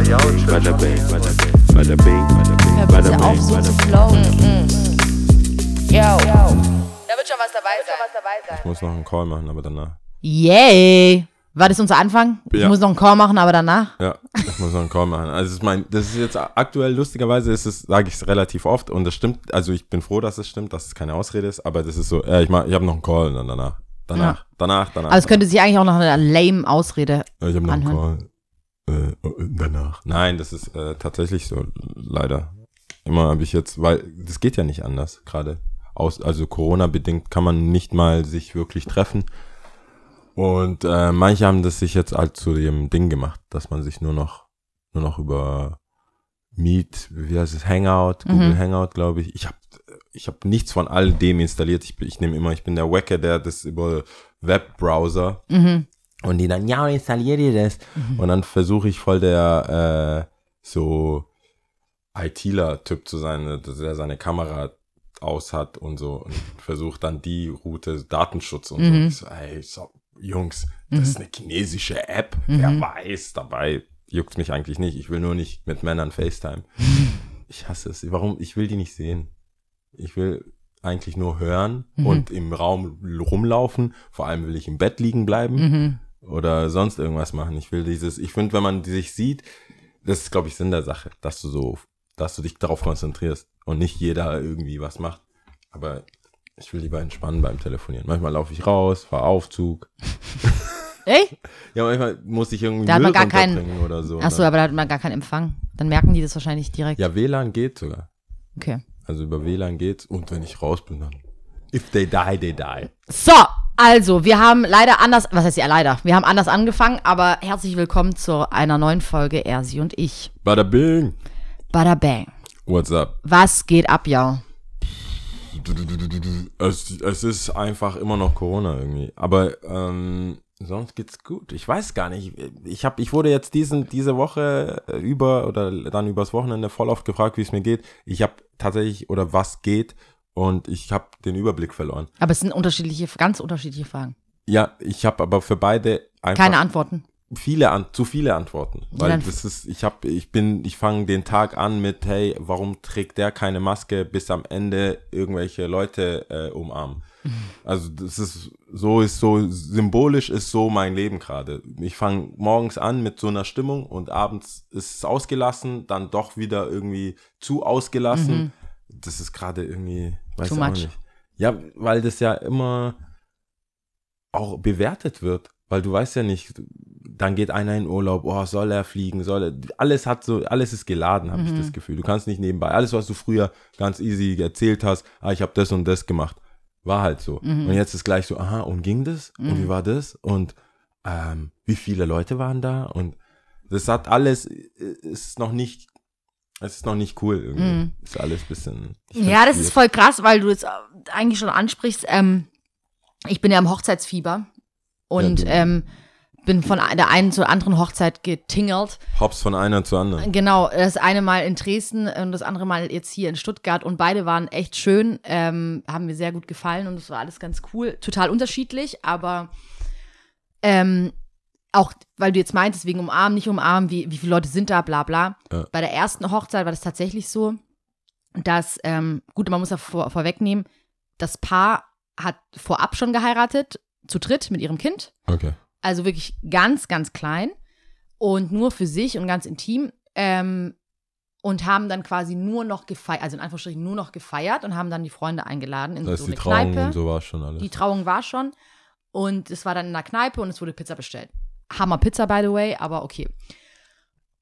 [0.00, 3.62] Bada bing, bada bing, bada bing, bada bing, Hör bada bitte auf, bing, so bada
[3.64, 3.86] zu bing.
[3.86, 4.24] flowen.
[5.90, 6.00] Yo.
[6.00, 8.58] Da wird schon was dabei sein.
[8.58, 9.90] Ich muss noch einen Call machen, aber danach.
[10.22, 11.26] Yay!
[11.52, 12.38] War das unser Anfang?
[12.50, 12.68] Ich Ja.
[12.68, 14.00] muss noch einen Call machen, aber danach?
[14.00, 15.28] Ja, ich muss noch einen Call machen.
[15.28, 18.64] Also, es ist mein, das ist jetzt aktuell, lustigerweise ist es, sage ich es relativ
[18.64, 19.52] oft und das stimmt.
[19.52, 22.08] Also, ich bin froh, dass es stimmt, dass es keine Ausrede ist, aber das ist
[22.08, 23.74] so, ja, ich, mach, ich habe noch einen Call und dann danach.
[24.06, 25.10] Danach, danach, danach.
[25.10, 27.22] Also es könnte sich eigentlich auch noch eine lame Ausrede.
[27.42, 28.18] Ja, Ich habe noch einen anhören.
[28.18, 28.29] Call.
[28.88, 29.14] Äh, äh,
[29.50, 30.02] danach.
[30.04, 32.54] Nein, das ist äh, tatsächlich so, leider.
[33.04, 35.58] Immer habe ich jetzt, weil das geht ja nicht anders gerade.
[35.94, 39.24] Aus, also Corona-bedingt kann man nicht mal sich wirklich treffen.
[40.34, 44.00] Und äh, manche haben das sich jetzt halt zu dem Ding gemacht, dass man sich
[44.00, 44.46] nur noch,
[44.92, 45.78] nur noch über
[46.52, 48.58] Meet, wie heißt es, Hangout, Google Mhm.
[48.58, 49.34] Hangout, glaube ich.
[49.34, 49.56] Ich habe
[50.12, 51.84] ich hab nichts von all dem installiert.
[51.84, 54.02] Ich, ich nehme immer, ich bin der Wacker, der das über
[54.40, 55.86] Webbrowser Mhm.
[56.22, 57.78] Und die dann, ja, installier dir das.
[58.18, 61.24] Und dann versuche ich voll der äh, so
[62.14, 64.72] ITler-Typ zu sein, ne, dass er seine Kamera
[65.20, 68.90] aus hat und so und versucht dann die Route Datenschutz und so.
[68.90, 69.06] Mhm.
[69.08, 72.36] Ich so, ey, so, Jungs, das ist eine chinesische App.
[72.46, 74.96] Wer weiß, dabei juckt's mich eigentlich nicht.
[74.98, 76.64] Ich will nur nicht mit Männern FaceTime.
[77.48, 78.10] Ich hasse es.
[78.10, 78.36] Warum?
[78.40, 79.28] Ich will die nicht sehen.
[79.92, 82.06] Ich will eigentlich nur hören Mhm.
[82.06, 82.98] und im Raum
[83.30, 83.94] rumlaufen.
[84.10, 85.98] Vor allem will ich im Bett liegen bleiben Mhm.
[86.22, 87.56] Oder sonst irgendwas machen.
[87.56, 89.42] Ich will dieses, ich finde, wenn man sich sieht,
[90.04, 91.78] das ist, glaube ich, Sinn der Sache, dass du so,
[92.16, 95.22] dass du dich darauf konzentrierst und nicht jeder irgendwie was macht.
[95.70, 96.04] Aber
[96.56, 98.06] ich will lieber entspannen beim Telefonieren.
[98.06, 99.88] Manchmal laufe ich raus, fahre Aufzug.
[101.06, 101.26] Ey?
[101.74, 104.18] Ja, manchmal muss ich irgendwie Da hat man Müll gar keinen- oder so.
[104.18, 104.48] Achso, ne?
[104.48, 105.54] aber da hat man gar keinen Empfang.
[105.74, 106.98] Dann merken die das wahrscheinlich direkt.
[107.00, 108.10] Ja, WLAN geht sogar.
[108.56, 108.84] Okay.
[109.04, 111.14] Also über WLAN geht's und wenn ich raus bin, dann.
[111.72, 112.88] If they die, they die.
[113.08, 113.32] So,
[113.82, 115.98] also, wir haben leider anders, was heißt ja leider?
[116.02, 120.30] Wir haben anders angefangen, aber herzlich willkommen zu einer neuen Folge Er, Sie und ich.
[120.44, 121.14] Bada bing.
[121.72, 122.26] Bada bang.
[122.66, 123.20] What's up?
[123.22, 124.42] Was geht ab, ja?
[126.58, 129.14] Es, es ist einfach immer noch Corona irgendwie.
[129.16, 131.52] Aber ähm, sonst geht's gut.
[131.52, 132.34] Ich weiß gar nicht.
[132.64, 136.90] Ich hab, ich wurde jetzt diesen, diese Woche äh, über oder dann übers Wochenende voll
[136.90, 137.82] oft gefragt, wie es mir geht.
[138.04, 139.94] Ich habe tatsächlich oder was geht
[140.34, 142.08] und ich habe den Überblick verloren.
[142.18, 144.16] Aber es sind unterschiedliche, ganz unterschiedliche Fragen.
[144.46, 147.04] Ja, ich habe aber für beide einfach Keine Antworten.
[147.34, 151.06] viele an, zu viele Antworten, weil dann- das ist ich habe ich bin ich fange
[151.06, 156.26] den Tag an mit hey, warum trägt der keine Maske bis am Ende irgendwelche Leute
[156.30, 157.02] äh, umarmen.
[157.64, 161.62] Also das ist so ist so symbolisch ist so mein Leben gerade.
[161.78, 166.36] Ich fange morgens an mit so einer Stimmung und abends ist es ausgelassen, dann doch
[166.38, 168.52] wieder irgendwie zu ausgelassen.
[168.92, 170.82] Das ist gerade irgendwie weiß Too ich auch much.
[170.84, 170.98] nicht.
[171.36, 172.96] Ja, weil das ja immer
[174.32, 176.52] auch bewertet wird, weil du weißt ja nicht,
[177.20, 180.72] dann geht einer in Urlaub, oh, soll er fliegen, soll er, alles hat so, alles
[180.72, 181.96] ist geladen, habe ich das Gefühl.
[181.96, 185.52] Du kannst nicht nebenbei, alles, was du früher ganz easy erzählt hast, ah, ich habe
[185.54, 186.36] das und das gemacht,
[186.82, 187.38] war halt so.
[187.40, 189.32] Und jetzt ist gleich so, aha, und ging das?
[189.38, 190.14] Und wie war das?
[190.16, 190.54] Und
[191.04, 192.84] ähm, wie viele Leute waren da?
[192.84, 193.16] Und
[193.68, 195.88] das hat alles, ist noch nicht,
[196.60, 197.90] es ist noch nicht cool irgendwie.
[198.02, 198.96] Ist alles bisschen.
[199.08, 200.64] ich find's Ja, das ist voll krass, weil du es
[201.10, 202.04] eigentlich schon ansprichst.
[202.06, 202.46] Ähm,
[203.26, 204.46] ich bin ja im Hochzeitsfieber
[205.08, 205.84] und Ja, ähm,
[206.46, 208.98] bin von der einen zur anderen Hochzeit getingelt.
[209.18, 210.32] Hops von einer zur anderen.
[210.32, 213.96] Genau, das eine Mal in Dresden und das andere Mal jetzt hier in Stuttgart und
[213.96, 217.60] beide waren echt schön, ähm, haben mir sehr gut gefallen und es war alles ganz
[217.72, 219.50] cool, total unterschiedlich, aber
[220.62, 221.12] ähm,
[221.72, 224.82] auch weil du jetzt meintest, wegen umarmen, nicht umarmen, wie, wie viele Leute sind da,
[224.82, 225.36] bla bla.
[225.52, 225.66] Ja.
[225.70, 227.54] Bei der ersten Hochzeit war das tatsächlich so,
[228.34, 230.64] dass, ähm, gut, man muss ja vor, vorwegnehmen,
[231.18, 231.84] das Paar
[232.18, 235.14] hat vorab schon geheiratet, zu dritt mit ihrem Kind.
[235.26, 235.52] Okay.
[235.80, 237.50] Also wirklich ganz, ganz klein
[238.18, 239.92] und nur für sich und ganz intim.
[240.14, 240.74] Ähm,
[241.42, 244.90] und haben dann quasi nur noch gefeiert, also in Anführungsstrichen nur noch gefeiert und haben
[244.90, 246.86] dann die Freunde eingeladen in Da ist so die eine Trauung Kneipe.
[246.86, 247.62] und so war schon alles.
[247.62, 248.52] Die Trauung war schon
[249.10, 251.30] und es war dann in einer Kneipe und es wurde Pizza bestellt.
[251.72, 253.28] Hammer Pizza, by the way, aber okay.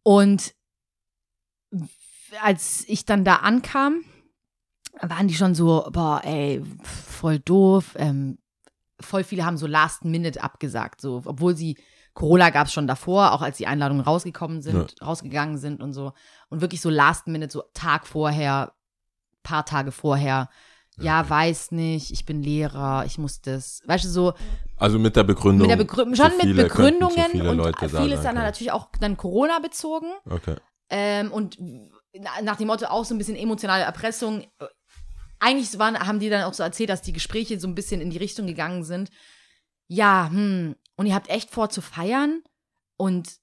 [0.03, 0.55] Und
[2.43, 4.05] als ich dann da ankam,
[5.01, 7.95] waren die schon so, boah, ey, voll doof.
[7.97, 8.39] Ähm,
[9.01, 11.77] voll viele haben so Last Minute abgesagt, so, obwohl sie
[12.15, 16.13] Corona gab es schon davor, auch als die Einladungen rausgekommen sind, rausgegangen sind und so.
[16.49, 18.73] Und wirklich so Last Minute, so Tag vorher,
[19.45, 20.49] paar Tage vorher.
[21.01, 23.81] Ja, weiß nicht, ich bin Lehrer, ich muss das.
[23.87, 24.35] Weißt du, so
[24.77, 25.69] Also mit der Begründung.
[25.69, 29.17] mit der Begründung, zu schon mit Begründungen viele und Leute vieles dann natürlich auch dann
[29.17, 30.07] Corona bezogen.
[30.29, 30.57] Okay.
[30.91, 34.45] Ähm, und na- nach dem Motto auch so ein bisschen emotionale Erpressung.
[35.41, 38.11] Eigentlich waren, haben die dann auch so erzählt, dass die Gespräche so ein bisschen in
[38.11, 39.11] die Richtung gegangen sind.
[39.87, 42.43] Ja, hm, und ihr habt echt vor zu feiern
[42.97, 43.37] und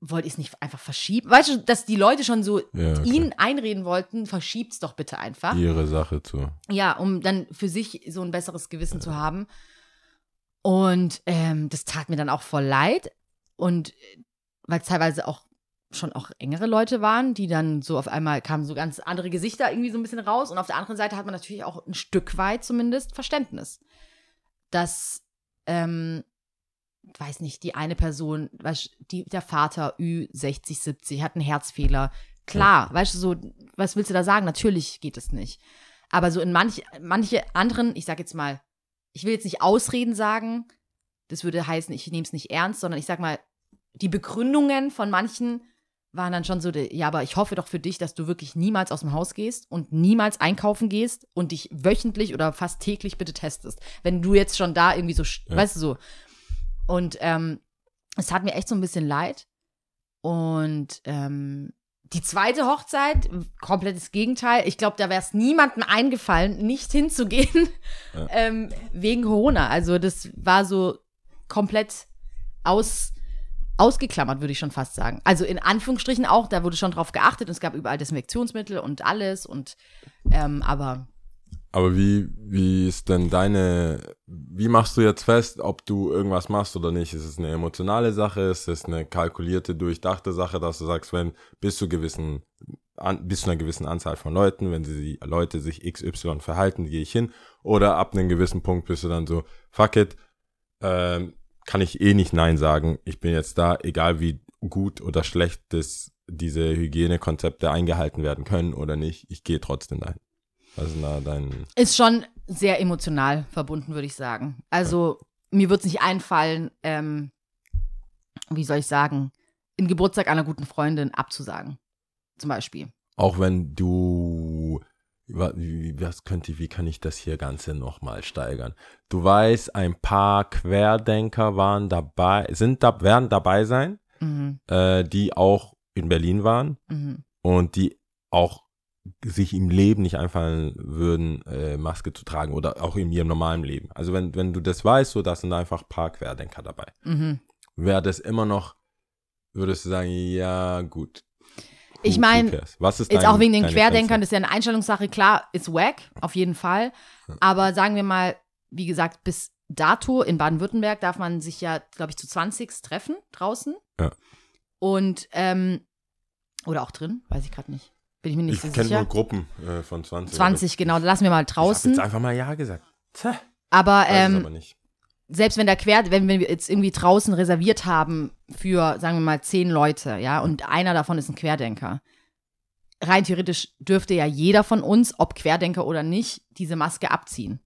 [0.00, 1.30] wollt ihr es nicht einfach verschieben?
[1.30, 5.54] Weißt du, dass die Leute schon so Ja, ihnen einreden wollten, verschiebt's doch bitte einfach.
[5.56, 6.48] Ihre Sache zu.
[6.68, 9.46] Ja, um dann für sich so ein besseres Gewissen zu haben.
[10.62, 13.10] Und ähm, das tat mir dann auch voll leid.
[13.56, 14.24] Und äh,
[14.64, 15.46] weil es teilweise auch
[15.92, 19.70] schon auch engere Leute waren, die dann so auf einmal kamen so ganz andere Gesichter
[19.70, 20.50] irgendwie so ein bisschen raus.
[20.50, 23.80] Und auf der anderen Seite hat man natürlich auch ein Stück weit zumindest Verständnis,
[24.70, 25.22] dass,
[25.66, 26.24] ähm,
[27.18, 32.12] weiß nicht, die eine Person, weißt, die, der Vater Ü60, 70 hat einen Herzfehler.
[32.46, 33.36] Klar, weißt du, so,
[33.76, 34.46] was willst du da sagen?
[34.46, 35.60] Natürlich geht es nicht.
[36.10, 38.60] Aber so in manch, manche anderen, ich sag jetzt mal,
[39.12, 40.66] ich will jetzt nicht Ausreden sagen,
[41.28, 43.38] das würde heißen, ich nehme es nicht ernst, sondern ich sag mal,
[43.94, 45.62] die Begründungen von manchen
[46.12, 48.92] waren dann schon so, ja, aber ich hoffe doch für dich, dass du wirklich niemals
[48.92, 53.32] aus dem Haus gehst und niemals einkaufen gehst und dich wöchentlich oder fast täglich bitte
[53.32, 53.80] testest.
[54.02, 55.56] Wenn du jetzt schon da irgendwie so, Ja.
[55.56, 55.98] weißt du so.
[56.86, 57.60] Und ähm,
[58.16, 59.46] es tat mir echt so ein bisschen leid.
[60.22, 61.72] Und ähm,
[62.12, 63.28] die zweite Hochzeit,
[63.60, 64.66] komplettes Gegenteil.
[64.66, 67.68] Ich glaube, da wäre es niemandem eingefallen, nicht hinzugehen,
[68.14, 68.26] Ja.
[68.30, 69.68] ähm, wegen Corona.
[69.68, 70.98] Also das war so
[71.48, 72.06] komplett
[72.64, 73.12] aus,
[73.76, 75.20] ausgeklammert, würde ich schon fast sagen.
[75.24, 79.04] Also in Anführungsstrichen auch, da wurde schon drauf geachtet und es gab überall Desinfektionsmittel und
[79.04, 79.76] alles und
[80.30, 81.08] ähm, aber
[81.76, 86.74] Aber wie, wie ist denn deine, wie machst du jetzt fest, ob du irgendwas machst
[86.74, 87.12] oder nicht?
[87.12, 88.40] Ist es eine emotionale Sache?
[88.40, 92.42] Ist es eine kalkulierte, durchdachte Sache, dass du sagst, wenn bis zu gewissen,
[92.96, 97.02] an, bis zu einer gewissen Anzahl von Leuten, wenn sie Leute sich XY verhalten, gehe
[97.02, 97.30] ich hin.
[97.62, 100.16] Oder ab einem gewissen Punkt bist du dann so, fuck it,
[100.80, 101.34] ähm,
[101.66, 103.00] kann ich eh nicht Nein sagen.
[103.04, 108.72] Ich bin jetzt da, egal wie gut oder schlecht das, diese Hygienekonzepte eingehalten werden können
[108.72, 109.26] oder nicht.
[109.28, 110.25] Ich gehe trotzdem dahin.
[110.76, 114.62] Was ist da dein, ist schon sehr emotional verbunden, würde ich sagen.
[114.70, 115.18] Also
[115.50, 117.32] mir wird es nicht einfallen, ähm,
[118.50, 119.32] wie soll ich sagen,
[119.78, 121.78] den Geburtstag einer guten Freundin abzusagen.
[122.38, 122.88] Zum Beispiel.
[123.16, 124.80] Auch wenn du,
[125.26, 128.74] was könnte, wie kann ich das hier Ganze nochmal steigern?
[129.08, 135.36] Du weißt, ein paar Querdenker waren dabei, sind da, werden dabei sein, Mhm, äh, die
[135.36, 137.98] auch in Berlin waren mhm, und die
[138.30, 138.64] auch
[139.24, 143.62] sich im Leben nicht einfallen würden, äh, Maske zu tragen oder auch in ihrem normalen
[143.64, 143.88] Leben.
[143.94, 146.86] Also wenn, wenn du das weißt, so, da sind einfach ein paar Querdenker dabei.
[147.02, 147.40] mhm.
[147.78, 148.74] Wäre das immer noch,
[149.52, 151.22] würdest du sagen, ja, gut.
[152.02, 152.76] Ich Who- who mein, cares?
[152.78, 154.20] was ist Jetzt dein- auch wegen den Querdenkern, Grenze?
[154.20, 155.08] das ist ja eine Einstellungssache.
[155.08, 156.92] Klar, ist wack, auf jeden Fall.
[157.40, 158.36] Aber sagen wir mal,
[158.70, 163.16] wie gesagt, bis dato in Baden-Württemberg darf man sich ja, glaube ich, zu 20 treffen
[163.32, 163.74] draußen.
[164.00, 164.10] Ja.
[164.78, 165.80] Und, ähm,
[166.66, 167.92] oder auch drin, weiß ich gerade nicht.
[168.26, 168.98] Bin ich mir nicht Ich so kenne sicher.
[168.98, 170.34] nur Gruppen äh, von 20.
[170.34, 172.00] 20, genau, lassen wir mal Ich habe jetzt draußen.
[172.00, 172.82] einfach mal Ja gesagt.
[173.12, 173.38] Tja,
[173.70, 174.76] Aber, ähm, aber nicht.
[175.28, 179.40] selbst wenn der Quer, wenn wir jetzt irgendwie draußen reserviert haben für, sagen wir mal,
[179.42, 182.00] zehn Leute, ja, und einer davon ist ein Querdenker.
[183.00, 187.60] Rein theoretisch dürfte ja jeder von uns, ob Querdenker oder nicht, diese Maske abziehen.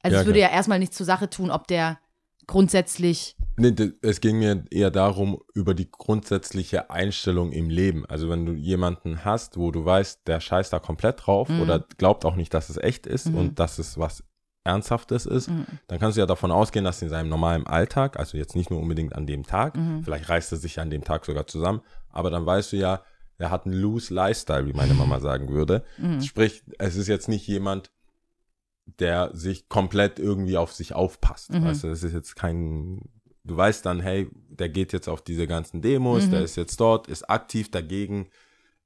[0.00, 0.50] Also Ja, es würde klar.
[0.50, 1.98] ja erstmal nichts zur Sache tun, ob der
[2.46, 8.04] grundsätzlich, Nee, es ging mir eher darum, über die grundsätzliche Einstellung im Leben.
[8.06, 11.60] Also wenn du jemanden hast, wo du weißt, der scheißt da komplett drauf Mhm.
[11.60, 13.36] oder glaubt auch nicht, dass es echt ist Mhm.
[13.36, 14.24] und dass es was
[14.64, 15.66] Ernsthaftes ist, Mhm.
[15.88, 18.80] dann kannst du ja davon ausgehen, dass in seinem normalen Alltag, also jetzt nicht nur
[18.80, 20.02] unbedingt an dem Tag, Mhm.
[20.02, 21.80] vielleicht reißt er sich an dem Tag sogar zusammen,
[22.10, 23.02] aber dann weißt du ja,
[23.38, 25.84] er hat einen loose Lifestyle, wie meine Mama sagen würde.
[25.98, 26.22] Mhm.
[26.22, 27.90] Sprich, es ist jetzt nicht jemand,
[28.98, 31.50] der sich komplett irgendwie auf sich aufpasst.
[31.52, 33.00] Weißt du, es ist jetzt kein,
[33.44, 36.30] du weißt dann, hey, der geht jetzt auf diese ganzen Demos, Mhm.
[36.32, 38.28] der ist jetzt dort, ist aktiv dagegen.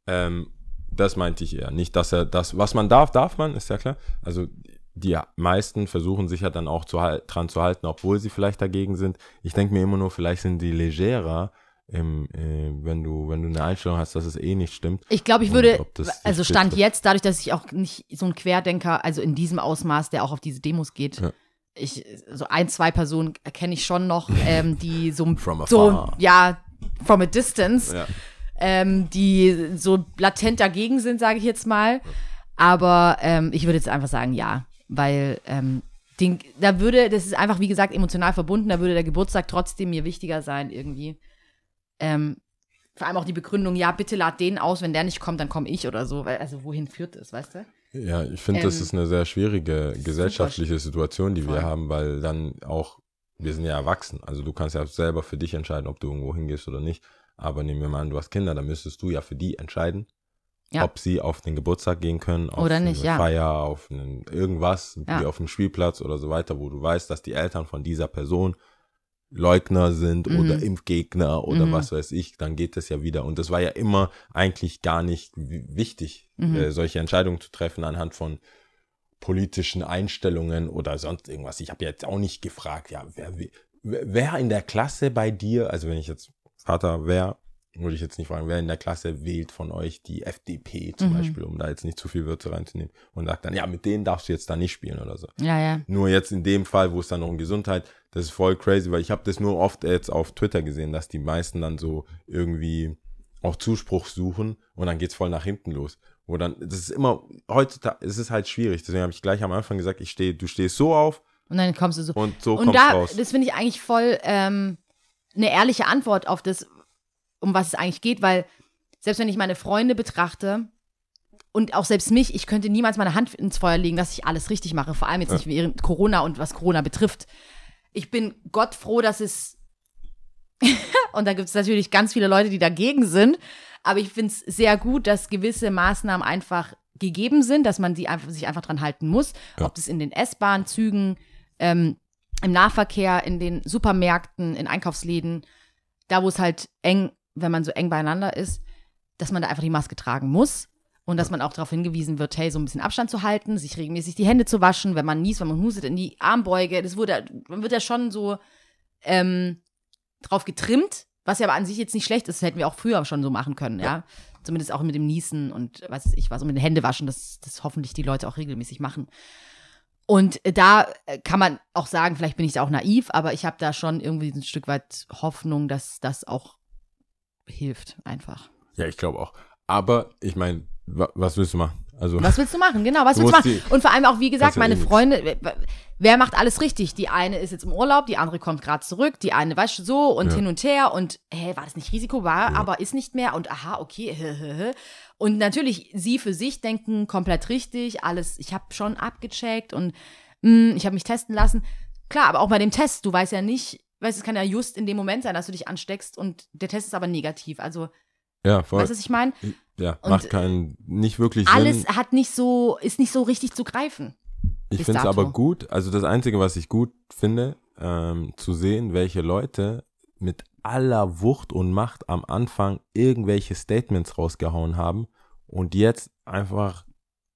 [0.07, 0.49] Ähm,
[0.91, 1.71] das meinte ich eher.
[1.71, 3.97] Nicht, dass er das, was man darf, darf man, ist ja klar.
[4.23, 4.47] Also
[4.95, 6.97] die meisten versuchen sich ja dann auch zu,
[7.27, 9.17] dran zu halten, obwohl sie vielleicht dagegen sind.
[9.43, 11.53] Ich denke mir immer nur, vielleicht sind die legerer,
[11.87, 15.05] im, äh, wenn du, wenn du eine Einstellung hast, dass es eh nicht stimmt.
[15.09, 15.87] ich glaube, ich würde,
[16.25, 20.11] also Stand jetzt, dadurch, dass ich auch nicht so ein Querdenker, also in diesem Ausmaß,
[20.11, 21.33] der auch auf diese Demos geht, Ja.
[21.75, 26.59] Ich, so ein, zwei Personen kenne ich schon noch, ähm, die so, From so, ja,
[27.05, 28.07] from a distance, Ja.
[28.59, 32.01] ähm, die so latent dagegen sind, sage ich jetzt mal.
[32.57, 35.83] Aber ähm, ich würde jetzt einfach sagen, ja, weil ähm,
[36.19, 39.91] den, da würde, das ist einfach, wie gesagt, emotional verbunden, da würde der Geburtstag trotzdem
[39.91, 41.17] mir wichtiger sein irgendwie.
[42.01, 42.39] Ähm,
[42.97, 45.49] vor allem auch die Begründung, ja, bitte lad den aus, wenn der nicht kommt, dann
[45.49, 46.25] komme ich oder so.
[46.25, 47.65] Weil, also wohin führt das, weißt du?
[47.93, 51.55] Ja, ich finde, das Ähm, ist eine sehr schwierige gesellschaftliche Situation, die Voll.
[51.55, 52.99] wir haben, weil dann auch,
[53.39, 54.21] wir sind ja erwachsen.
[54.23, 57.03] Also du kannst ja selber für dich entscheiden, ob du irgendwo hingehst oder nicht.
[57.37, 60.07] Aber nehmen wir mal an, du hast Kinder, dann müsstest du ja für die entscheiden,
[60.71, 60.85] Ja.
[60.85, 63.17] ob sie auf den Geburtstag gehen können, auf Oder nicht, eine ja.
[63.17, 65.21] Feier, auf einen, irgendwas, Ja.
[65.21, 68.09] wie auf dem Spielplatz oder so weiter, wo du weißt, dass die Eltern von dieser
[68.09, 68.55] Person
[69.31, 70.39] Leugner sind Mhm.
[70.39, 71.73] oder Impfgegner oder Mhm.
[71.73, 73.25] was weiß ich, dann geht das ja wieder.
[73.25, 76.57] Und das war ja immer eigentlich gar nicht wichtig, Mhm.
[76.57, 78.39] äh, solche Entscheidungen zu treffen anhand von
[79.21, 81.61] politischen Einstellungen oder sonst irgendwas.
[81.61, 83.49] Ich habe jetzt auch nicht gefragt, ja, wer, wer,
[83.83, 87.37] wer in der Klasse bei dir, also wenn ich jetzt Vater wäre,
[87.79, 91.11] würde ich jetzt nicht fragen, wer in der Klasse wählt von euch die FDP zum
[91.11, 91.15] Mhm.
[91.15, 94.05] Beispiel, um da jetzt nicht zu viel Würze reinzunehmen und sagt dann, ja, mit denen
[94.05, 95.29] darfst du jetzt da nicht spielen oder so.
[95.41, 95.81] Ja, ja.
[95.87, 98.91] Nur jetzt in dem Fall, wo es dann noch um Gesundheit, das ist voll crazy,
[98.91, 102.05] weil ich habe das nur oft jetzt auf Twitter gesehen, dass die meisten dann so
[102.27, 102.97] irgendwie
[103.43, 105.99] auch Zuspruch suchen und dann geht's voll nach hinten los.
[106.27, 108.83] Wo dann, das ist immer, heutzutage, es ist halt schwierig.
[108.83, 111.75] Deswegen habe ich gleich am Anfang gesagt, ich stehe, du stehst so auf Und dann
[111.75, 112.13] kommst du so.
[112.15, 113.15] und so und kommst da, raus.
[113.17, 114.77] das finde ich eigentlich voll ähm,
[115.37, 116.67] eine ehrliche Antwort auf das,
[117.41, 118.45] um was es eigentlich geht, weil
[119.01, 120.69] selbst wenn ich meine Freunde betrachte
[121.53, 124.51] und auch selbst mich, ich könnte niemals meine Hand ins Feuer legen, dass ich alles
[124.51, 127.27] richtig mache, vor allem jetzt nicht während Corona und was Corona betrifft.
[127.93, 129.57] Ich bin Gott froh, dass es
[131.13, 133.39] und da gibt es natürlich ganz viele Leute, die dagegen sind,
[133.85, 138.09] aber ich finde es sehr gut, dass gewisse Maßnahmen einfach gegeben sind, dass man die
[138.09, 139.67] einfach, sich einfach dran halten muss, Ja.
[139.67, 141.17] ob das in den S-Bahn, Zügen,
[141.61, 141.97] ähm,
[142.43, 145.47] im Nahverkehr, in den Supermärkten, in Einkaufsläden,
[146.09, 148.63] da wo es halt eng, wenn man so eng beieinander ist,
[149.19, 150.69] dass man da einfach die Maske tragen muss
[151.05, 153.77] und dass man auch darauf hingewiesen wird, hey, so ein bisschen Abstand zu halten, sich
[153.77, 156.83] regelmäßig die Hände zu waschen, wenn man niest, wenn man hustet, in die Armbeuge.
[156.83, 158.37] Das wurde, man wird ja schon so
[159.03, 159.63] ähm,
[160.23, 162.75] drauf getrimmt, was ja aber an sich jetzt nicht schlecht ist, das hätten wir auch
[162.75, 164.05] früher schon so machen können, ja.
[164.43, 167.39] Zumindest auch mit dem Niesen und was weiß ich was, und mit den Händewaschen, das,
[167.41, 169.09] das hoffentlich die Leute auch regelmäßig machen.
[170.07, 170.87] Und da
[171.25, 174.01] kann man auch sagen, vielleicht bin ich da auch naiv, aber ich habe da schon
[174.01, 176.58] irgendwie ein Stück weit Hoffnung, dass das auch
[177.51, 178.49] hilft, einfach.
[178.77, 179.33] Ja, ich glaube auch.
[179.67, 181.85] Aber ich meine, wa was willst du machen?
[182.01, 182.85] Also, Was willst du machen?
[182.85, 183.61] Genau, was Du willst du machen?
[183.67, 184.77] die- Und vor allem auch, wie gesagt, meine eh.
[184.77, 185.37] Freunde,
[185.99, 186.95] wer- macht alles richtig?
[186.95, 189.83] Die eine ist jetzt im Urlaub, die andere kommt gerade zurück, die eine weißt du
[189.83, 190.37] so und Ja.
[190.37, 192.23] hin und her und hä, war das nicht Risiko?
[192.23, 192.57] War, Ja.
[192.57, 194.15] aber ist nicht mehr und aha, okay.
[195.21, 199.93] Und natürlich, sie für sich denken komplett richtig, alles, ich habe schon abgecheckt und
[200.43, 201.65] mh, ich habe mich testen lassen.
[202.09, 204.43] Klar, aber auch bei dem Test, du weißt ja nicht, weißt du, es kann ja
[204.43, 207.61] just in dem Moment sein, dass du dich ansteckst und der Test ist aber negativ.
[207.61, 207.89] Also,
[208.45, 208.81] ja, voll.
[208.81, 209.33] weißt du, was ich meine?
[209.79, 211.97] ja, und- macht keinen, nicht wirklich Alles Sinn.
[211.97, 214.15] hat nicht so, ist nicht so richtig zu greifen.
[214.71, 218.93] Ich finde es aber gut, also das Einzige, was ich gut finde, ähm, zu sehen,
[218.93, 219.85] welche Leute
[220.19, 225.07] mit aller Wucht und Macht am Anfang irgendwelche Statements rausgehauen haben
[225.47, 226.85] und jetzt einfach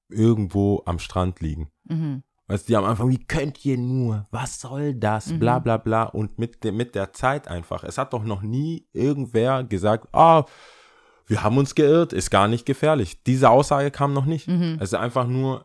[0.08, 1.70] irgendwo am Strand liegen.
[1.84, 2.22] Mhm.
[2.48, 5.38] Weißt du, die am Anfang, wie könnt ihr nur, was soll das, Mhm.
[5.38, 7.84] bla bla bla und mit, der mit der Zeit einfach.
[7.84, 10.44] Es hat doch noch nie irgendwer gesagt, ah,
[11.28, 13.22] wir haben uns geirrt, ist gar nicht gefährlich.
[13.22, 14.48] Diese Aussage kam noch nicht.
[14.48, 14.76] Mhm.
[14.80, 15.64] Es ist einfach nur,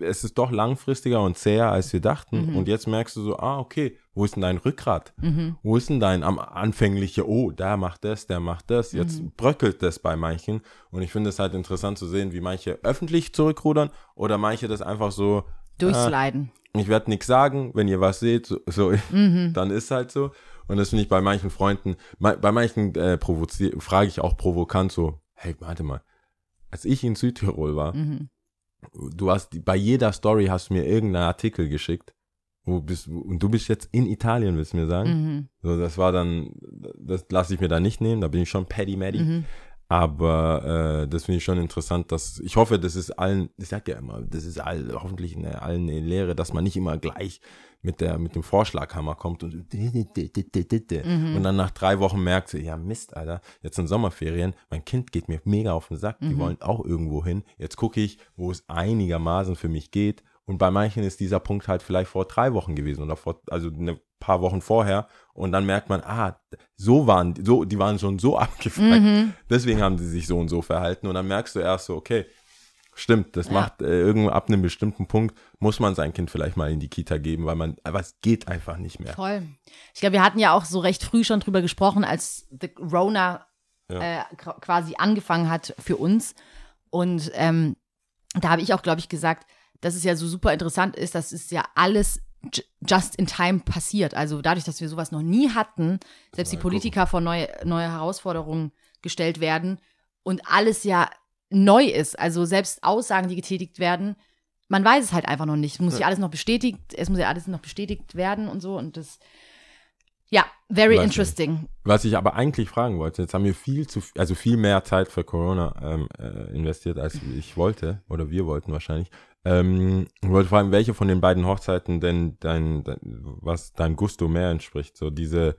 [0.00, 2.50] es ist doch langfristiger und zäher, als wir dachten.
[2.50, 2.56] Mhm.
[2.56, 5.14] Und jetzt merkst du so, ah, okay, wo ist denn dein Rückgrat?
[5.22, 5.56] Mhm.
[5.62, 8.92] Wo ist denn dein am anfängliche, oh, der macht das, der macht das.
[8.92, 9.32] Jetzt Mhm.
[9.36, 10.60] bröckelt das bei manchen.
[10.90, 14.82] Und ich finde es halt interessant zu sehen, wie manche öffentlich zurückrudern oder manche das
[14.82, 15.44] einfach so,
[15.78, 16.50] Durchsliden.
[16.76, 19.52] ich werde nichts sagen, wenn ihr was seht, so, so Mhm.
[19.54, 20.30] dann ist halt so.
[20.66, 25.20] Und das finde ich bei manchen Freunden, bei, manchen äh, frage ich auch provokant so,
[25.34, 26.00] hey, warte mal,
[26.70, 28.28] als ich in Südtirol war, Mhm.
[29.14, 32.14] du hast, bei jeder Story hast du mir irgendeinen Artikel geschickt,
[32.64, 35.10] wo bist, und du bist jetzt in Italien, willst du mir sagen?
[35.10, 35.48] Mhm.
[35.62, 36.50] So, das war dann,
[36.98, 39.18] das lasse ich mir da nicht nehmen, da bin ich schon Paddy Maddy.
[39.20, 39.44] Mhm.
[39.88, 43.86] Aber äh, das finde ich schon interessant, dass ich hoffe, das ist allen, ich sag
[43.88, 47.40] ja immer, das ist all, hoffentlich in, allen eine Lehre, dass man nicht immer gleich
[47.82, 49.52] mit der mit dem Vorschlaghammer kommt und
[51.04, 51.36] Mhm.
[51.36, 55.12] und dann nach drei Wochen merkt sie, ja Mist, Alter, jetzt sind Sommerferien, mein Kind
[55.12, 56.38] geht mir mega auf den Sack, die Mhm.
[56.38, 57.44] wollen auch irgendwo hin.
[57.58, 60.22] Jetzt gucke ich, wo es einigermaßen für mich geht.
[60.46, 63.68] Und bei manchen ist dieser Punkt halt vielleicht vor drei Wochen gewesen oder vor, also
[63.68, 65.06] eine paar Wochen vorher.
[65.32, 66.38] Und dann merkt man, ah,
[66.76, 68.86] so waren, so, die waren schon so abgefuckt.
[68.86, 69.34] Mhm.
[69.50, 71.06] Deswegen haben sie sich so und so verhalten.
[71.08, 72.26] Und dann merkst du erst so, okay,
[72.94, 73.52] stimmt, das Ja.
[73.52, 76.88] macht äh, irgendwo ab einem bestimmten Punkt, muss man sein Kind vielleicht mal in die
[76.88, 79.14] Kita geben, weil man, aber es geht einfach nicht mehr.
[79.14, 79.42] Voll.
[79.94, 83.44] Ich glaube, wir hatten ja auch so recht früh schon drüber gesprochen, als The Rona
[83.90, 84.00] Ja.
[84.00, 86.34] äh, qu- quasi angefangen hat für uns.
[86.90, 87.74] Und ähm,
[88.40, 89.46] da habe ich auch, glaube ich, gesagt,
[89.80, 92.20] dass es ja so super interessant ist, dass es ja alles
[92.86, 94.14] just in time passiert.
[94.14, 96.00] Also dadurch, dass wir sowas noch nie hatten,
[96.34, 98.72] selbst die Politiker vor neue, neue Herausforderungen
[99.02, 99.78] gestellt werden
[100.22, 101.10] und alles ja
[101.50, 102.18] neu ist.
[102.18, 104.16] Also selbst Aussagen, die getätigt werden,
[104.68, 105.74] man weiß es halt einfach noch nicht.
[105.74, 108.76] Es muss ja alles noch bestätigt, es muss ja alles noch bestätigt werden und so.
[108.76, 109.18] Und das,
[110.30, 111.04] ja, very nicht.
[111.04, 111.68] interesting.
[111.84, 115.08] Was ich aber eigentlich fragen wollte, jetzt haben wir viel zu, also viel mehr Zeit
[115.08, 119.10] für Corona ähm, äh, investiert, als ich wollte oder wir wollten wahrscheinlich.
[119.44, 123.00] Ähm, ich wollte fragen, welche von den beiden Hochzeiten denn dein, dein
[123.42, 124.96] was dein Gusto mehr entspricht?
[124.96, 125.56] So diese,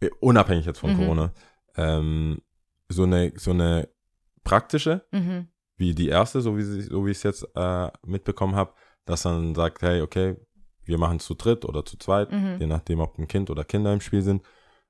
[0.00, 0.96] äh, unabhängig jetzt von Mhm.
[0.96, 1.32] Corona,
[1.76, 2.42] ähm,
[2.88, 3.88] so eine, so eine
[4.44, 5.48] praktische, Mhm.
[5.76, 8.74] wie die erste, so wie, sie, so wie ich es jetzt äh, mitbekommen habe,
[9.06, 10.36] dass man sagt, hey, okay,
[10.84, 12.56] wir machen es zu dritt oder zu zweit, Mhm.
[12.60, 14.42] je nachdem, ob ein Kind oder Kinder im Spiel sind.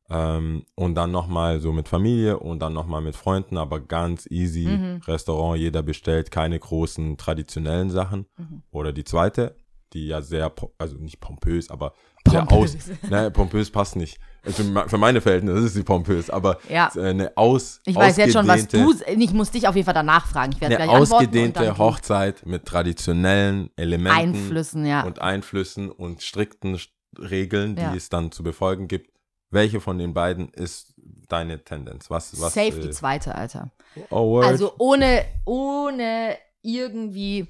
[0.08, 4.66] Ähm, und dann nochmal so mit Familie und dann nochmal mit Freunden, aber ganz easy.
[4.68, 5.00] Mhm.
[5.06, 8.26] Restaurant, jeder bestellt keine großen traditionellen Sachen.
[8.36, 8.62] Mhm.
[8.70, 9.56] Oder die zweite,
[9.92, 11.92] die ja sehr, also nicht pompös, aber
[12.28, 12.76] sehr Pompös.
[12.76, 13.10] aus.
[13.10, 14.18] Ne, pompös passt nicht.
[14.44, 16.88] Für meine Verhältnisse ist sie pompös, aber Ja.
[16.94, 18.94] eine aus, Ich weiß jetzt schon, was du.
[19.16, 20.52] Ich muss dich auf jeden Fall danach fragen.
[20.52, 21.78] Ich werde eine gleich ausgedehnte.
[21.78, 25.02] Hochzeit mit traditionellen Elementen Einflüssen, ja.
[25.04, 27.94] und Einflüssen und strikten St- Regeln, die Ja.
[27.94, 29.10] es dann zu befolgen gibt.
[29.56, 30.94] Welche von den beiden ist
[31.28, 32.10] deine Tendenz?
[32.10, 33.70] Was, was, Safe die äh, zweite, Alter.
[34.10, 34.38] Oh.
[34.40, 37.46] Also ohne, ohne irgendwie.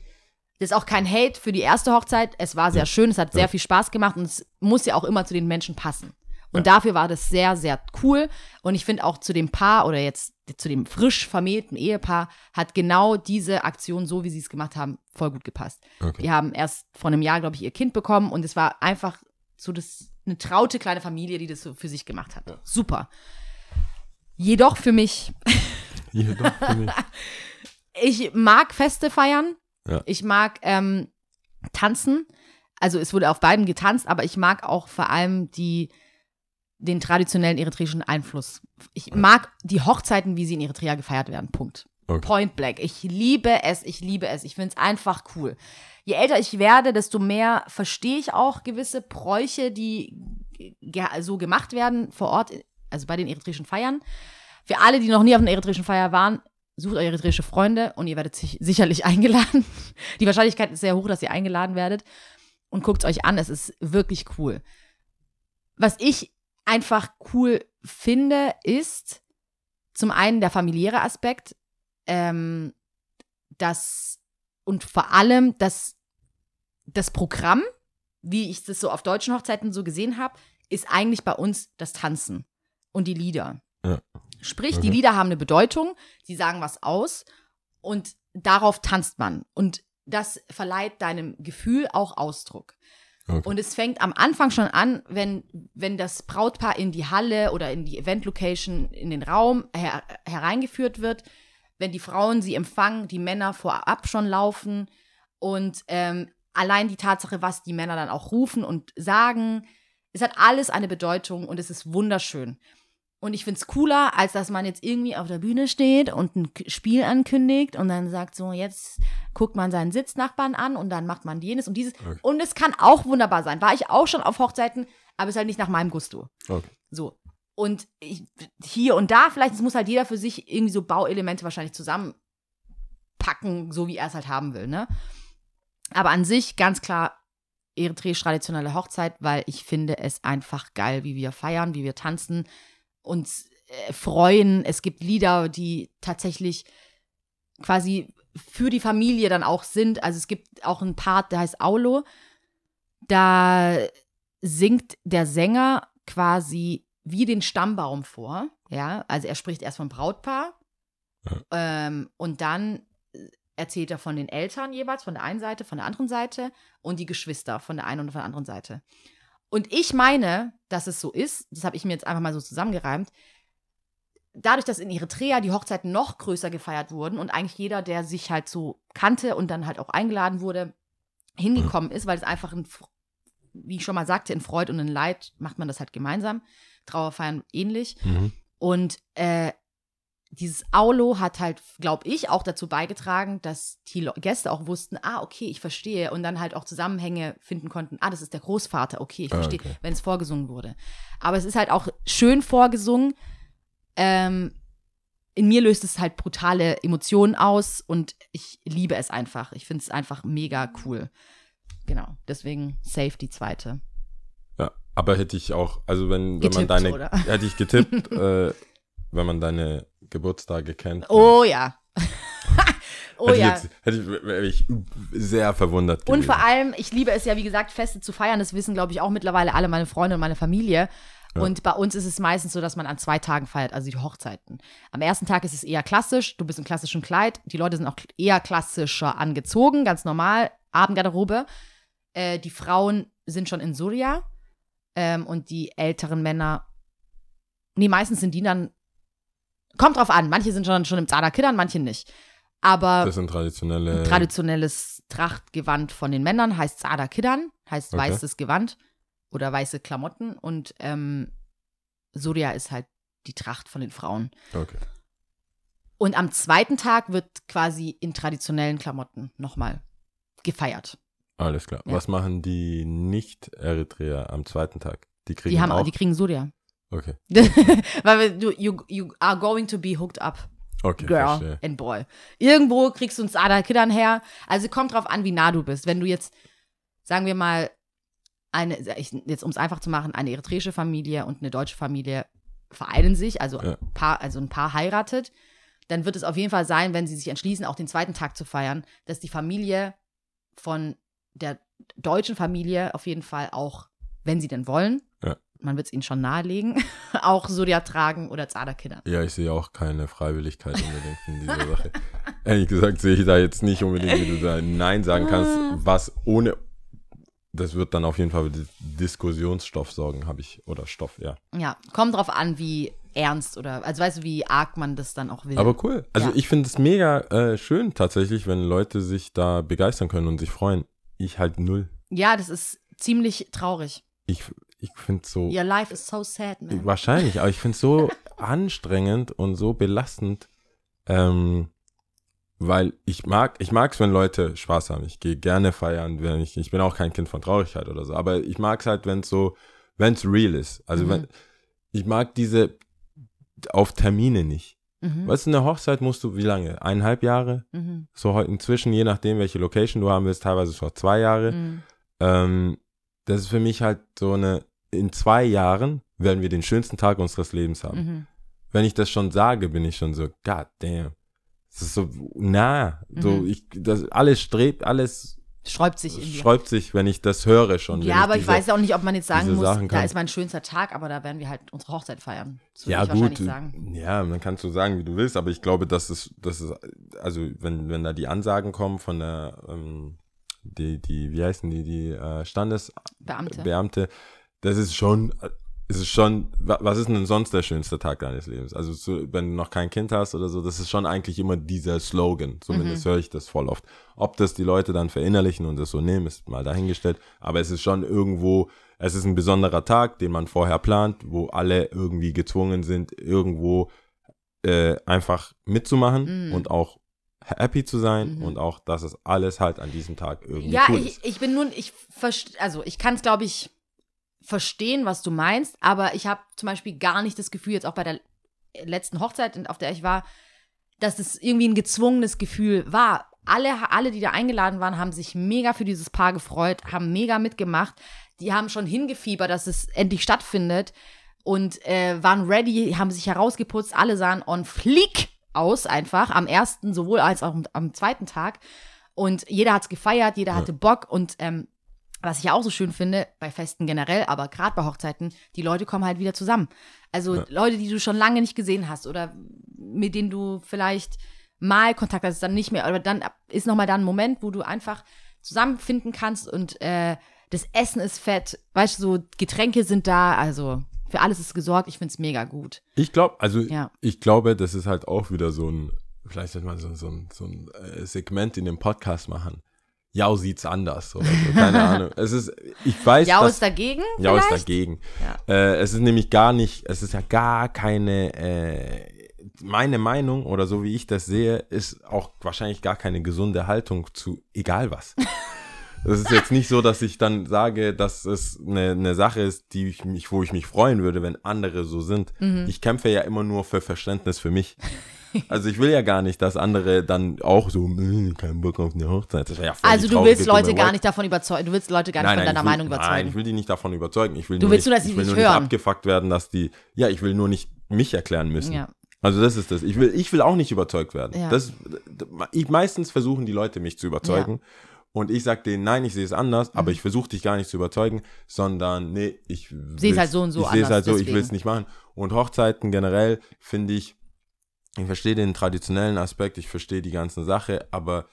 [0.58, 2.34] Das ist auch kein Hate für die erste Hochzeit.
[2.38, 3.48] Es war sehr schön, es hat sehr Ja.
[3.48, 6.14] viel Spaß gemacht und es muss ja auch immer zu den Menschen passen.
[6.52, 6.74] Und Ja.
[6.74, 8.28] dafür war das sehr, sehr cool.
[8.62, 12.74] Und ich finde auch zu dem Paar oder jetzt zu dem frisch vermählten Ehepaar hat
[12.74, 15.82] genau diese Aktion, so wie sie es gemacht haben, voll gut gepasst.
[16.00, 16.22] Okay.
[16.22, 19.18] Die haben erst vor einem Jahr, glaube ich, ihr Kind bekommen und es war einfach
[19.56, 22.48] so das, eine traute kleine Familie, die das so für sich gemacht hat.
[22.48, 22.58] Ja.
[22.62, 23.08] Super.
[24.36, 25.32] Jedoch für mich,
[26.12, 26.90] Hier doch für mich.
[28.02, 29.56] ich mag Feste feiern.
[29.88, 30.02] Ja.
[30.06, 31.08] Ich mag ähm,
[31.72, 32.26] tanzen.
[32.80, 35.90] Also es wurde auf beiden getanzt, aber ich mag auch vor allem die,
[36.78, 38.60] den traditionellen eritreischen Einfluss.
[38.92, 41.50] Ich mag die Hochzeiten, wie sie in Eritrea gefeiert werden.
[41.50, 41.88] Punkt.
[42.06, 42.26] Okay.
[42.26, 42.78] Point blank.
[42.78, 44.44] Ich liebe es, ich liebe es.
[44.44, 45.56] Ich finde es einfach cool.
[46.06, 50.16] Je älter ich werde, desto mehr verstehe ich auch gewisse Bräuche, die
[51.20, 52.52] so gemacht werden vor Ort,
[52.90, 54.00] also bei den eritreischen Feiern.
[54.64, 56.40] Für alle, die noch nie auf einer eritreischen Feier waren,
[56.76, 59.64] sucht eure eritreische Freunde und ihr werdet sich sicherlich eingeladen.
[60.20, 62.04] Die Wahrscheinlichkeit ist sehr hoch, dass ihr eingeladen werdet.
[62.68, 64.62] Und guckt es euch an, es ist wirklich cool.
[65.76, 66.32] Was ich
[66.64, 69.22] einfach cool finde, ist
[69.92, 71.56] zum einen der familiäre Aspekt,
[72.06, 72.74] ähm,
[73.58, 74.20] das
[74.64, 75.95] und vor allem das,
[76.86, 77.62] das Programm,
[78.22, 81.92] wie ich das so auf deutschen Hochzeiten so gesehen habe, ist eigentlich bei uns das
[81.92, 82.44] Tanzen
[82.92, 83.60] und die Lieder.
[83.84, 84.00] Ja.
[84.40, 84.96] Sprich, die Okay.
[84.96, 87.24] Lieder haben eine Bedeutung, sie sagen was aus
[87.80, 89.44] und darauf tanzt man.
[89.54, 92.74] Und das verleiht deinem Gefühl auch Ausdruck.
[93.28, 93.48] Okay.
[93.48, 95.44] Und es fängt am Anfang schon an, wenn,
[95.74, 101.00] wenn das Brautpaar in die Halle oder in die Event-Location, in den Raum her hereingeführt
[101.00, 101.24] wird,
[101.78, 104.88] wenn die Frauen sie empfangen, die Männer vorab schon laufen
[105.38, 109.66] und ähm, allein die Tatsache, was die Männer dann auch rufen und sagen,
[110.12, 112.58] es hat alles eine Bedeutung und es ist wunderschön.
[113.18, 116.36] Und ich finde es cooler, als dass man jetzt irgendwie auf der Bühne steht und
[116.36, 119.00] ein Spiel ankündigt und dann sagt so, jetzt
[119.32, 121.94] guckt man seinen Sitznachbarn an und dann macht man jenes und dieses.
[121.94, 122.18] Okay.
[122.22, 123.60] Und es kann auch wunderbar sein.
[123.60, 126.28] War ich auch schon auf Hochzeiten, aber es ist halt nicht nach meinem Gusto.
[126.48, 126.68] Okay.
[126.90, 127.18] So.
[127.54, 128.24] Und ich,
[128.62, 133.72] hier und da vielleicht, es muss halt jeder für sich irgendwie so Bauelemente wahrscheinlich zusammenpacken,
[133.72, 134.86] so wie er es halt haben will, ne?
[135.92, 137.18] Aber an sich ganz klar
[137.76, 142.48] eritreisch traditionelle Hochzeit, weil ich finde es einfach geil, wie wir feiern, wie wir tanzen,
[143.02, 144.64] uns äh, freuen.
[144.64, 146.64] Es gibt Lieder, die tatsächlich
[147.62, 150.02] quasi für die Familie dann auch sind.
[150.02, 152.04] Also es gibt auch einen Part, der heißt Aulo.
[153.00, 153.78] Da
[154.42, 158.48] singt der Sänger quasi wie den Stammbaum vor.
[158.68, 160.58] Ja, also er spricht erst vom Brautpaar
[161.52, 162.82] ähm, und dann
[163.56, 167.00] erzählt er von den Eltern jeweils, von der einen Seite, von der anderen Seite und
[167.00, 168.82] die Geschwister von der einen und von der anderen Seite.
[169.48, 172.40] Und ich meine, dass es so ist, das habe ich mir jetzt einfach mal so
[172.40, 173.10] zusammengereimt,
[174.34, 178.30] dadurch, dass in Eritrea die Hochzeiten noch größer gefeiert wurden und eigentlich jeder, der sich
[178.30, 180.74] halt so kannte und dann halt auch eingeladen wurde,
[181.38, 182.66] hingekommen ist, weil es einfach, ein,
[183.52, 186.42] wie ich schon mal sagte, in Freud und in Leid macht man das halt gemeinsam.
[186.86, 187.96] Trauerfeiern ähnlich.
[188.04, 188.32] Mhm.
[188.58, 189.52] Und äh,
[190.38, 195.22] dieses Aulo hat halt, glaube ich, auch dazu beigetragen, dass die Gäste auch wussten, ah,
[195.22, 196.10] okay, ich verstehe.
[196.10, 199.36] Und dann halt auch Zusammenhänge finden konnten, ah, das ist der Großvater, okay, ich Ah,
[199.36, 199.76] verstehe, okay.
[199.82, 200.76] wenn es vorgesungen wurde.
[201.20, 203.14] Aber es ist halt auch schön vorgesungen.
[203.96, 204.52] Ähm,
[205.34, 209.52] in mir löst es halt brutale Emotionen aus und ich liebe es einfach.
[209.52, 211.10] Ich finde es einfach mega cool.
[211.86, 213.80] Genau, deswegen safe die zweite.
[214.58, 217.10] Ja, aber hätte ich auch, also wenn, wenn man Getippt, deine, oder?
[217.10, 218.52] hätte ich getippt, äh,
[219.16, 221.08] wenn man deine Geburtstage kennt.
[221.10, 221.76] Oh ja.
[223.18, 223.48] oh hätte ja.
[223.48, 224.66] Jetzt, hätte ich,
[225.12, 226.26] sehr verwundert Und gewesen.
[226.26, 228.38] vor allem, ich liebe es ja, wie gesagt, Feste zu feiern.
[228.38, 230.88] Das wissen, glaube ich, auch mittlerweile alle meine Freunde und meine Familie.
[231.34, 231.42] Ja.
[231.42, 233.96] Und bei uns ist es meistens so, dass man an zwei Tagen feiert, also die
[233.96, 234.58] Hochzeiten.
[234.90, 236.36] Am ersten Tag ist es eher klassisch.
[236.36, 237.40] Du bist im klassischen Kleid.
[237.44, 240.50] Die Leute sind auch eher klassischer angezogen, ganz normal.
[240.72, 241.46] Abendgarderobe.
[242.14, 244.22] Äh, die Frauen sind schon in Surya
[244.94, 246.66] ähm, und die älteren Männer,
[247.76, 248.70] nee, meistens sind die dann,
[249.76, 252.12] kommt drauf an, manche sind schon, schon im Zada Kiddern, manche nicht.
[252.60, 254.00] Aber Das sind traditionelle.
[254.00, 258.02] ein traditionelles Trachtgewand von den Männern heißt Zada Kiddern, heißt Okay.
[258.10, 258.76] weißes Gewand
[259.30, 261.30] oder weiße Klamotten und ähm,
[262.12, 262.86] Surya ist halt
[263.26, 264.30] die Tracht von den Frauen.
[264.54, 264.78] okay.
[265.98, 269.80] Und am zweiten Tag wird quasi in traditionellen Klamotten nochmal
[270.42, 270.98] gefeiert.
[271.38, 271.80] Alles klar.
[271.86, 271.92] Ja.
[271.94, 275.06] Was machen die Nicht-Eritreer am zweiten Tag?
[275.28, 275.84] Die kriegen Die, haben, auch.
[275.84, 276.50] die kriegen Surya.
[276.90, 277.14] Okay.
[278.02, 280.38] Weil du, you, you are going to be hooked up,
[280.82, 281.58] Okay, girl verstehe.
[281.62, 282.04] and boy.
[282.38, 284.22] Irgendwo kriegst du uns Ada Kiddern her.
[284.46, 285.86] Also kommt drauf an, wie nah du bist.
[285.86, 286.32] Wenn du jetzt,
[287.02, 287.70] sagen wir mal,
[288.52, 292.26] eine, ich, jetzt um es einfach zu machen, eine eritreische Familie und eine deutsche Familie
[292.70, 293.72] vereinen sich, also, Ja.
[293.80, 295.32] ein Paar, also ein Paar heiratet,
[295.88, 298.36] dann wird es auf jeden Fall sein, wenn sie sich entschließen, auch den zweiten Tag
[298.36, 299.94] zu feiern, dass die Familie
[300.58, 300.96] von
[301.34, 301.58] der
[301.96, 303.88] deutschen Familie auf jeden Fall auch,
[304.24, 305.36] wenn sie denn wollen, Ja.
[305.66, 306.82] Man wird es ihnen schon nahelegen,
[307.22, 309.02] auch Surya tragen oder Zada Kiddern.
[309.06, 311.90] Ja, ich sehe auch keine Freiwilligkeit unbedingt in dieser Sache.
[312.44, 315.78] Ehrlich gesagt sehe ich da jetzt nicht unbedingt, wie du da Nein sagen kannst, Ah.
[315.82, 316.56] was ohne.
[317.52, 318.50] Das wird dann auf jeden Fall
[318.80, 320.62] Diskussionsstoff sorgen, habe ich.
[320.66, 321.36] Oder Stoff, ja.
[321.56, 325.30] Ja, kommt drauf an, wie ernst oder, also weißt du, wie arg man das dann
[325.30, 325.56] auch will.
[325.56, 326.04] Aber cool.
[326.12, 326.34] Also Ja.
[326.36, 330.50] ich finde es mega äh, schön tatsächlich, wenn Leute sich da begeistern können und sich
[330.50, 330.84] freuen.
[331.16, 331.88] Ich halt null.
[332.10, 334.04] ja, das ist ziemlich traurig.
[334.26, 334.42] Ich,
[334.78, 335.48] ich finde es so.
[335.48, 336.84] Your life is so sad, man.
[336.84, 340.48] Wahrscheinlich, aber ich finde es so anstrengend und so belastend,
[341.06, 341.68] ähm,
[342.58, 345.04] weil ich mag, ich mag es, wenn Leute Spaß haben.
[345.04, 348.14] Ich gehe gerne feiern, wenn ich, ich bin auch kein Kind von Traurigkeit oder so,
[348.14, 349.56] aber ich mag es halt, wenn es so,
[349.96, 350.82] wenn es real ist.
[350.88, 351.10] Also Mhm.
[351.10, 351.28] wenn,
[351.92, 352.78] ich mag diese
[353.70, 354.76] auf Termine nicht.
[355.00, 355.26] Mhm.
[355.26, 356.80] Weißt du, eine Hochzeit musst du, wie lange?
[356.82, 357.64] Eineinhalb Jahre?
[357.72, 358.08] Mhm.
[358.14, 361.52] So heute inzwischen, je nachdem, welche Location du haben willst, teilweise schon zwei Jahre.
[361.52, 361.82] Mhm.
[362.20, 362.78] Ähm,
[363.26, 367.18] das ist für mich halt so eine, in zwei Jahren werden wir den schönsten Tag
[367.18, 367.98] unseres Lebens haben.
[367.98, 368.26] Mhm.
[368.72, 371.12] Wenn ich das schon sage, bin ich schon so, god damn.
[371.70, 373.00] Das ist so nah.
[373.10, 373.46] So, Mhm.
[373.48, 375.34] ich, das alles strebt, alles
[375.68, 376.38] Sträubt sich in dir.
[376.38, 378.00] sträubt sich, wenn ich das höre schon.
[378.02, 380.04] Ja, aber ich diese- weiß auch nicht, ob man jetzt sagen muss, da kann.
[380.04, 382.60] ist mein schönster Tag, aber da werden wir halt unsere Hochzeit feiern.
[382.84, 383.40] Ja, ich gut.
[383.92, 386.72] Ja, dann kannst du sagen, wie du willst, aber ich glaube, dass es, dass es,
[387.20, 390.18] also wenn, wenn da die Ansagen kommen von der, ähm,
[390.72, 394.08] die, die, wie heißen die, die äh, Standesbeamte, Beamte.
[394.60, 395.32] das ist schon,
[395.88, 398.74] es ist schon, wa- was ist denn sonst der schönste Tag deines Lebens?
[398.74, 401.56] Also so, wenn du noch kein Kind hast oder so, das ist schon eigentlich immer
[401.56, 402.58] dieser Slogan.
[402.60, 403.10] Zumindest Mhm.
[403.10, 403.84] höre ich das voll oft.
[404.16, 407.18] Ob das die Leute dann verinnerlichen und das so nehmen, ist mal dahingestellt.
[407.40, 411.46] Aber es ist schon irgendwo, es ist ein besonderer Tag, den man vorher plant, wo
[411.46, 413.90] alle irgendwie gezwungen sind, irgendwo
[414.64, 416.52] äh, einfach mitzumachen Mhm.
[416.54, 416.98] und auch
[417.46, 418.42] happy zu sein Mhm.
[418.42, 421.24] und auch, dass es alles halt an diesem Tag irgendwie Ja, cool ich, ist.
[421.26, 423.70] ich bin nun, ich verst also ich kann es, glaube ich,
[424.42, 427.94] verstehen, was du meinst, aber ich habe zum Beispiel gar nicht das Gefühl, jetzt auch
[427.94, 428.20] bei der
[428.84, 430.24] letzten Hochzeit, auf der ich war,
[431.00, 433.30] dass es irgendwie ein gezwungenes Gefühl war.
[433.44, 437.38] Alle, alle, die da eingeladen waren, haben sich mega für dieses Paar gefreut, haben mega
[437.38, 437.94] mitgemacht.
[438.40, 440.92] Die haben schon hingefiebert, dass es endlich stattfindet
[441.44, 443.94] und äh, waren ready, haben sich herausgeputzt.
[443.96, 448.60] Alle sahen on fleek aus, einfach am ersten sowohl als auch am, am zweiten Tag.
[449.14, 451.06] Und jeder hat es gefeiert, jeder hatte Bock.
[451.10, 451.68] Und ähm,
[452.22, 455.62] was ich ja auch so schön finde, bei Festen generell, aber gerade bei Hochzeiten, die
[455.62, 456.68] Leute kommen halt wieder zusammen.
[457.12, 457.44] Also Ja.
[457.48, 459.34] Leute, die du schon lange nicht gesehen hast oder
[459.76, 461.18] mit denen du vielleicht
[461.58, 462.84] mal Kontakt hast, dann nicht mehr.
[462.84, 465.04] Aber dann ist nochmal da ein Moment, wo du einfach
[465.40, 467.16] zusammenfinden kannst und äh,
[467.50, 468.58] das Essen ist fett.
[468.74, 470.82] Weißt du, so Getränke sind da, also
[471.16, 471.88] für alles ist gesorgt.
[471.88, 472.82] Ich finde es mega gut.
[472.94, 473.90] Ich glaube, also Ja.
[474.00, 475.90] ich glaube, das ist halt auch wieder so ein,
[476.26, 479.62] vielleicht sollte man so, so ein, so ein äh, Segment in dem Podcast machen.
[480.12, 481.20] Jau sieht's anders so,
[481.54, 482.10] keine Ahnung.
[482.16, 482.50] Es ist,
[482.84, 484.02] ich weiß, Ja, dass, ist dagegen?
[484.18, 484.68] Jau ist vielleicht?
[484.68, 485.00] dagegen.
[485.48, 485.54] Ja.
[485.54, 489.08] Äh, es ist nämlich gar nicht, es ist ja gar keine, äh,
[489.62, 494.06] meine Meinung oder so wie ich das sehe, ist auch wahrscheinlich gar keine gesunde Haltung
[494.14, 495.14] zu egal was.
[496.04, 499.72] Das ist jetzt nicht so, dass ich dann sage, dass es eine, eine Sache ist,
[499.72, 502.32] die ich mich, wo ich mich freuen würde, wenn andere so sind.
[502.38, 502.66] Mhm.
[502.68, 504.76] Ich kämpfe ja immer nur für Verständnis für mich.
[505.48, 508.94] Also ich will ja gar nicht, dass andere dann auch so, "Mh, keinen Bock auf
[508.94, 509.50] eine Hochzeit.
[509.58, 512.38] Ja Also du willst Leute gar nicht davon überzeugen, du willst Leute gar nicht Nein,
[512.38, 513.10] von deiner will, Meinung überzeugen.
[513.10, 514.36] Nein, ich will die nicht davon überzeugen.
[514.36, 515.64] Ich will Du nur willst nicht, nur, dass sie ich will dich nur nicht hören.
[515.64, 518.72] abgefuckt werden, dass die, ja, ich will nur nicht mich erklären müssen.
[518.72, 518.88] Ja.
[519.20, 519.82] Also das ist das.
[519.82, 521.38] Ich will, ich will auch nicht überzeugt werden.
[521.38, 521.50] Ja.
[521.50, 521.72] Das,
[522.52, 524.60] ich, meistens versuchen die Leute mich zu überzeugen.
[525.16, 527.70] Und ich sag denen, nein, ich sehe es anders, aber ich versuche dich gar nicht
[527.70, 530.94] zu überzeugen, sondern nee, ich Seh's will's- halt so und so Ich sehe es anders,
[530.94, 531.86] halt so, ich will es nicht machen.
[532.14, 534.14] Und Hochzeiten generell finde ich,
[534.98, 538.26] ich verstehe den traditionellen Aspekt, ich verstehe die ganze Sache, aber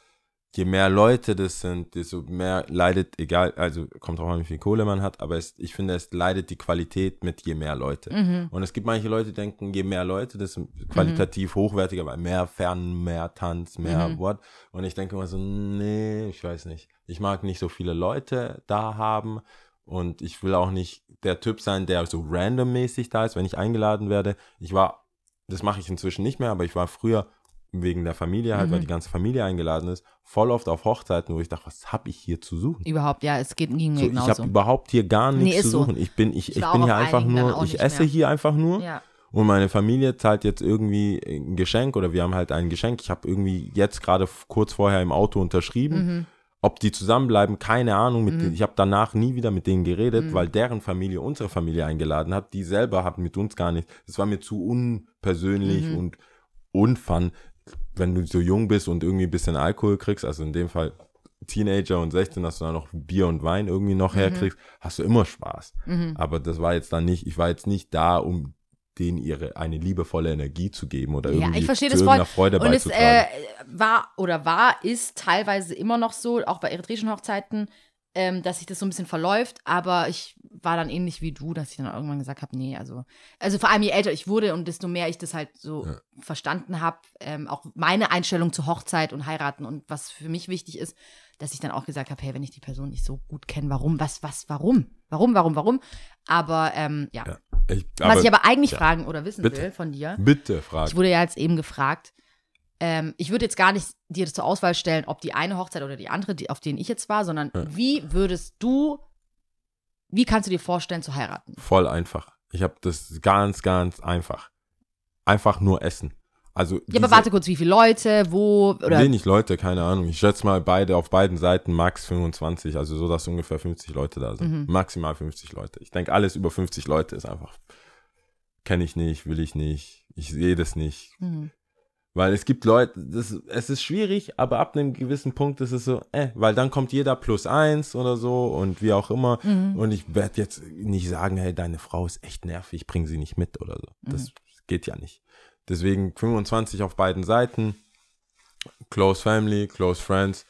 [0.55, 4.59] je mehr Leute das sind, desto mehr leidet, egal, also kommt drauf an, wie viel
[4.59, 8.13] Kohle man hat, aber es, ich finde, es leidet die Qualität mit je mehr Leute.
[8.13, 8.47] Mhm.
[8.51, 12.45] Und es gibt manche Leute, die denken, je mehr Leute, desto qualitativ hochwertiger, weil mehr
[12.47, 14.19] Fern, mehr Tanz, mehr Mhm.
[14.19, 14.43] Wort.
[14.71, 16.89] Und ich denke immer so, nee, ich weiß nicht.
[17.07, 19.41] Ich mag nicht so viele Leute da haben
[19.85, 23.57] und ich will auch nicht der Typ sein, der so randommäßig da ist, wenn ich
[23.57, 24.35] eingeladen werde.
[24.59, 25.07] Ich war,
[25.47, 27.27] das mache ich inzwischen nicht mehr, aber ich war früher
[27.73, 28.73] wegen der Familie halt, Mhm.
[28.73, 32.09] weil die ganze Familie eingeladen ist, voll oft auf Hochzeiten, wo ich dachte, was habe
[32.09, 32.85] ich hier zu suchen?
[32.85, 34.43] Überhaupt, ja, es geht, ging mir So, ich habe genauso.
[34.43, 35.79] überhaupt hier gar Nee, nichts ist zu so.
[35.85, 35.97] suchen.
[35.97, 38.09] Ich bin, ich, Ich ich, bin hier einfach nur, ich esse mehr.
[38.11, 39.01] hier einfach nur ja.
[39.31, 43.01] und meine Familie zahlt jetzt irgendwie ein Geschenk oder wir haben halt ein Geschenk.
[43.01, 46.05] Ich habe irgendwie jetzt gerade kurz vorher im Auto unterschrieben.
[46.05, 46.25] Mhm.
[46.65, 48.23] Ob die zusammenbleiben, keine Ahnung.
[48.23, 48.39] Mit Mhm.
[48.39, 50.33] denen- Ich habe danach nie wieder mit denen geredet, Mhm.
[50.33, 52.53] weil deren Familie unsere Familie eingeladen hat.
[52.53, 53.89] Die selber hatten mit uns gar nicht.
[54.07, 55.97] Das war mir zu unpersönlich Mhm.
[55.97, 56.17] und
[56.71, 57.31] unfun,
[57.95, 60.25] wenn du so jung bist und irgendwie ein bisschen Alkohol kriegst.
[60.25, 60.93] Also in dem Fall
[61.47, 64.19] Teenager und 16, dass du dann noch Bier und Wein irgendwie noch Mhm.
[64.19, 65.73] herkriegst, hast du immer Spaß.
[65.85, 66.13] Mhm.
[66.17, 68.53] Aber das war jetzt dann nicht, ich war jetzt nicht da, um
[68.99, 72.25] denen ihre eine liebevolle Energie zu geben oder Ja, irgendwie ich verstehe zu das irgendeiner
[72.25, 72.51] voll.
[72.51, 73.25] Freude Und es äh,
[73.67, 77.69] war oder war, ist teilweise immer noch so, auch bei eritreischen Hochzeiten,
[78.15, 79.59] ähm, dass sich das so ein bisschen verläuft.
[79.65, 83.03] Aber ich war dann ähnlich wie du, dass ich dann irgendwann gesagt habe, nee, also,
[83.39, 85.99] also vor allem je älter ich wurde und desto mehr ich das halt so Ja.
[86.19, 90.77] verstanden habe, ähm, auch meine Einstellung zu Hochzeit und heiraten und was für mich wichtig
[90.77, 90.95] ist,
[91.39, 93.69] dass ich dann auch gesagt habe, hey, wenn ich die Person nicht so gut kenne,
[93.69, 95.81] warum, was, was, warum, warum, warum, warum?
[96.27, 97.25] Aber ähm, ja.
[97.27, 97.37] Ja,
[97.69, 98.77] ich, was ich aber eigentlich ja.
[98.77, 99.61] fragen oder wissen Bitte.
[99.61, 100.95] will von dir, bitte ich frag.
[100.95, 102.13] wurde ja jetzt eben gefragt.
[102.85, 105.95] Ähm, ich würde jetzt gar nicht dir zur Auswahl stellen, ob die eine Hochzeit oder
[105.95, 107.63] die andere, die, auf denen ich jetzt war, sondern Ja.
[107.73, 108.99] wie würdest du,
[110.09, 111.53] wie kannst du dir vorstellen zu heiraten?
[111.57, 112.27] Voll einfach.
[112.51, 114.49] Ich habe das ganz, ganz einfach.
[115.23, 116.13] Einfach nur essen.
[116.53, 120.09] Also Ja, aber warte kurz, wie viele Leute, wo, oder Wenig Leute, keine Ahnung.
[120.09, 124.19] Ich schätze mal beide auf beiden Seiten max 25, also so, dass ungefähr 50 Leute
[124.19, 124.51] da sind.
[124.51, 124.65] Mhm.
[124.67, 125.79] Maximal 50 Leute.
[125.81, 127.57] Ich denke, alles über 50 Leute ist einfach,
[128.65, 131.13] kenne ich nicht, will ich nicht, ich sehe das nicht.
[131.19, 131.49] Hm.
[132.15, 135.85] Weil es gibt Leute, das, es ist schwierig, aber ab einem gewissen Punkt ist es
[135.85, 139.39] so, äh, weil dann kommt jeder plus eins oder so und wie auch immer.
[139.41, 139.75] Mhm.
[139.77, 143.37] Und ich werde jetzt nicht sagen, hey, deine Frau ist echt nervig, bring sie nicht
[143.37, 143.87] mit oder so.
[144.03, 144.33] Das Mhm.
[144.67, 145.21] geht ja nicht.
[145.67, 147.75] Deswegen 25 auf beiden Seiten,
[148.91, 150.45] Close Family, Close Friends.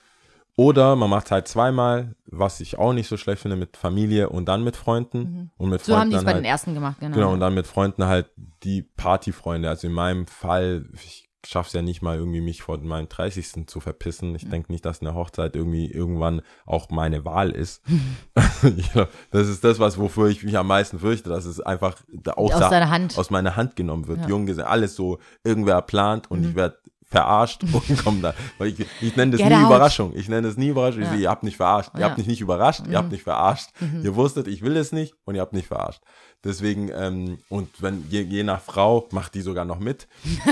[0.56, 4.46] Oder man macht halt zweimal, was ich auch nicht so schlecht finde, mit Familie und
[4.46, 5.20] dann mit Freunden.
[5.20, 5.50] Mhm.
[5.58, 7.16] Und mit so Freunden haben die es bei halt, den ersten gemacht, genau.
[7.16, 8.30] Genau, und dann mit Freunden halt
[8.64, 9.70] die Partyfreunde.
[9.70, 13.68] Also in meinem Fall, ich schaff's ja nicht mal irgendwie mich vor meinem 30.
[13.68, 14.34] zu verpissen.
[14.36, 17.82] Ich denke nicht, dass eine Hochzeit irgendwie irgendwann auch meine Wahl ist.
[19.32, 21.98] das ist das, was wofür ich mich am meisten fürchte, dass es einfach
[22.36, 23.18] aus, Aus Hand.
[23.18, 24.22] aus meiner Hand genommen wird.
[24.22, 24.28] Ja.
[24.28, 26.50] Jung gesagt, alles so irgendwer plant und Mhm.
[26.50, 26.78] ich werde
[27.14, 28.34] verarscht und komme da.
[28.66, 29.66] Ich, ich nenne das Get nie out.
[29.68, 30.12] Überraschung.
[30.16, 31.02] Ich nenne das nie Überraschung.
[31.04, 31.14] Ich Ja.
[31.14, 31.92] so, ihr habt nicht verarscht.
[31.94, 32.08] Ihr Ja.
[32.08, 32.82] habt mich nicht überrascht.
[32.90, 33.14] Ihr habt Mhm.
[33.14, 33.70] nicht verarscht.
[33.80, 34.02] Mhm.
[34.04, 36.02] Ihr wusstet, ich will es nicht und ihr habt nicht verarscht.
[36.44, 40.08] Deswegen, ähm, und wenn je, je nach Frau macht die sogar noch mit.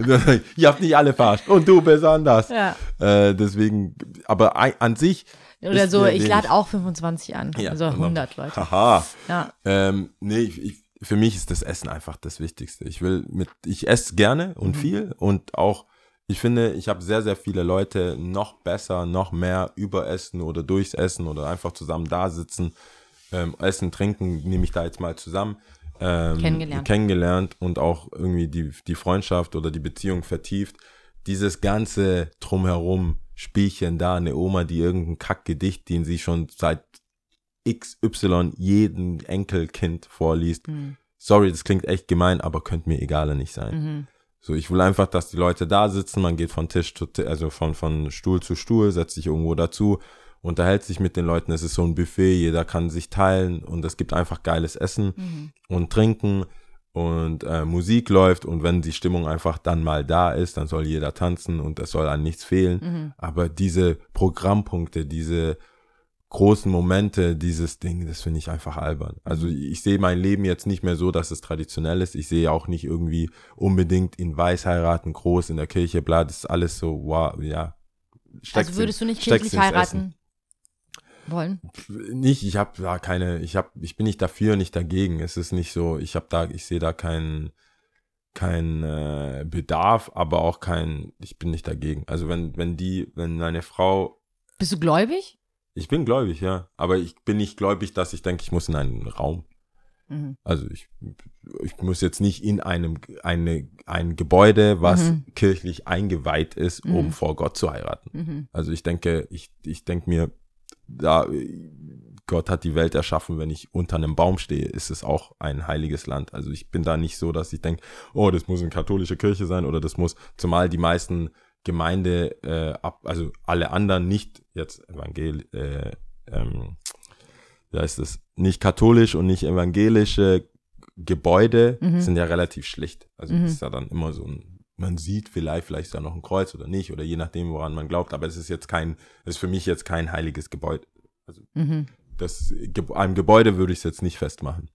[0.56, 1.48] ihr habt nicht alle verarscht.
[1.48, 2.48] Und du besonders.
[2.48, 2.74] ja.
[2.98, 3.94] Äh, deswegen,
[4.26, 5.24] aber an sich.
[5.62, 7.50] Oder so, ich lade auch 25 an.
[7.58, 8.04] Ja, also genau.
[8.04, 8.56] 100 Leute.
[8.56, 9.04] Haha.
[9.28, 9.52] Ja.
[9.64, 12.84] Ähm, nee, ich, ich, für mich ist das Essen einfach das Wichtigste.
[12.84, 14.80] Ich will mit, ich esse gerne und Mhm.
[14.80, 15.86] viel und auch,
[16.26, 20.62] ich finde, ich habe sehr, sehr viele Leute noch besser, noch mehr über Essen oder
[20.62, 22.74] durchs Essen oder einfach zusammen da sitzen.
[23.32, 25.56] Ähm, Essen, Trinken nehme ich da jetzt mal zusammen.
[26.00, 26.86] Ähm, Kennengelernt.
[26.86, 30.76] Kennengelernt und auch irgendwie die, die Freundschaft oder die Beziehung vertieft.
[31.26, 36.84] Dieses ganze Drumherum, Spielchen da, eine Oma, die irgendein Kackgedicht, den sie schon seit
[37.68, 40.68] XY jedem Enkelkind vorliest.
[40.68, 40.96] Mhm.
[41.18, 43.74] Sorry, das klingt echt gemein, aber könnte mir egaler nicht sein.
[43.84, 44.06] Mhm.
[44.40, 47.26] So, ich will einfach, dass die Leute da sitzen, man geht von Tisch zu Tisch,
[47.26, 49.98] also von, von Stuhl zu Stuhl, setzt sich irgendwo dazu,
[50.40, 51.52] unterhält sich mit den Leuten.
[51.52, 55.12] Es ist so ein Buffet, jeder kann sich teilen und es gibt einfach geiles Essen
[55.14, 55.52] Mhm.
[55.68, 56.46] und Trinken
[56.92, 60.86] und äh, Musik läuft und wenn die Stimmung einfach dann mal da ist, dann soll
[60.86, 62.80] jeder tanzen und es soll an nichts fehlen.
[62.82, 63.12] Mhm.
[63.18, 65.58] Aber diese Programmpunkte, diese
[66.30, 69.16] großen Momente, dieses Ding, das finde ich einfach albern.
[69.24, 72.14] Also ich sehe mein Leben jetzt nicht mehr so, dass es traditionell ist.
[72.14, 76.38] Ich sehe auch nicht irgendwie unbedingt in Weiß heiraten, groß in der Kirche, bla, das
[76.38, 77.76] ist alles so, wow, ja.
[78.42, 80.14] Steck's Also würdest du nicht kirchlich heiraten
[81.26, 81.60] wollen?
[81.88, 85.20] in- Nicht, ich habe da keine, ich habe, ich bin nicht dafür, nicht dagegen.
[85.20, 87.50] Es ist nicht so, ich habe da, ich sehe da keinen
[88.34, 92.04] kein äh, Bedarf, aber auch kein, ich bin nicht dagegen.
[92.06, 94.20] Also wenn, wenn die, wenn eine Frau
[94.58, 95.39] Bist du gläubig?
[95.74, 96.68] Ich bin gläubig, ja.
[96.76, 99.44] Aber ich bin nicht gläubig, dass ich denke, ich muss in einen Raum.
[100.08, 100.36] Mhm.
[100.42, 100.88] Also ich,
[101.62, 105.24] ich muss jetzt nicht in einem eine ein Gebäude, was Mhm.
[105.34, 107.12] kirchlich eingeweiht ist, um Mhm.
[107.12, 108.10] vor Gott zu heiraten.
[108.12, 108.48] Mhm.
[108.52, 110.30] Also ich denke, ich, ich denke mir,
[110.88, 111.26] da
[112.26, 115.66] Gott hat die Welt erschaffen, wenn ich unter einem Baum stehe, ist es auch ein
[115.66, 116.32] heiliges Land.
[116.34, 117.82] Also ich bin da nicht so, dass ich denke,
[118.14, 121.30] oh, das muss eine katholische Kirche sein oder das muss, zumal die meisten
[121.64, 125.90] Gemeinde, äh, ab, also alle anderen nicht jetzt evangel, äh,
[126.26, 126.76] ähm,
[127.70, 130.48] wie heißt es, nicht katholisch und nicht evangelische
[130.96, 132.00] Gebäude Mhm.
[132.00, 133.08] sind ja relativ schlicht.
[133.16, 133.44] Also Mhm.
[133.44, 136.22] es ist ja dann immer so ein, man sieht vielleicht, vielleicht ist da noch ein
[136.22, 139.34] Kreuz oder nicht, oder je nachdem, woran man glaubt, aber es ist jetzt kein, es
[139.34, 140.86] ist für mich jetzt kein heiliges Gebäude.
[141.54, 141.86] Mhm.
[142.16, 142.52] Das,
[142.94, 144.70] einem Gebäude würde ich es jetzt nicht festmachen.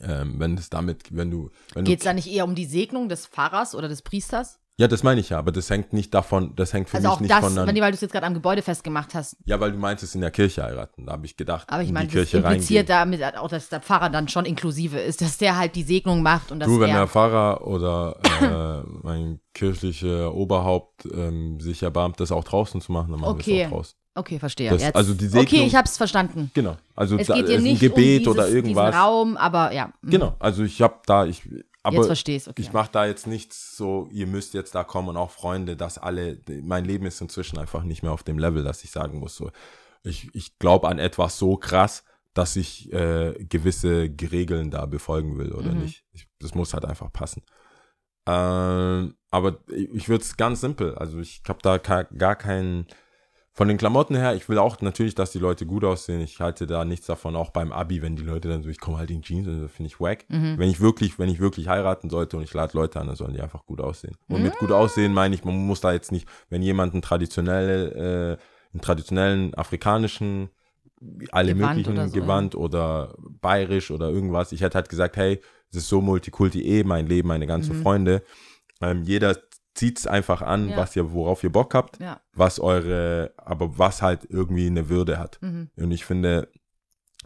[0.00, 3.10] Ähm, wenn es damit, wenn du, wenn Geht es da nicht eher um die Segnung
[3.10, 4.58] des Pfarrers oder des Priesters?
[4.78, 7.16] Ja, das meine ich ja, aber das hängt nicht davon, das hängt für Also mich
[7.16, 9.36] auch nicht das, von, die, weil du es jetzt gerade am Gebäude festgemacht hast.
[9.44, 11.88] ja, weil du meinst, es in der Kirche heiraten, da habe ich gedacht, Aber ich
[11.88, 13.20] in meine, die das Kirche impliziert reingehen.
[13.20, 16.50] damit auch, dass der Pfarrer dann schon inklusive ist, dass der halt die Segnung macht
[16.50, 17.06] und dass Du, wenn der er.
[17.08, 23.20] Pfarrer oder äh, mein kirchlicher Oberhaupt ähm, sich erbarmt, das auch draußen zu machen, dann
[23.20, 23.60] machen wir Okay.
[23.62, 23.94] es auch draußen.
[24.14, 24.70] Okay, verstehe.
[24.70, 24.96] Das- Jetzt.
[24.96, 26.50] also die Segnung- okay, ich habe es verstanden.
[26.52, 26.76] Genau.
[26.94, 28.94] Also Es da- geht dir ist nicht ein Gebet um dieses, oder irgendwas.
[28.94, 29.90] Raum, aber ja.
[30.02, 30.10] mhm.
[30.10, 30.36] Genau.
[30.38, 31.42] Also ich habe da, ich,
[31.82, 32.62] aber Jetzt verstehst okay.
[32.62, 35.98] ich mache da jetzt nichts so, ihr müsst jetzt da kommen und auch Freunde, dass
[35.98, 39.34] alle, mein Leben ist inzwischen einfach nicht mehr auf dem Level, dass ich sagen muss,
[39.36, 39.50] so,
[40.04, 45.52] ich, ich glaube an etwas so krass, dass ich äh, gewisse Regeln da befolgen will
[45.52, 45.80] oder Mhm.
[45.82, 46.04] nicht.
[46.12, 47.42] Ich, das muss halt einfach passen.
[48.26, 52.86] Ähm, aber ich, ich würde es ganz simpel, also ich habe da gar keinen,
[53.54, 56.22] von den Klamotten her, ich will auch natürlich, dass die Leute gut aussehen.
[56.22, 58.96] Ich halte da nichts davon, auch beim Abi, wenn die Leute dann so, ich komme
[58.96, 60.24] halt in Jeans, und das finde ich wack.
[60.30, 60.54] Mhm.
[60.56, 63.34] Wenn ich wirklich, wenn ich wirklich heiraten sollte und ich lade Leute an, dann sollen
[63.34, 64.16] die einfach gut aussehen.
[64.28, 68.38] Und mit gut aussehen meine ich, man muss da jetzt nicht, wenn jemand einen traditionelle,
[68.38, 70.48] äh, einen traditionellen afrikanischen,
[71.30, 74.52] alle Gewand möglichen oder so, Gewand oder bayerisch oder irgendwas.
[74.52, 77.82] Ich hätte halt gesagt, hey, es ist so Multikulti eh mein Leben, meine ganzen Mhm.
[77.82, 78.22] Freunde.
[78.80, 79.36] Ähm, jeder
[79.74, 80.76] zieht's einfach an, Ja.
[80.76, 82.20] was ihr, worauf ihr Bock habt Ja.
[82.32, 85.38] was eure, aber was halt irgendwie eine Würde hat.
[85.40, 85.70] Mhm.
[85.76, 86.48] Und ich finde,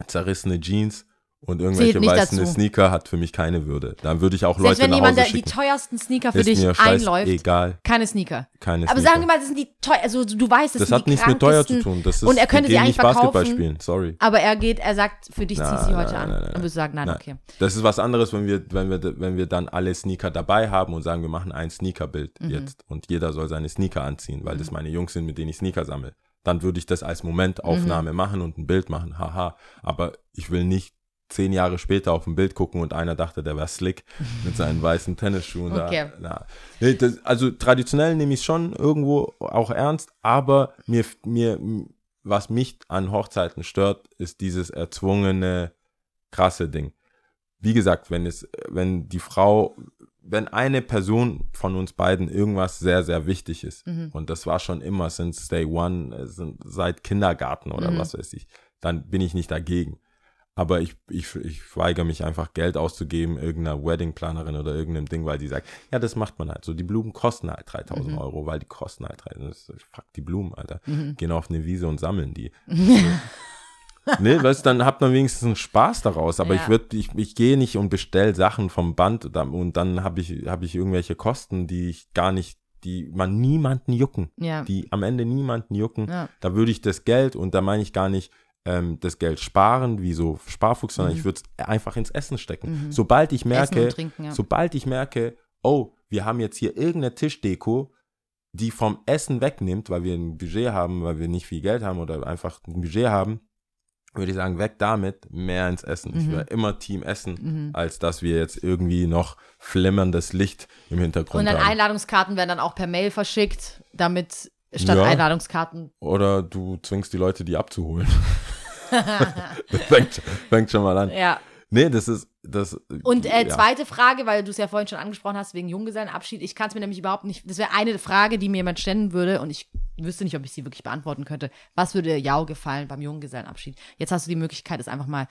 [0.07, 1.05] zerrissene Jeans
[1.41, 2.51] und irgendwelche weißen dazu.
[2.51, 3.95] Sneaker hat für mich keine Würde.
[4.01, 5.49] Dann würde ich auch Selbst Leute wenn nach jemand Hause der, die schicken.
[5.51, 8.47] teuersten Sneaker für ist dich mir einläuft, egal, keine Sneaker.
[8.59, 9.09] keine Aber Sneaker.
[9.13, 11.39] sagen wir mal, das sind die teuer, also du weißt, das, das hat nichts mit
[11.39, 12.01] teuer zu tun.
[12.03, 13.53] Das ist, Und er könnte sie eigentlich nicht Basketball verkaufen.
[13.55, 14.15] spielen, sorry.
[14.19, 16.29] Aber er geht, er sagt, für dich Nein, zieht sie heute nein, an.
[16.29, 17.35] nein, nein, Dann wirst du sagen, nein, okay.
[17.59, 20.93] Das ist was anderes, wenn wir, wenn wir, wenn wir dann alle Sneaker dabei haben
[20.93, 22.49] und sagen, wir machen ein Sneakerbild Mhm.
[22.49, 25.57] jetzt und jeder soll seine Sneaker anziehen, weil das meine Jungs sind, mit denen ich
[25.57, 26.13] Sneaker sammle.
[26.43, 28.15] Dann würde ich das als Momentaufnahme Mhm.
[28.15, 29.55] machen und ein Bild machen, haha.
[29.83, 30.93] Aber ich will nicht
[31.29, 34.03] zehn Jahre später auf ein Bild gucken und einer dachte, der wäre slick
[34.43, 36.09] mit seinen weißen Tennisschuhen Okay.
[36.21, 36.45] da.
[36.79, 41.59] Nee, das, also traditionell nehme ich schon irgendwo auch ernst, aber mir, mir,
[42.23, 45.71] was mich an Hochzeiten stört, ist dieses erzwungene,
[46.31, 46.93] krasse Ding.
[47.59, 49.75] Wie gesagt, wenn es, wenn die Frau,
[50.21, 54.09] wenn eine Person von uns beiden irgendwas sehr, sehr wichtig ist, Mhm.
[54.13, 56.27] und das war schon immer since day one, äh,
[56.65, 57.97] seit Kindergarten oder Mhm.
[57.97, 58.47] was weiß ich,
[58.79, 59.99] dann bin ich nicht dagegen.
[60.57, 65.37] Aber ich, ich, ich weigere mich einfach, Geld auszugeben, irgendeiner Weddingplanerin oder irgendeinem Ding, weil
[65.37, 66.65] die sagt, ja, das macht man halt.
[66.65, 68.17] So, die Blumen kosten halt 3000 Mhm.
[68.17, 69.51] Euro, weil die kosten halt 3000.
[69.51, 70.81] Das ist- Fuck die Blumen, Alter.
[70.87, 71.15] Mhm.
[71.15, 72.51] Gehen auf eine Wiese und sammeln die.
[74.19, 76.39] ne, weißt du, dann hat man wenigstens einen Spaß daraus.
[76.39, 76.61] Aber Ja.
[76.61, 80.03] ich würde, ich, ich gehe nicht und bestell Sachen vom Band und dann- und dann
[80.03, 84.63] habe ich, habe ich irgendwelche Kosten, die ich gar nicht, die man niemanden jucken Ja.
[84.63, 86.07] die am Ende niemanden jucken.
[86.09, 86.29] Ja.
[86.39, 88.31] Da würde ich das Geld, und da meine ich gar nicht
[88.65, 91.19] ähm, das Geld sparen, wie so Sparfuchs, sondern Mhm.
[91.19, 92.87] ich würde es einfach ins Essen stecken.
[92.87, 92.91] Mhm.
[92.91, 94.31] Sobald ich merke, trinken, ja.
[94.31, 97.93] sobald ich merke, oh, wir haben jetzt hier irgendeine Tischdeko,
[98.53, 101.99] die vom Essen wegnimmt, weil wir ein Budget haben, weil wir nicht viel Geld haben
[101.99, 103.41] oder einfach ein Budget haben,
[104.13, 106.15] würde ich sagen, weg damit, mehr ins Essen.
[106.17, 106.31] Ich Mhm.
[106.31, 107.69] wäre immer Team Essen, Mhm.
[107.73, 111.69] als dass wir jetzt irgendwie noch flimmerndes Licht im Hintergrund Und dann haben.
[111.69, 115.03] Einladungskarten werden dann auch per Mail verschickt, damit statt Ja.
[115.03, 115.91] Einladungskarten.
[115.99, 118.07] Oder du zwingst die Leute, die abzuholen.
[118.91, 121.11] das fängt, fängt schon mal an.
[121.11, 121.39] Ja.
[121.69, 122.79] Nee, das ist das.
[123.03, 123.49] Und äh, ja.
[123.49, 126.41] zweite Frage, weil du es ja vorhin schon angesprochen hast, wegen Junggesellenabschied.
[126.41, 127.49] Ich kann es mir nämlich überhaupt nicht.
[127.49, 130.51] Das wäre eine Frage, die mir jemand stellen würde und ich wüsste nicht, ob ich
[130.53, 131.51] sie wirklich beantworten könnte.
[131.75, 133.77] Was würde Jau gefallen beim Junggesellenabschied?
[133.97, 135.27] Jetzt hast du die Möglichkeit, es einfach mal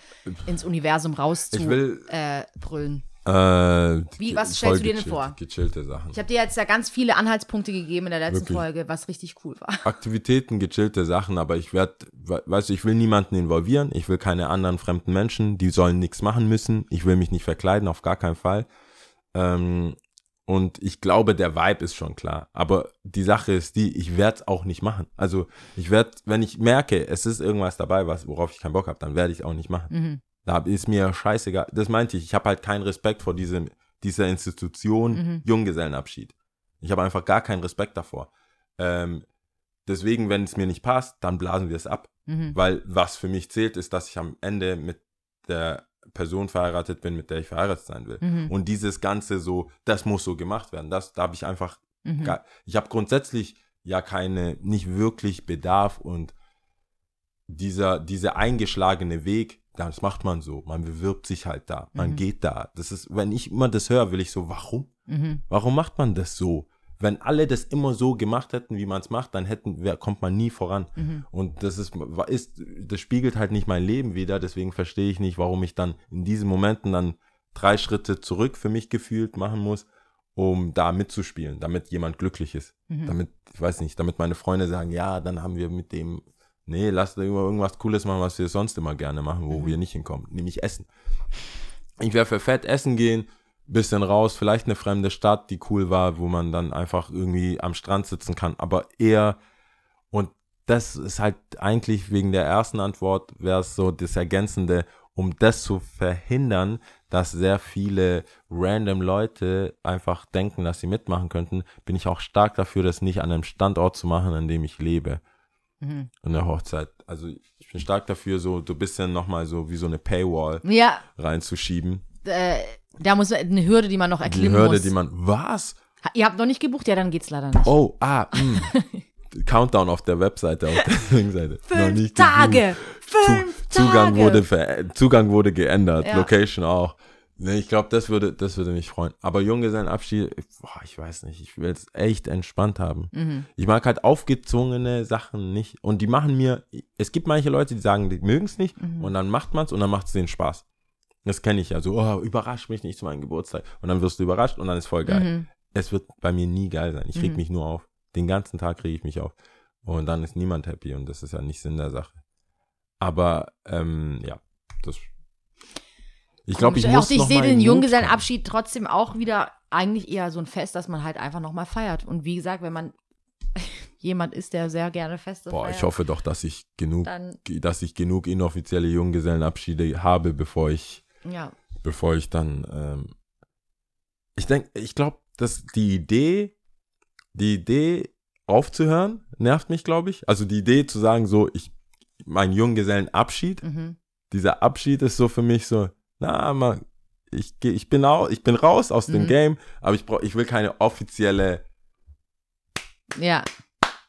[0.46, 2.06] ins Universum rauszubrüllen.
[2.08, 3.02] Äh, brüllen.
[3.26, 5.34] Äh, Wie, was stellst du dir denn vor?
[5.36, 6.12] Gechillte Sachen.
[6.12, 8.56] ich habe dir jetzt ja ganz viele Anhaltspunkte gegeben in der letzten Wirklich?
[8.56, 9.74] Folge, was richtig cool war.
[9.84, 14.48] Aktivitäten, gechillte Sachen, aber ich werde, weißt du, ich will niemanden involvieren, ich will keine
[14.48, 18.16] anderen fremden Menschen, die sollen nichts machen müssen, ich will mich nicht verkleiden, auf gar
[18.16, 18.66] keinen Fall.
[19.34, 19.96] Ähm,
[20.48, 22.48] und ich glaube, der Vibe ist schon klar.
[22.52, 25.08] Aber die Sache ist die, ich werde es auch nicht machen.
[25.16, 28.86] Also ich werde, wenn ich merke, es ist irgendwas dabei, was, worauf ich keinen Bock
[28.86, 29.88] habe, dann werde ich es auch nicht machen.
[29.90, 30.22] Mhm.
[30.46, 31.66] Da ist mir scheißegal.
[31.72, 32.24] Das meinte ich.
[32.24, 33.68] Ich habe halt keinen Respekt vor diesem,
[34.02, 35.42] dieser Institution Mhm.
[35.44, 36.34] Junggesellenabschied.
[36.80, 38.32] Ich habe einfach gar keinen Respekt davor.
[38.78, 39.24] Ähm,
[39.88, 42.08] deswegen, wenn es mir nicht passt, dann blasen wir es ab.
[42.26, 42.52] Mhm.
[42.54, 45.00] Weil was für mich zählt, ist, dass ich am Ende mit
[45.48, 48.18] der Person verheiratet bin, mit der ich verheiratet sein will.
[48.20, 48.50] Mhm.
[48.50, 50.90] Und dieses Ganze so, das muss so gemacht werden.
[50.90, 52.22] Das, da habe ich einfach, Mhm.
[52.22, 56.34] gar, ich habe grundsätzlich ja keine, nicht wirklich Bedarf und
[57.48, 60.62] dieser, dieser eingeschlagene Weg, das macht man so.
[60.66, 61.88] Man bewirbt sich halt da.
[61.92, 62.16] Man Mhm.
[62.16, 62.70] geht da.
[62.74, 64.88] Das ist, wenn ich immer das höre, will ich so, warum?
[65.06, 65.42] Mhm.
[65.48, 66.68] Warum macht man das so?
[66.98, 70.22] Wenn alle das immer so gemacht hätten, wie man es macht, dann hätten, wer, kommt
[70.22, 70.86] man nie voran.
[70.96, 71.26] Mhm.
[71.30, 71.92] Und das ist,
[72.28, 74.38] ist, das spiegelt halt nicht mein Leben wieder.
[74.40, 77.14] Deswegen verstehe ich nicht, warum ich dann in diesen Momenten dann
[77.52, 79.86] drei Schritte zurück für mich gefühlt machen muss,
[80.34, 82.74] um da mitzuspielen, damit jemand glücklich ist.
[82.88, 83.06] Mhm.
[83.06, 86.22] Damit, ich weiß nicht, damit meine Freunde sagen, ja, dann haben wir mit dem,
[86.66, 89.66] nee, lass da immer irgendwas Cooles machen, was wir sonst immer gerne machen, wo Mhm.
[89.66, 90.86] wir nicht hinkommen, nämlich Essen.
[92.00, 93.28] Ich wäre für fett essen gehen,
[93.66, 97.74] bisschen raus, vielleicht eine fremde Stadt, die cool war, wo man dann einfach irgendwie am
[97.74, 99.38] Strand sitzen kann, aber eher,
[100.10, 100.30] und
[100.66, 105.62] das ist halt eigentlich wegen der ersten Antwort, wäre es so das Ergänzende, um das
[105.62, 112.06] zu verhindern, dass sehr viele random Leute einfach denken, dass sie mitmachen könnten, bin ich
[112.06, 115.20] auch stark dafür, das nicht an einem Standort zu machen, an dem ich lebe,
[115.80, 116.10] Mhm.
[116.24, 116.88] in der Hochzeit.
[117.06, 120.60] Also ich bin stark dafür, so so ein bisschen nochmal so wie so eine Paywall
[120.64, 122.00] Ja, reinzuschieben.
[122.24, 122.56] äh,
[122.98, 124.82] da muss eine Hürde, die man noch erklimmen Hürde, muss.
[124.82, 125.74] die man, was?
[126.04, 126.88] Ha- Ihr habt noch nicht gebucht?
[126.88, 127.66] Ja, dann geht's leider nicht.
[127.66, 128.60] Oh, ah, mh.
[129.44, 131.58] Countdown auf der Webseite, auf der Linkseite.
[131.62, 132.74] Fünf Tage!
[133.06, 134.16] Zu, Fünf Zugang Tage!
[134.16, 136.16] wurde Zugang wurde geändert, Ja.
[136.16, 136.96] Location auch.
[137.38, 139.12] Nee, ich glaube, das würde, das würde mich freuen.
[139.20, 143.08] Aber Junggesellenabschied, boah, ich weiß nicht, ich will es echt entspannt haben.
[143.12, 143.44] Mhm.
[143.56, 145.82] Ich mag halt aufgezwungene Sachen nicht.
[145.82, 146.64] Und die machen mir,
[146.96, 148.80] es gibt manche Leute, die sagen, die mögen es nicht.
[148.80, 149.04] Mhm.
[149.04, 150.64] Und dann macht man es und dann macht es denen Spaß.
[151.24, 151.80] Das kenne ich ja.
[151.82, 153.64] So, oh, überrasch mich nicht zu meinem Geburtstag.
[153.82, 155.20] Und dann wirst du überrascht und dann ist voll geil.
[155.20, 155.48] Mhm.
[155.74, 157.04] Es wird bei mir nie geil sein.
[157.08, 157.36] Ich reg Mhm.
[157.36, 157.86] mich nur auf.
[158.14, 159.34] Den ganzen Tag reg ich mich auf.
[159.84, 162.14] Und dann ist niemand happy und das ist ja nicht Sinn der Sache.
[162.98, 164.40] Aber, ähm, ja,
[164.82, 164.96] das.
[166.46, 170.38] Ich glaube, ich muss auch ich sehe den Junggesellenabschied trotzdem auch wieder eigentlich eher so
[170.38, 172.04] ein Fest, dass man halt einfach nochmal feiert.
[172.06, 172.92] Und wie gesagt, wenn man
[173.98, 175.50] jemand ist, der sehr gerne Feste.
[175.50, 180.32] Boah, feiert, ich hoffe doch, dass ich genug, dann, dass ich genug inoffizielle Junggesellenabschiede habe,
[180.32, 181.50] bevor ich, ja.
[181.82, 183.06] bevor ich dann, ähm,
[184.36, 186.56] ich denke, ich glaube, dass die Idee,
[187.32, 188.14] die Idee
[188.46, 190.28] aufzuhören, nervt mich, glaube ich.
[190.28, 191.72] Also die Idee zu sagen, so, ich,
[192.24, 193.96] mein Junggesellenabschied, Mhm.
[194.32, 195.88] dieser Abschied ist so für mich so,
[196.18, 196.80] na, mal,
[197.30, 199.26] ich, geh- ich, bin, au, ich bin raus aus dem Mhm.
[199.26, 201.64] Game, aber ich, brauch, ich will keine offizielle,
[203.18, 203.44] Ja,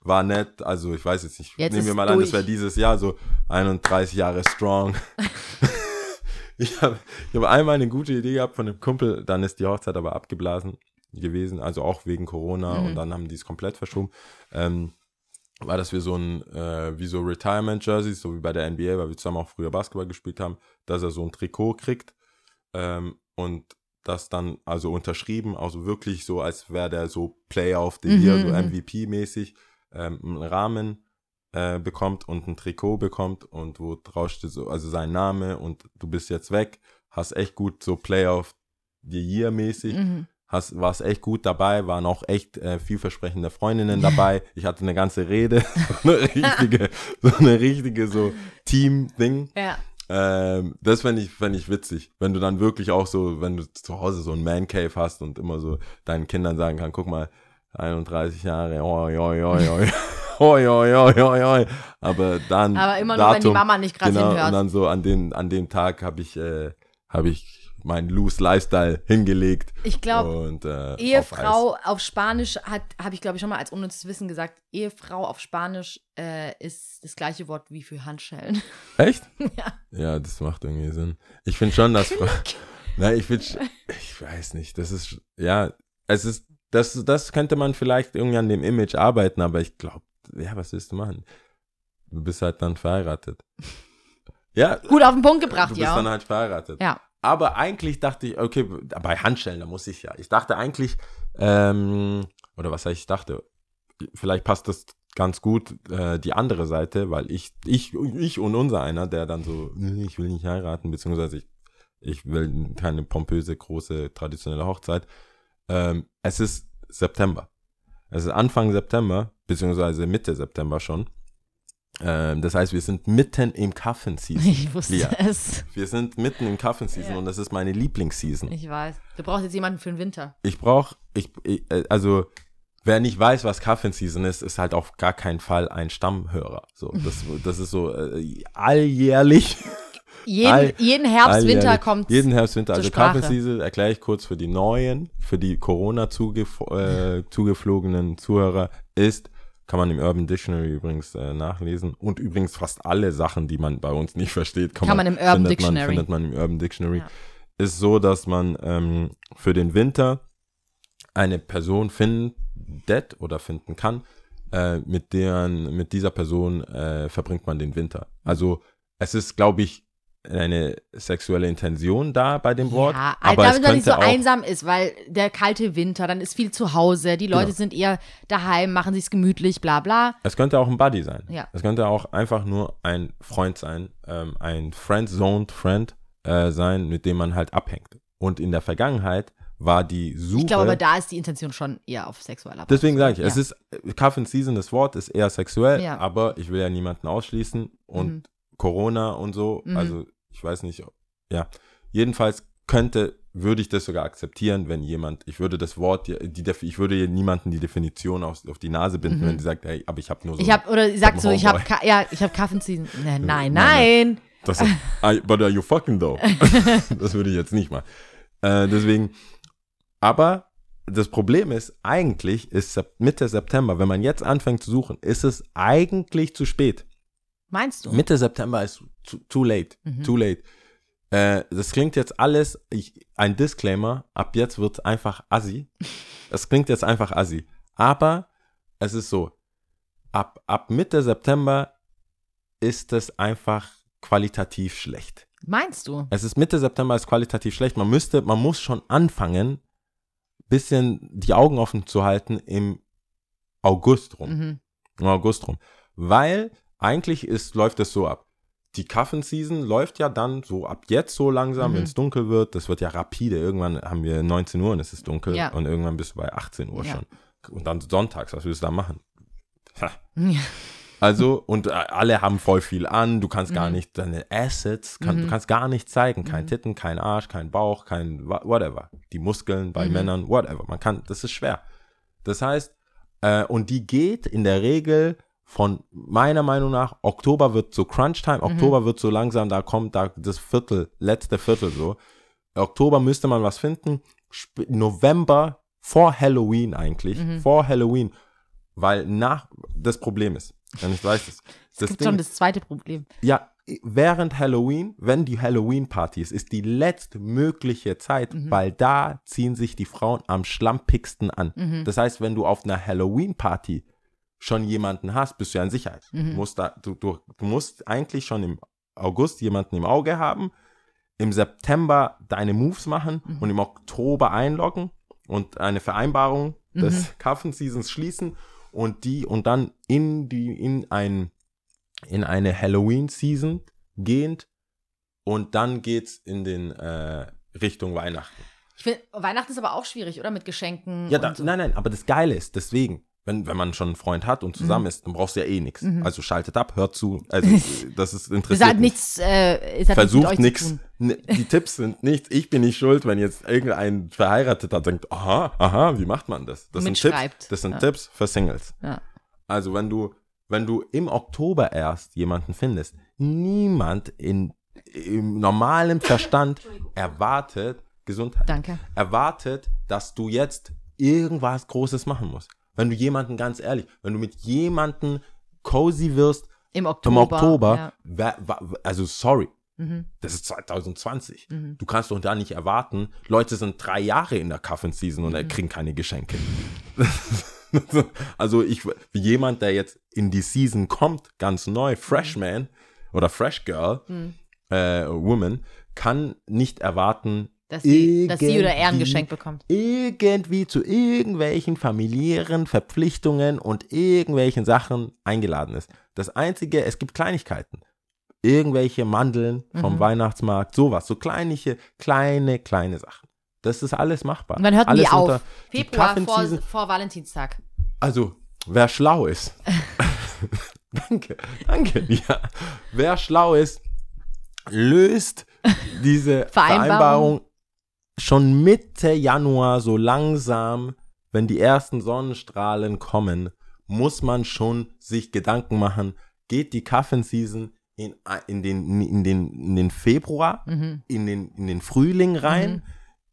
[0.02, 2.34] war nett, also ich weiß jetzt nicht, Jetzt nehmen wir mal an, das durch.
[2.34, 3.18] wäre dieses Jahr so
[3.50, 4.96] 31 Jahre strong.
[6.58, 6.98] ich habe
[7.34, 10.78] hab einmal eine gute Idee gehabt von einem Kumpel, dann ist die Hochzeit aber abgeblasen
[11.14, 12.86] gewesen, also auch wegen Corona Mhm.
[12.88, 14.12] und dann haben die es komplett verschoben.
[14.52, 14.94] Ähm,
[15.60, 19.10] war, dass wir so ein, äh, wie so Retirement-Jerseys, so wie bei der NBA, weil
[19.10, 22.14] wir zusammen auch früher Basketball gespielt haben, dass er so ein Trikot kriegt
[22.74, 28.00] ähm, und das dann also unterschrieben, also wirklich so, als wäre der so Player of
[28.02, 28.56] the Mhm, Year, so mhm.
[28.56, 29.54] MVP-mäßig,
[29.92, 31.04] ähm, einen Rahmen
[31.52, 35.90] äh, bekommt und ein Trikot bekommt und wo drauf steht so, also sein Name und
[35.96, 36.80] du bist jetzt weg,
[37.10, 38.56] hast echt gut so Player of
[39.02, 40.28] the Year mäßig mhm.
[40.48, 44.42] Hast, warst echt gut dabei, waren auch echt äh, vielversprechende Freundinnen dabei.
[44.56, 45.64] Ich hatte eine ganze Rede,
[46.04, 46.90] so eine richtige,
[47.22, 48.34] so eine richtige so
[48.66, 49.50] Team-Ding.
[49.56, 49.78] ja.
[50.10, 53.66] Ähm, das fände ich, fänd ich witzig, wenn du dann wirklich auch so, wenn du
[53.74, 57.30] zu Hause so ein Man-Cave hast und immer so deinen Kindern sagen kann, guck mal,
[57.74, 59.92] 31 Jahre, oi, oi, oi, oi.
[60.40, 61.66] Oi, oi, oi, oi, oi.
[62.00, 62.78] Aber dann.
[62.78, 64.54] Aber immer nur, wenn die Datum, Mama nicht gerade genau, und hinhört.
[64.54, 66.74] dann so an dem, an dem Tag habe ich, äh,
[67.10, 69.74] habe ich meinen Loose Lifestyle hingelegt.
[69.84, 71.86] Ich glaube, äh, auf Ehefrau Eis.
[71.86, 75.40] auf, Spanisch hat, habe ich glaube ich schon mal als unnützes Wissen gesagt, Ehefrau auf
[75.40, 78.62] Spanisch äh, ist das gleiche Wort wie für Handschellen.
[78.98, 79.24] Echt?
[79.58, 79.74] ja.
[79.92, 81.18] Ja, das macht irgendwie Sinn.
[81.46, 82.14] Ich finde schon, dass.
[82.98, 83.46] Nein, ich finde.
[83.88, 84.78] Ich weiß nicht.
[84.78, 85.20] Das ist.
[85.38, 85.74] Ja,
[86.08, 86.46] es ist.
[86.72, 90.04] Das, das könnte man vielleicht irgendwie an dem Image arbeiten, aber ich glaube,
[90.36, 91.24] ja, was willst du machen?
[92.12, 93.42] Du bist halt dann verheiratet.
[94.54, 95.96] Ja, Gut auf den Punkt gebracht, du bist ja.
[95.96, 96.82] dann halt verheiratet.
[96.82, 97.00] ja.
[97.22, 100.14] Aber eigentlich dachte ich, okay, bei Handschellen, da muss ich ja.
[100.18, 100.98] Ich dachte eigentlich,
[101.38, 103.44] ähm, oder was ich dachte,
[104.14, 108.82] vielleicht passt das ganz gut äh, die andere Seite, weil ich, ich, ich und unser
[108.82, 111.48] einer, der dann so, "Nee, ich will nicht heiraten, beziehungsweise ich,
[112.00, 115.08] ich will keine pompöse, große, traditionelle Hochzeit.
[115.68, 117.50] Ähm, es ist September.
[118.10, 121.10] Es ist Anfang September, beziehungsweise Mitte September schon.
[122.00, 124.46] Ähm, das heißt, wir sind mitten im Kaffen-Season.
[124.52, 125.10] Ich wusste Lia.
[125.18, 125.66] es.
[125.74, 127.18] Wir sind mitten im Kaffen-Season Ja.
[127.18, 128.52] und das ist meine Lieblingsseason.
[128.52, 128.96] Ich weiß.
[129.18, 130.36] Du brauchst jetzt jemanden für den Winter.
[130.44, 132.26] Ich brauche, ich, ich, äh, also
[132.84, 136.68] wer nicht weiß, was Kaffen-Season ist, ist halt auf gar keinen Fall ein Stammhörer.
[136.76, 139.58] So, das, das ist so äh, alljährlich.
[140.26, 141.56] Jeden, All- jeden Herbst, alljährlich.
[141.64, 142.12] Winter kommt.
[142.12, 142.74] Jeden Herbst, Winter.
[142.76, 143.22] Also Sprache.
[143.22, 149.30] Kaffen-Season erkläre ich kurz für die neuen, für die Corona zugef äh, zugeflogenen Zuhörer ist,
[149.68, 153.80] kann man im Urban Dictionary übrigens äh, nachlesen und übrigens fast alle Sachen, die man
[153.80, 155.80] bei uns nicht versteht, kann, Kann man im Urban findet Dictionary.
[155.80, 156.98] Man, findet man im Urban Dictionary.
[157.00, 157.08] Ja.
[157.58, 160.22] Ist so, dass man ähm, für den Winter
[161.14, 164.04] eine Person findet oder finden kann,
[164.52, 168.08] äh, mit deren, mit dieser Person äh, verbringt man den Winter.
[168.24, 168.62] Also
[169.00, 169.87] es ist, glaube ich,
[170.30, 172.96] eine sexuelle Intention da bei dem Wort.
[172.96, 176.36] Ja, aber damit es man nicht so einsam ist, weil der kalte Winter, dann ist
[176.36, 177.56] viel zu Hause, die Leute Genau.
[177.58, 180.16] sind eher daheim, machen sich's gemütlich, bla bla.
[180.24, 181.24] es könnte auch ein Buddy sein.
[181.30, 181.48] Ja.
[181.54, 187.06] Es könnte auch einfach nur ein Freund sein, ähm, ein friend-zoned Friend äh, sein, mit
[187.06, 187.98] dem man halt abhängt.
[188.18, 190.42] Und in der Vergangenheit war die Suche.
[190.42, 192.68] Ich glaube aber, da ist die Intention schon eher auf sexueller Basis.
[192.82, 193.42] Deswegen sage ich, es Ja.
[193.42, 195.98] ist Cuff and Season, das Wort ist eher sexuell, Ja.
[195.98, 198.24] aber ich will ja niemanden ausschließen und Mhm.
[198.58, 199.78] Corona und so, Mhm.
[199.78, 200.06] also
[200.38, 200.84] ich weiß nicht,
[201.32, 201.50] ja.
[201.92, 206.80] Jedenfalls könnte, würde ich das sogar akzeptieren, wenn jemand, ich würde das Wort, die, ich
[206.80, 210.10] würde niemanden die Definition auf, auf die Nase binden, wenn die sagt, hey, aber ich
[210.12, 210.42] habe nur so.
[210.42, 210.48] Mhm.
[210.48, 212.88] Ich habe oder sie sagt so, ich habe ja, ich habe Kaffeeziehen.
[213.04, 214.18] Nein, nein, Nein.
[214.44, 214.70] Das ist,
[215.04, 216.20] I, but are you fucking though?
[217.00, 217.84] das würde ich jetzt nicht mal.
[218.42, 219.10] Äh, deswegen,
[220.00, 220.52] aber
[220.86, 225.44] das Problem ist, eigentlich ist Mitte September, wenn man jetzt anfängt zu suchen, ist es
[225.54, 226.86] eigentlich zu spät.
[227.50, 227.92] Meinst du?
[227.92, 229.78] Mitte September ist too, too late.
[229.84, 230.04] Mhm.
[230.04, 230.44] Too late.
[231.10, 235.70] Äh, das klingt jetzt alles, ich, ein Disclaimer, ab jetzt wird einfach assi.
[236.30, 237.48] Das klingt jetzt einfach assi.
[237.76, 238.28] Aber
[238.80, 239.32] es ist so,
[240.12, 241.74] ab, ab Mitte September
[242.60, 243.72] ist es einfach
[244.02, 245.30] qualitativ schlecht.
[245.46, 246.06] Meinst du?
[246.10, 247.78] Es ist Mitte September ist qualitativ schlecht.
[247.78, 249.62] Man müsste, man muss schon anfangen,
[250.50, 252.82] bisschen die Augen offen zu halten im
[253.62, 254.60] August rum Mhm.
[255.00, 255.58] im August rum.
[255.96, 258.26] Weil eigentlich ist, läuft es so ab.
[258.76, 261.76] Die Kaffen-Season läuft ja dann so ab jetzt so langsam, Mhm.
[261.78, 262.54] wenn es dunkel wird.
[262.54, 263.38] Das wird ja rapide.
[263.38, 265.50] Irgendwann haben wir 19 Uhr und es ist dunkel Ja.
[265.54, 266.94] und irgendwann bist du bei 18 Uhr Ja.
[266.96, 267.06] schon.
[267.56, 269.00] Und dann sonntags, was willst du da machen?
[269.82, 269.90] Ha.
[270.16, 270.40] Ja.
[271.00, 273.22] Also, und äh, alle haben voll viel an.
[273.22, 273.76] Du kannst gar Mhm.
[273.76, 275.30] nicht deine Assets, kann, du Mhm.
[275.30, 276.24] kannst gar nichts zeigen.
[276.24, 276.48] Kein Mhm.
[276.48, 278.90] Titten, kein Arsch, kein Bauch, kein whatever.
[279.14, 279.94] Die Muskeln bei Mhm.
[279.94, 280.64] Männern, whatever.
[280.68, 281.62] Man kann, das ist schwer.
[282.24, 282.74] Das heißt,
[283.22, 285.18] äh, und die geht in der Regel
[285.50, 290.10] von meiner Meinung nach, Oktober wird so Crunch-Time, Oktober wird so langsam, da kommt da
[290.18, 291.96] das Viertel, letzte Viertel so.
[292.54, 294.02] Oktober müsste man was finden.
[294.30, 297.40] Sp November vor Halloween eigentlich, Mhm.
[297.40, 298.14] vor Halloween,
[298.76, 301.38] weil nach, das Problem ist, wenn ich weiß das,
[301.72, 303.06] Es das gibt Ding, schon das zweite Problem.
[303.22, 303.50] ja,
[303.84, 308.52] während Halloween, wenn die Halloween-Party ist, ist die letztmögliche Zeit, Mhm.
[308.52, 311.54] weil da ziehen sich die Frauen am schlampigsten an.
[311.56, 311.84] Mhm.
[311.86, 313.86] Das heißt, wenn du auf einer Halloween-Party
[314.40, 316.08] schon jemanden hast, bist du ja in Sicherheit.
[316.12, 316.32] Mhm.
[316.32, 318.60] Du, musst da, du, du, du musst eigentlich schon im
[318.96, 320.52] August jemanden im Auge haben,
[321.18, 323.38] im September deine Moves machen Mhm.
[323.40, 324.92] und im Oktober einloggen
[325.28, 326.82] und eine Vereinbarung Mhm.
[326.82, 328.38] des Kaffen-Seasons schließen
[328.72, 331.32] und die und dann in die in ein
[332.06, 333.62] in eine Halloween-Season
[333.96, 334.48] gehend
[335.24, 337.26] und dann geht's in den äh,
[337.60, 338.44] Richtung Weihnachten.
[338.78, 340.30] Ich finde, Weihnachten ist aber auch schwierig, oder?
[340.30, 341.10] Mit Geschenken.
[341.10, 341.44] Ja, da, so.
[341.44, 344.56] nein, nein, aber das Geile ist, deswegen, wenn, wenn man schon einen Freund hat und
[344.56, 345.82] zusammen ist, dann brauchst du ja eh nichts.
[345.84, 346.02] Mhm.
[346.04, 347.22] Also schaltet ab, hört zu.
[347.30, 347.48] Also,
[347.96, 348.94] das ist Es interessiert hat mich.
[348.94, 350.80] nichts, äh, Versucht nichts tun.
[351.00, 352.30] Die Tipps sind nichts.
[352.32, 356.72] Ich bin nicht schuld, wenn jetzt irgendein Verheirateter denkt, aha, aha, wie macht man das?
[356.72, 357.80] Das sind Tipps, das sind Ja.
[357.80, 358.74] Tipps für Singles.
[358.82, 359.02] Ja.
[359.46, 360.16] Also wenn du,
[360.48, 364.54] wenn du im Oktober erst jemanden findest, niemand in,
[364.94, 366.62] im normalen Verstand
[366.96, 368.80] erwartet, Gesundheit, Danke.
[368.96, 372.50] erwartet, dass du jetzt irgendwas Großes machen musst.
[372.78, 375.20] Wenn du jemanden, ganz ehrlich, wenn du mit jemanden
[375.64, 377.36] cozy wirst Im im Oktober.
[377.36, 378.38] Oktober, Ja.
[378.84, 380.06] also sorry, Mhm.
[380.22, 381.48] das ist 2020.
[381.50, 381.78] Mhm.
[381.78, 385.48] Du kannst doch da nicht erwarten, Leute sind drei Jahre in der Cuffin-Season und Mhm.
[385.50, 386.38] kriegen keine Geschenke.
[388.38, 392.70] also ich, wie jemand, der jetzt in die Season kommt, ganz neu, Freshman
[393.14, 394.34] oder Fresh Girl, Mhm.
[394.70, 395.64] äh, Woman,
[395.96, 399.64] kann nicht erwarten, Dass sie, dass sie oder er ein Geschenk bekommt.
[399.68, 405.90] irgendwie zu irgendwelchen familiären Verpflichtungen und irgendwelchen Sachen eingeladen ist.
[406.16, 407.82] Das Einzige, es gibt Kleinigkeiten.
[408.42, 410.00] Irgendwelche Mandeln vom Mhm.
[410.00, 411.08] Weihnachtsmarkt, sowas.
[411.08, 413.28] So kleinliche, kleine, kleine Sachen.
[413.64, 414.58] Das ist alles machbar.
[414.58, 415.24] Und dann hört alles die auf.
[415.24, 415.42] unter-
[415.74, 417.62] die Februar vor, vor Valentinstag.
[418.00, 419.54] Also, wer schlau ist,
[421.10, 421.36] Danke,
[421.68, 422.06] danke.
[422.08, 422.40] Ja.
[422.94, 423.82] Wer schlau ist,
[424.70, 425.46] löst
[426.04, 426.52] diese Vereinbarung.
[426.88, 427.42] Vereinbarung
[428.20, 430.96] schon Mitte Januar so langsam,
[431.32, 433.50] wenn die ersten Sonnenstrahlen kommen,
[433.88, 436.14] muss man schon sich Gedanken machen,
[436.48, 438.16] geht die Kaffenseason in,
[438.48, 441.04] in, den, in, den, in den Februar, Mhm.
[441.08, 442.84] in den, in den Frühling rein,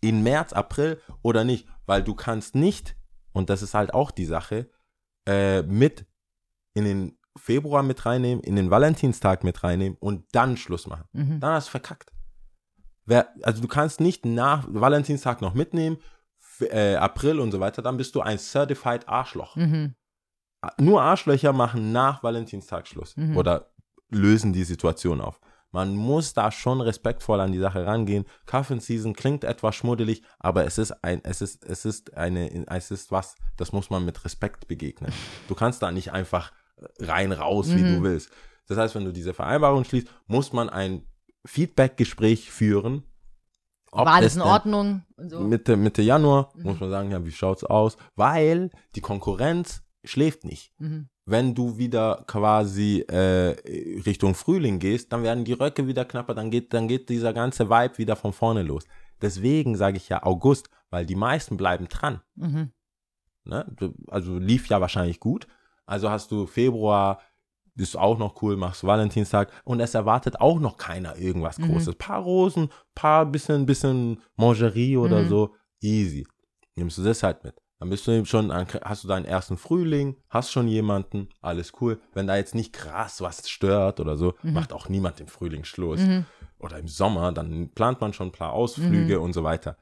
[0.01, 2.97] in März, April oder nicht, weil du kannst nicht,
[3.33, 4.71] und das ist halt auch die Sache,
[5.27, 6.07] äh, mit
[6.75, 11.05] in den Februar mit reinnehmen, in den Valentinstag mit reinnehmen und dann Schluss machen.
[11.13, 11.41] Mhm.
[11.41, 12.13] Dann hast du verkackt.
[13.07, 15.99] Wer, also du kannst nicht nach Valentinstag noch mitnehmen,
[16.61, 19.57] äh, April und so weiter, dann bist du ein Certified Arschloch.
[19.57, 19.95] Mhm.
[20.79, 23.37] Nur Arschlöcher machen nach Valentinstag Schluss Mhm.
[23.37, 23.71] oder
[24.11, 25.41] lösen die Situation auf.
[25.73, 28.25] Man muss da schon respektvoll an die Sache rangehen.
[28.47, 32.91] Coffin Season klingt etwas schmuddelig, aber es ist ein, es ist, es ist eine, es
[32.93, 35.13] ist was, das muss man mit Respekt begegnen.
[35.49, 36.53] Du kannst da nicht einfach
[37.01, 37.97] rein raus, wie Mhm.
[37.97, 38.31] du willst.
[38.69, 41.07] Das heißt, wenn du diese Vereinbarung schließt, muss man ein
[41.45, 43.05] Feedback-Gespräch führen.
[43.93, 45.41] ob War alles in Ordnung und so?
[45.41, 46.63] Mitte, Mitte Januar Mhm.
[46.65, 47.97] muss man sagen, ja, wie schaut's aus?
[48.17, 50.73] Weil die Konkurrenz schläft nicht.
[50.79, 51.09] Mhm.
[51.27, 53.57] Wenn du wieder quasi äh,
[54.05, 57.71] Richtung Frühling gehst, dann werden die Röcke wieder knapper, dann geht, dann geht dieser ganze
[57.71, 58.85] Vibe wieder von vorne los.
[59.23, 62.21] Deswegen sage ich ja August, weil die meisten bleiben dran.
[62.35, 62.73] Mhm.
[63.45, 63.75] Ne?
[64.09, 65.47] Also lief ja wahrscheinlich gut.
[65.87, 67.21] Also hast du Februar,
[67.77, 71.67] ist auch noch cool, machst Valentinstag und es erwartet auch noch keiner irgendwas Mhm.
[71.73, 71.97] Großes.
[71.97, 75.29] Paar Rosen, paar bisschen, bisschen Mangerie oder Mhm.
[75.29, 75.55] so.
[75.81, 76.27] Easy.
[76.77, 77.55] Nimmst du das halt mit.
[77.81, 82.01] Dann bist du eben schon, hast du deinen ersten Frühling, hast schon jemanden, alles cool.
[82.15, 84.53] Wenn da jetzt nicht krass was stört oder so, Mhm.
[84.55, 86.01] macht auch niemand im Frühling Schluss.
[86.01, 86.25] Mhm.
[86.61, 89.77] Oder im Sommer, dann plant man schon ein paar Ausflüge und so weiter.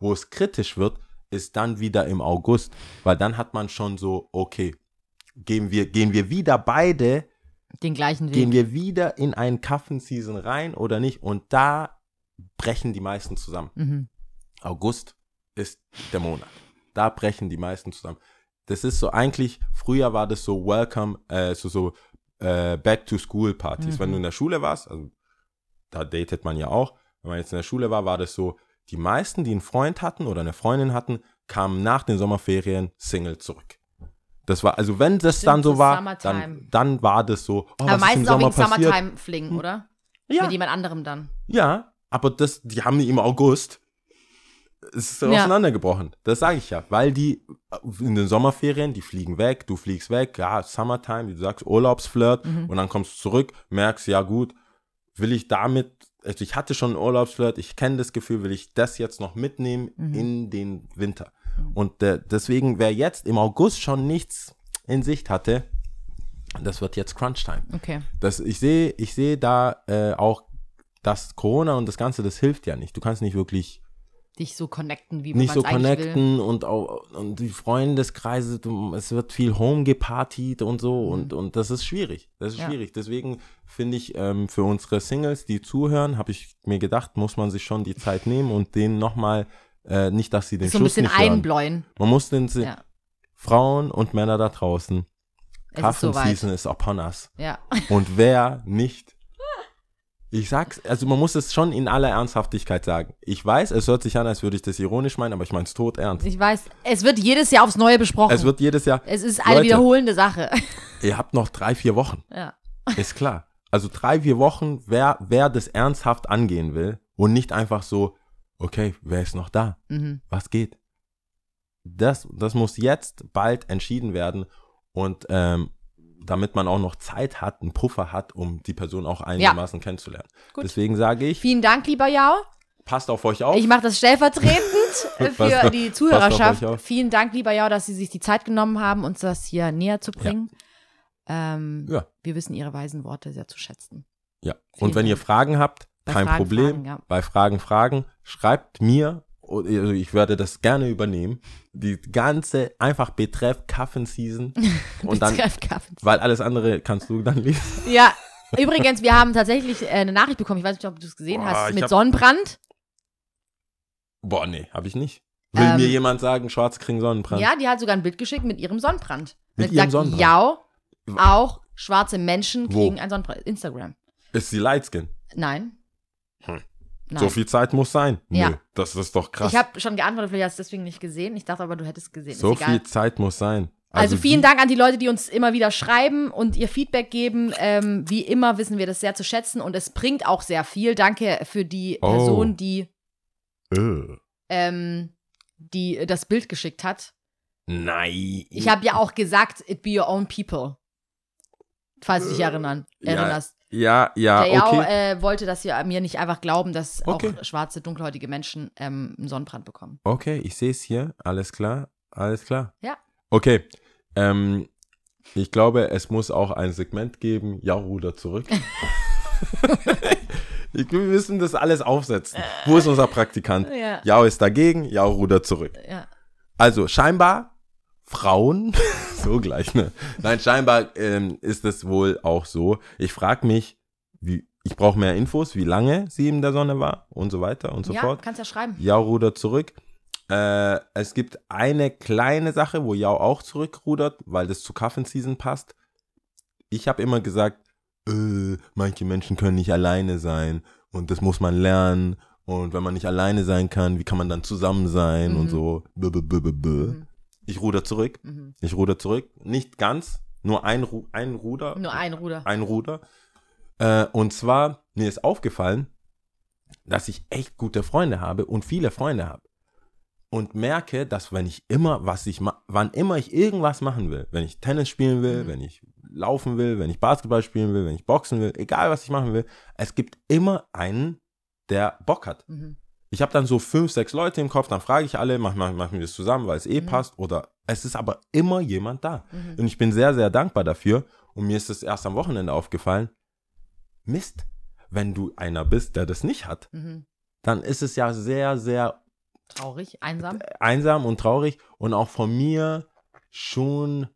[0.00, 0.98] Wo es kritisch wird,
[1.30, 2.72] ist dann wieder im August,
[3.04, 4.74] weil dann hat man schon so, okay,
[5.36, 7.24] gehen wir, gehen wir wieder beide,
[7.82, 8.34] Den gleichen Weg.
[8.34, 11.22] gehen wir wieder in einen Kaffenseason rein oder nicht?
[11.22, 11.98] Und da
[12.56, 13.70] brechen die meisten zusammen.
[13.74, 14.08] mhm.
[14.62, 15.16] August
[15.54, 15.80] ist
[16.12, 16.48] der Monat.
[16.94, 18.18] Da brechen die meisten zusammen.
[18.66, 21.92] Das ist so eigentlich, früher war das so Welcome, äh, so, so
[22.38, 23.94] äh, Back-to-School-Partys.
[23.94, 23.98] Mhm.
[23.98, 25.10] Wenn du in der Schule warst, also
[25.90, 28.58] da datet man ja auch, wenn man jetzt in der Schule war, war das so,
[28.90, 33.38] die meisten, die einen Freund hatten oder eine Freundin hatten, kamen nach den Sommerferien Single
[33.38, 33.78] zurück.
[34.46, 36.40] Das war, also wenn das Stimmt, dann so war, Summertime.
[36.40, 38.70] dann, dann war das so, oh, Aber meistens auch wegen passiert?
[38.82, 39.88] Summertime-Flingen, oder?
[40.28, 41.28] Ja, Mit jemand anderem dann.
[41.48, 43.80] ja, aber das, die haben die im August.
[44.92, 45.30] Es ist Ja.
[45.30, 46.14] auseinandergebrochen.
[46.22, 46.84] Das sage ich ja.
[46.90, 47.44] Weil die
[48.00, 52.44] in den Sommerferien, die fliegen weg, du fliegst weg, ja, Summertime, wie du sagst, Urlaubsflirt
[52.46, 52.66] Mhm.
[52.70, 54.54] und dann kommst du zurück, merkst, ja gut,
[55.16, 55.92] will ich damit,
[56.24, 59.34] also ich hatte schon einen Urlaubsflirt, ich kenne das Gefühl, will ich das jetzt noch
[59.34, 60.14] mitnehmen Mhm.
[60.14, 61.32] in den Winter.
[61.74, 64.54] Und äh, deswegen, wer jetzt im August schon nichts
[64.86, 65.64] in Sicht hatte,
[66.62, 68.00] das wird jetzt Crunch-Time Okay.
[68.20, 70.42] das, ich sehe, ich sehe da äh, auch,
[71.02, 72.96] dass Corona und das Ganze, das hilft ja nicht.
[72.96, 73.82] Du kannst nicht wirklich
[74.38, 76.12] Dich so connecten, wie nicht man so es eigentlich will.
[76.12, 81.32] connecten und auch und die Freundeskreise, du, es wird viel home gepartied und so und,
[81.32, 82.28] und das ist schwierig.
[82.38, 82.60] Das ist Mhm.
[82.62, 82.68] Ja.
[82.68, 82.92] schwierig.
[82.92, 87.50] Deswegen finde ich, ähm, für unsere Singles, die zuhören, habe ich mir gedacht, muss man
[87.50, 89.46] sich schon die Zeit nehmen und denen nochmal,
[89.88, 91.32] äh, nicht, dass sie den So ein Schuss bisschen nicht hören.
[91.32, 91.84] einbläuen.
[91.98, 92.76] Man muss den Ja.
[93.34, 95.06] Frauen und Männer da draußen,
[95.74, 96.28] Kaffen soweit.
[96.28, 97.30] Season is upon us.
[97.36, 97.58] Ja.
[97.90, 99.14] Und wer nicht?
[100.30, 103.14] Ich sag's, also man muss es schon in aller Ernsthaftigkeit sagen.
[103.20, 105.64] Ich weiß, es hört sich an, als würde ich das ironisch meinen, aber ich meine
[105.64, 106.26] es tot ernst.
[106.26, 108.34] Ich weiß, es wird jedes Jahr aufs Neue besprochen.
[108.34, 109.00] Es wird jedes Jahr.
[109.06, 109.66] es ist eine Leute.
[109.66, 110.50] wiederholende Sache.
[111.02, 112.24] Ihr habt noch drei, vier Wochen.
[112.34, 112.54] ja.
[112.96, 113.46] Ist klar.
[113.72, 118.16] Also drei, vier Wochen, wer, wer das ernsthaft angehen will und nicht einfach so,
[118.58, 119.78] okay, wer ist noch da?
[119.88, 120.20] Mhm.
[120.28, 120.78] Was geht?
[121.84, 124.46] Das, das muss jetzt bald entschieden werden
[124.92, 125.70] und ähm,
[126.24, 130.28] damit man auch noch Zeit hat, einen Puffer hat, um die Person auch einigermaßen kennenzulernen.
[130.52, 130.64] Gut.
[130.64, 132.34] Deswegen sage ich, Vielen Dank, lieber Jao.
[132.84, 133.54] passt auf euch auf.
[133.56, 134.62] Ich mache das stellvertretend
[135.36, 136.80] für die Zuhörerschaft.
[136.80, 140.00] Vielen Dank, lieber Jao, dass Sie sich die Zeit genommen haben, uns das hier näher
[140.00, 140.50] zu bringen.
[141.28, 142.06] Ähm, Ja.
[142.24, 144.04] Wir wissen Ihre weisen Worte sehr zu schätzen.
[144.42, 144.54] Ja.
[144.76, 145.24] Vielen Und wenn ihr Dank.
[145.26, 146.66] Fragen habt, Bei kein Fragen, Problem.
[146.70, 146.98] Fragen, ja.
[147.08, 151.40] Bei Fragen, Fragen, schreibt mir, also ich werde das gerne übernehmen.
[151.72, 154.54] Die ganze einfach betreff Kaffen-Season.
[155.02, 155.36] Und dann,
[156.00, 157.60] weil alles andere kannst du dann lesen.
[157.92, 158.14] Ja,
[158.56, 161.42] übrigens, wir haben tatsächlich äh, eine Nachricht bekommen, ich weiß nicht, ob du es gesehen
[161.42, 162.58] Boah, hast, mit hab- Sonnenbrand.
[164.22, 165.22] Boah, nee, habe ich nicht.
[165.52, 167.40] Will Ähm, mir jemand sagen, Schwarze kriegen Sonnenbrand?
[167.40, 169.36] Ja, die hat sogar ein Bild geschickt mit ihrem Sonnenbrand.
[169.56, 170.20] Mit Und ihrem sagt, Sonnenbrand?
[170.20, 170.58] Ja,
[171.18, 172.80] auch schwarze Menschen Wo?
[172.80, 173.42] kriegen einen Sonnenbrand.
[173.42, 173.94] Instagram.
[174.32, 175.08] Ist sie Lightskin?
[175.34, 175.72] Nein.
[176.42, 176.60] Hm.
[177.08, 177.20] Nein.
[177.22, 178.20] So viel Zeit muss sein.
[178.30, 178.50] Ja.
[178.50, 179.52] Nö, das ist doch krass.
[179.52, 181.36] Ich habe schon geantwortet, vielleicht hast du es deswegen nicht gesehen.
[181.36, 182.34] Ich dachte aber, du hättest gesehen.
[182.34, 183.70] so viel Zeit muss sein.
[183.90, 187.10] Also, vielen die- Dank an die Leute, die uns immer wieder schreiben und ihr Feedback
[187.10, 187.54] geben.
[187.58, 190.94] Ähm, wie immer wissen wir das sehr zu schätzen und es bringt auch sehr viel.
[190.96, 192.10] Danke für die Oh.
[192.10, 192.88] Person, die,
[193.70, 194.16] Äh.
[194.50, 195.14] ähm,
[195.58, 197.14] die das Bild geschickt hat.
[197.66, 198.44] Nein.
[198.50, 200.76] Ich habe ja auch gesagt, it be your own people.
[202.02, 203.52] Falls du dich erinnern, Ja, erinnerst.
[203.52, 205.12] Ja, ja, Der Yao okay.
[205.12, 207.34] äh, wollte, dass wir mir nicht einfach glauben, dass Okay.
[207.38, 209.98] auch schwarze, dunkelhäutige Menschen ähm, einen Sonnenbrand bekommen.
[210.04, 211.14] Okay, ich sehe es hier.
[211.24, 211.88] Alles klar.
[212.10, 212.74] Alles klar.
[212.80, 212.96] Ja.
[213.30, 213.64] Okay.
[214.14, 214.68] Ähm,
[215.34, 217.58] ich glaube, es muss auch ein Segment geben.
[217.62, 218.46] Ja, Ruder zurück.
[220.72, 222.42] ich, wir müssen das alles aufsetzen.
[222.64, 223.68] Wo ist unser Praktikant?
[223.74, 224.00] Ja.
[224.04, 225.72] Jao ist dagegen, Jao Ruder zurück.
[225.88, 226.06] Ja.
[226.56, 227.55] Also scheinbar
[228.06, 228.72] Frauen,
[229.22, 229.92] so gleich, ne?
[230.22, 232.78] Nein, scheinbar ähm, ist es wohl auch so.
[232.98, 233.78] Ich frage mich,
[234.20, 237.72] wie, ich brauche mehr Infos, wie lange sie in der Sonne war und so weiter
[237.74, 238.22] und so ja, fort.
[238.22, 238.76] kannst ja schreiben.
[238.78, 239.72] Yao rudert zurück.
[240.28, 245.74] Äh, es gibt eine kleine Sache, wo Yao auch zurückrudert, weil das zu Kaffen-Season passt.
[246.68, 247.60] Ich habe immer gesagt,
[248.08, 252.16] äh, manche Menschen können nicht alleine sein und das muss man lernen.
[252.44, 255.40] Und wenn man nicht alleine sein kann, wie kann man dann zusammen sein Mhm.
[255.40, 255.82] und so.
[255.96, 256.86] Bö, bö, bö, bö, bö.
[256.88, 257.06] Mhm.
[257.46, 258.18] Ich ruder zurück.
[258.22, 258.54] Mhm.
[258.60, 259.30] Ich ruder zurück.
[259.44, 262.42] Nicht ganz, nur ein, Ru ein Ruder Nur ein Ruder.
[262.44, 263.00] ein Ruder.
[263.78, 265.86] Äh, und zwar, mir ist aufgefallen,
[266.84, 269.42] dass ich echt gute Freunde habe und viele Freunde habe.
[270.28, 274.44] Und merke, dass wenn ich immer, was ich wann immer ich irgendwas machen will, wenn
[274.44, 275.46] ich Tennis spielen will, Mhm.
[275.48, 279.04] wenn ich laufen will, wenn ich Basketball spielen will, wenn ich boxen will, egal was
[279.04, 279.44] ich machen will,
[279.76, 281.20] es gibt immer einen,
[281.68, 282.44] der Bock hat.
[282.48, 282.76] Mhm.
[283.10, 285.72] Ich habe dann so fünf, sechs Leute im Kopf, dann frage ich alle, machen mach,
[285.72, 286.86] machen wir das zusammen, weil es eh Mhm.
[286.86, 287.18] passt.
[287.18, 289.24] Oder es ist aber immer jemand da.
[289.32, 289.54] Mhm.
[289.58, 291.04] Und ich bin sehr, sehr dankbar dafür.
[291.34, 293.10] Und mir ist es erst am Wochenende aufgefallen.
[294.04, 294.44] Mist,
[294.90, 297.06] wenn du einer bist, der das nicht hat, Mhm.
[297.42, 299.02] dann ist es ja sehr, sehr
[299.48, 300.40] Traurig, einsam.
[300.58, 302.88] einsam und traurig und auch von mir
[303.30, 304.08] schon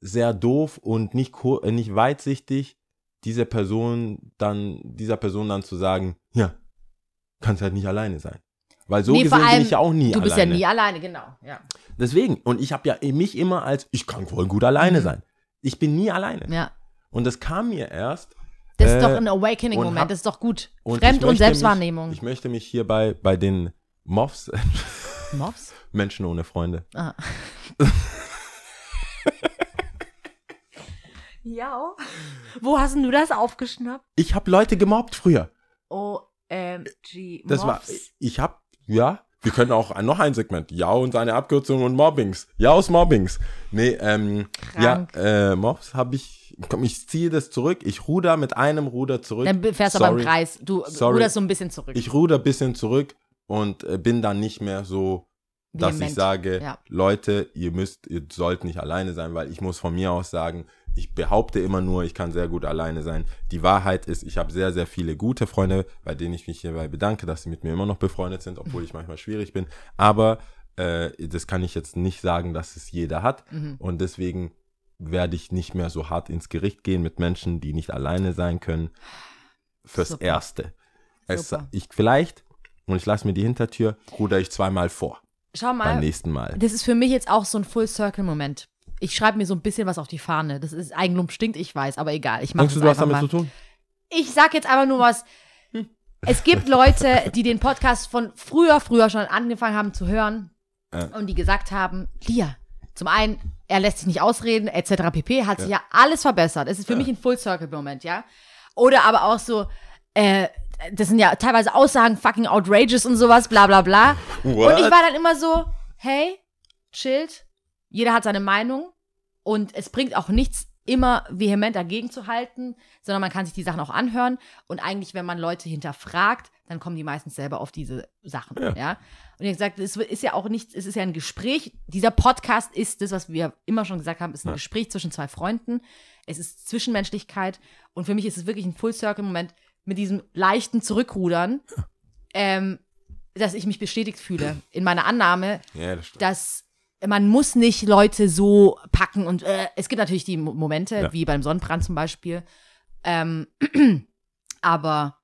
[0.00, 2.78] sehr doof und nicht, äh, nicht weitsichtig,
[3.24, 6.54] diese Person dann, dieser Person dann zu sagen, ja,
[7.40, 8.38] kannst halt nicht alleine sein.
[8.86, 10.52] Weil so Nee, gesehen bin allem, ich ja auch nie Du bist alleine.
[10.52, 11.22] ja nie alleine, genau.
[11.42, 11.60] Ja.
[11.98, 15.04] Deswegen, und ich habe ja mich immer als, ich kann voll gut alleine Mhm.
[15.04, 15.22] sein.
[15.60, 16.46] Ich bin nie alleine.
[16.52, 16.70] ja.
[17.10, 18.34] Und das kam mir erst.
[18.76, 20.70] Das ist Äh, doch ein und Awakening-Moment, das ist doch gut.
[20.84, 22.08] und Fremd- und Selbstwahrnehmung.
[22.10, 23.72] Mich, ich möchte mich hierbei bei den
[24.04, 24.50] Moffs,
[25.32, 25.72] Mops?
[25.92, 27.14] Menschen ohne Freunde, Ah.
[31.42, 31.94] ja.
[32.60, 34.04] Wo hast denn du das aufgeschnappt?
[34.16, 35.50] ich habe Leute gemobbt früher.
[36.50, 37.42] OMG.
[37.46, 37.80] Das war,
[38.18, 38.54] ich habe,
[38.86, 40.70] ja, wir können auch noch ein Segment.
[40.72, 42.48] Ja und seine Abkürzung und Mobbings.
[42.56, 43.38] Ja aus Mobbings.
[43.70, 45.12] Nee, ähm, Krank.
[45.14, 47.78] ja, äh, Mobs habe ich, komm, ich ziehe das zurück.
[47.84, 49.46] Ich ruder mit einem Ruder zurück.
[49.46, 50.24] Dann fährst du aber im.
[50.24, 50.58] Kreis.
[50.62, 51.14] Du Sorry.
[51.14, 51.94] ruderst so ein bisschen zurück.
[51.96, 53.14] Ich ruder ein bisschen zurück
[53.46, 55.28] und äh, bin dann nicht mehr so,
[55.72, 56.14] dass ich Vehement.
[56.16, 56.78] sage, Ja.
[56.88, 60.66] Leute, ihr müsst, ihr sollt nicht alleine sein, weil ich muss von mir aus sagen,
[60.94, 63.24] ich behaupte immer nur, ich kann sehr gut alleine sein.
[63.50, 66.88] Die Wahrheit ist, ich habe sehr, sehr viele gute Freunde, bei denen ich mich hierbei
[66.88, 69.66] bedanke, dass sie mit mir immer noch befreundet sind, obwohl ich manchmal schwierig bin.
[69.96, 70.38] Aber
[70.76, 73.50] äh, das kann ich jetzt nicht sagen, dass es jeder hat.
[73.52, 73.76] Mhm.
[73.78, 74.52] Und deswegen
[74.98, 78.60] werde ich nicht mehr so hart ins Gericht gehen mit Menschen, die nicht alleine sein
[78.60, 78.90] können.
[79.84, 80.24] Fürs Super.
[80.24, 80.74] Erste.
[81.26, 81.68] Es, Super.
[81.70, 82.44] ich vielleicht,
[82.86, 85.20] und ich lasse mir die Hintertür, ruder ich zweimal vor
[85.54, 86.56] Schau beim mal, nächsten Mal.
[86.58, 88.68] das ist für mich jetzt auch so ein Full-Circle-Moment.
[89.00, 90.60] Ich schreibe mir so ein bisschen was auf die Fahne.
[90.60, 92.42] Das ist Eigenlob stinkt, ich weiß, aber egal.
[92.42, 93.20] Ich mache Denkst du, du hast damit mal.
[93.20, 93.50] zu tun?
[94.10, 95.24] Ich sag jetzt einfach nur was.
[96.22, 100.50] Es gibt Leute, die den Podcast von früher, früher schon angefangen haben zu hören
[100.92, 101.04] Ja.
[101.16, 102.56] und die gesagt haben, Lia,
[102.94, 103.38] zum einen,
[103.68, 105.10] er lässt sich nicht ausreden, etc.
[105.12, 105.44] pp.
[105.46, 106.68] Hat sich ja alles verbessert.
[106.68, 106.98] Es ist für Ja.
[106.98, 108.24] mich ein Full-Circle-Moment, ja.
[108.74, 109.66] Oder aber auch so,
[110.14, 110.48] äh,
[110.92, 114.16] das sind ja teilweise Aussagen fucking outrageous und sowas, bla bla bla.
[114.42, 114.72] What?
[114.72, 115.66] Und ich war dann immer so,
[115.98, 116.36] hey,
[116.90, 117.46] chillt,
[117.88, 118.90] jeder hat seine Meinung
[119.42, 123.62] und es bringt auch nichts, immer vehement dagegen zu halten, sondern man kann sich die
[123.62, 127.70] Sachen auch anhören und eigentlich, wenn man Leute hinterfragt, dann kommen die meistens selber auf
[127.70, 128.74] diese Sachen, ja.
[128.74, 128.98] Ja.
[129.38, 131.76] Und ich gesagt, es ist ja auch nichts, es ist ja ein Gespräch.
[131.86, 134.54] Dieser Podcast ist das, was wir immer schon gesagt haben, ist ein Ja.
[134.54, 135.82] Gespräch zwischen zwei Freunden.
[136.26, 137.60] Es ist Zwischenmenschlichkeit
[137.92, 141.60] und für mich ist es wirklich ein Full-Circle-Moment mit diesem leichten Zurückrudern,
[142.32, 142.78] ähm,
[143.34, 146.64] dass ich mich bestätigt fühle in meiner Annahme, ja, das dass
[147.06, 151.12] man muss nicht Leute so packen und äh, es gibt natürlich die Mo- Momente, Ja.
[151.12, 152.42] wie beim Sonnenbrand zum Beispiel,
[153.04, 153.46] ähm,
[154.62, 155.16] aber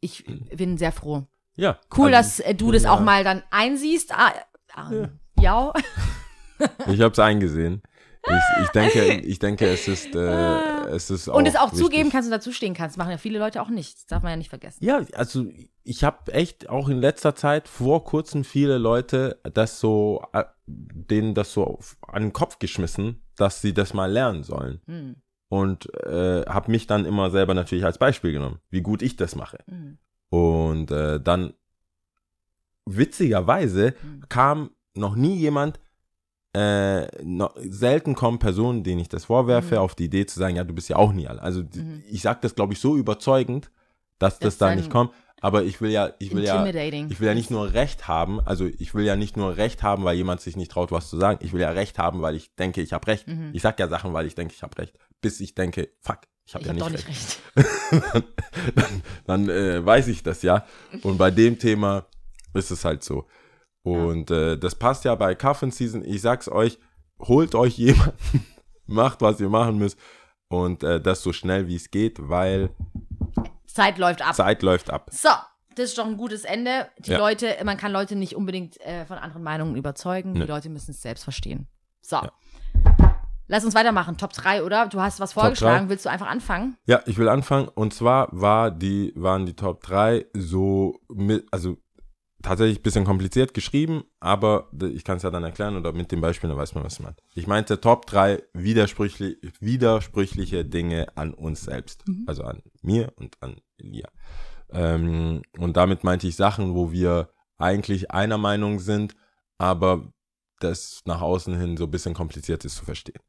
[0.00, 0.24] ich
[0.54, 1.26] bin sehr froh.
[1.54, 1.78] ja.
[1.96, 2.92] Cool, also, dass äh, du das ja.
[2.92, 4.12] auch mal dann einsiehst.
[4.12, 4.32] Ah,
[4.74, 4.90] ah,
[5.40, 5.72] ja.
[6.86, 7.82] Ich habe es eingesehen.
[8.28, 11.78] Ich, ich denke, ich denke, es ist, äh, es ist auch Und es auch wichtig.
[11.84, 12.96] zugeben kannst und dazu stehen kannst.
[12.96, 13.96] Machen ja viele Leute auch nicht.
[13.96, 14.84] Das darf man ja nicht vergessen.
[14.84, 15.46] Ja, also
[15.84, 21.34] ich habe echt auch in letzter Zeit vor kurzem viele Leute das so, äh, denen
[21.34, 24.80] das so an den Kopf geschmissen, dass sie das mal lernen sollen.
[24.86, 25.16] Hm.
[25.48, 29.36] Und äh, habe mich dann immer selber natürlich als Beispiel genommen, wie gut ich das
[29.36, 29.58] mache.
[29.68, 29.98] Hm.
[30.28, 31.54] Und äh, dann
[32.84, 34.24] witzigerweise Hm.
[34.28, 35.78] kam noch nie jemand,
[36.56, 39.80] äh, noch, selten kommen Personen, denen ich das vorwerfe, Mhm.
[39.80, 41.42] auf die Idee zu sagen, ja, du bist ja auch nie alle.
[41.42, 42.02] Also Mhm.
[42.10, 43.70] ich sage das, glaube ich, so überzeugend,
[44.18, 45.12] dass das Das da nicht kommt.
[45.42, 48.64] Aber ich will ja, ich will ja, ich will ja nicht nur Recht haben, also
[48.64, 51.38] ich will ja nicht nur Recht haben, weil jemand sich nicht traut, was zu sagen.
[51.42, 53.28] Ich will ja Recht haben, weil ich denke, ich habe Recht.
[53.28, 53.50] Mhm.
[53.52, 54.94] Ich sag ja Sachen, weil ich denke, ich habe Recht.
[55.20, 58.24] Bis ich denke, fuck, ich habe Ich ja hab nicht doch recht nicht recht.
[58.74, 60.64] dann, dann äh, weiß ich das ja.
[61.02, 62.06] Und bei dem Thema
[62.54, 63.26] ist es halt so.
[63.86, 66.04] Und äh, das passt ja bei Coffin Season.
[66.04, 66.78] Ich sag's euch,
[67.20, 68.44] holt euch jemanden,
[68.86, 69.98] macht, was ihr machen müsst.
[70.48, 72.70] Und äh, das so schnell wie es geht, weil
[73.66, 74.34] Zeit läuft ab.
[74.34, 75.08] Zeit läuft ab.
[75.12, 75.28] So,
[75.76, 76.88] das ist doch ein gutes Ende.
[76.98, 77.18] Die Ja.
[77.18, 80.32] Leute, man kann Leute nicht unbedingt äh, von anderen Meinungen überzeugen.
[80.32, 80.40] Nee.
[80.40, 81.66] Die Leute müssen es selbst verstehen.
[82.00, 82.16] So.
[82.16, 82.32] Ja.
[83.48, 84.16] Lass uns weitermachen.
[84.16, 84.88] Top 3, oder?
[84.88, 85.88] Du hast was vorgeschlagen.
[85.88, 86.76] Willst du einfach anfangen?
[86.86, 87.68] Ja, ich will anfangen.
[87.68, 91.76] Und zwar war die, waren die Top 3 so mit, also
[92.42, 96.20] tatsächlich ein bisschen kompliziert geschrieben, aber ich kann es ja dann erklären oder mit dem
[96.20, 97.16] Beispiel, dann weiß man, was ich meine.
[97.34, 102.04] Ich meinte Top 3 widersprüchlich, widersprüchliche Dinge an uns selbst.
[102.26, 104.08] Also an mir und an Elia.
[104.70, 109.14] Ähm, und damit meinte ich Sachen, wo wir eigentlich einer Meinung sind,
[109.58, 110.12] aber
[110.60, 113.20] das nach außen hin so ein bisschen kompliziert ist zu verstehen.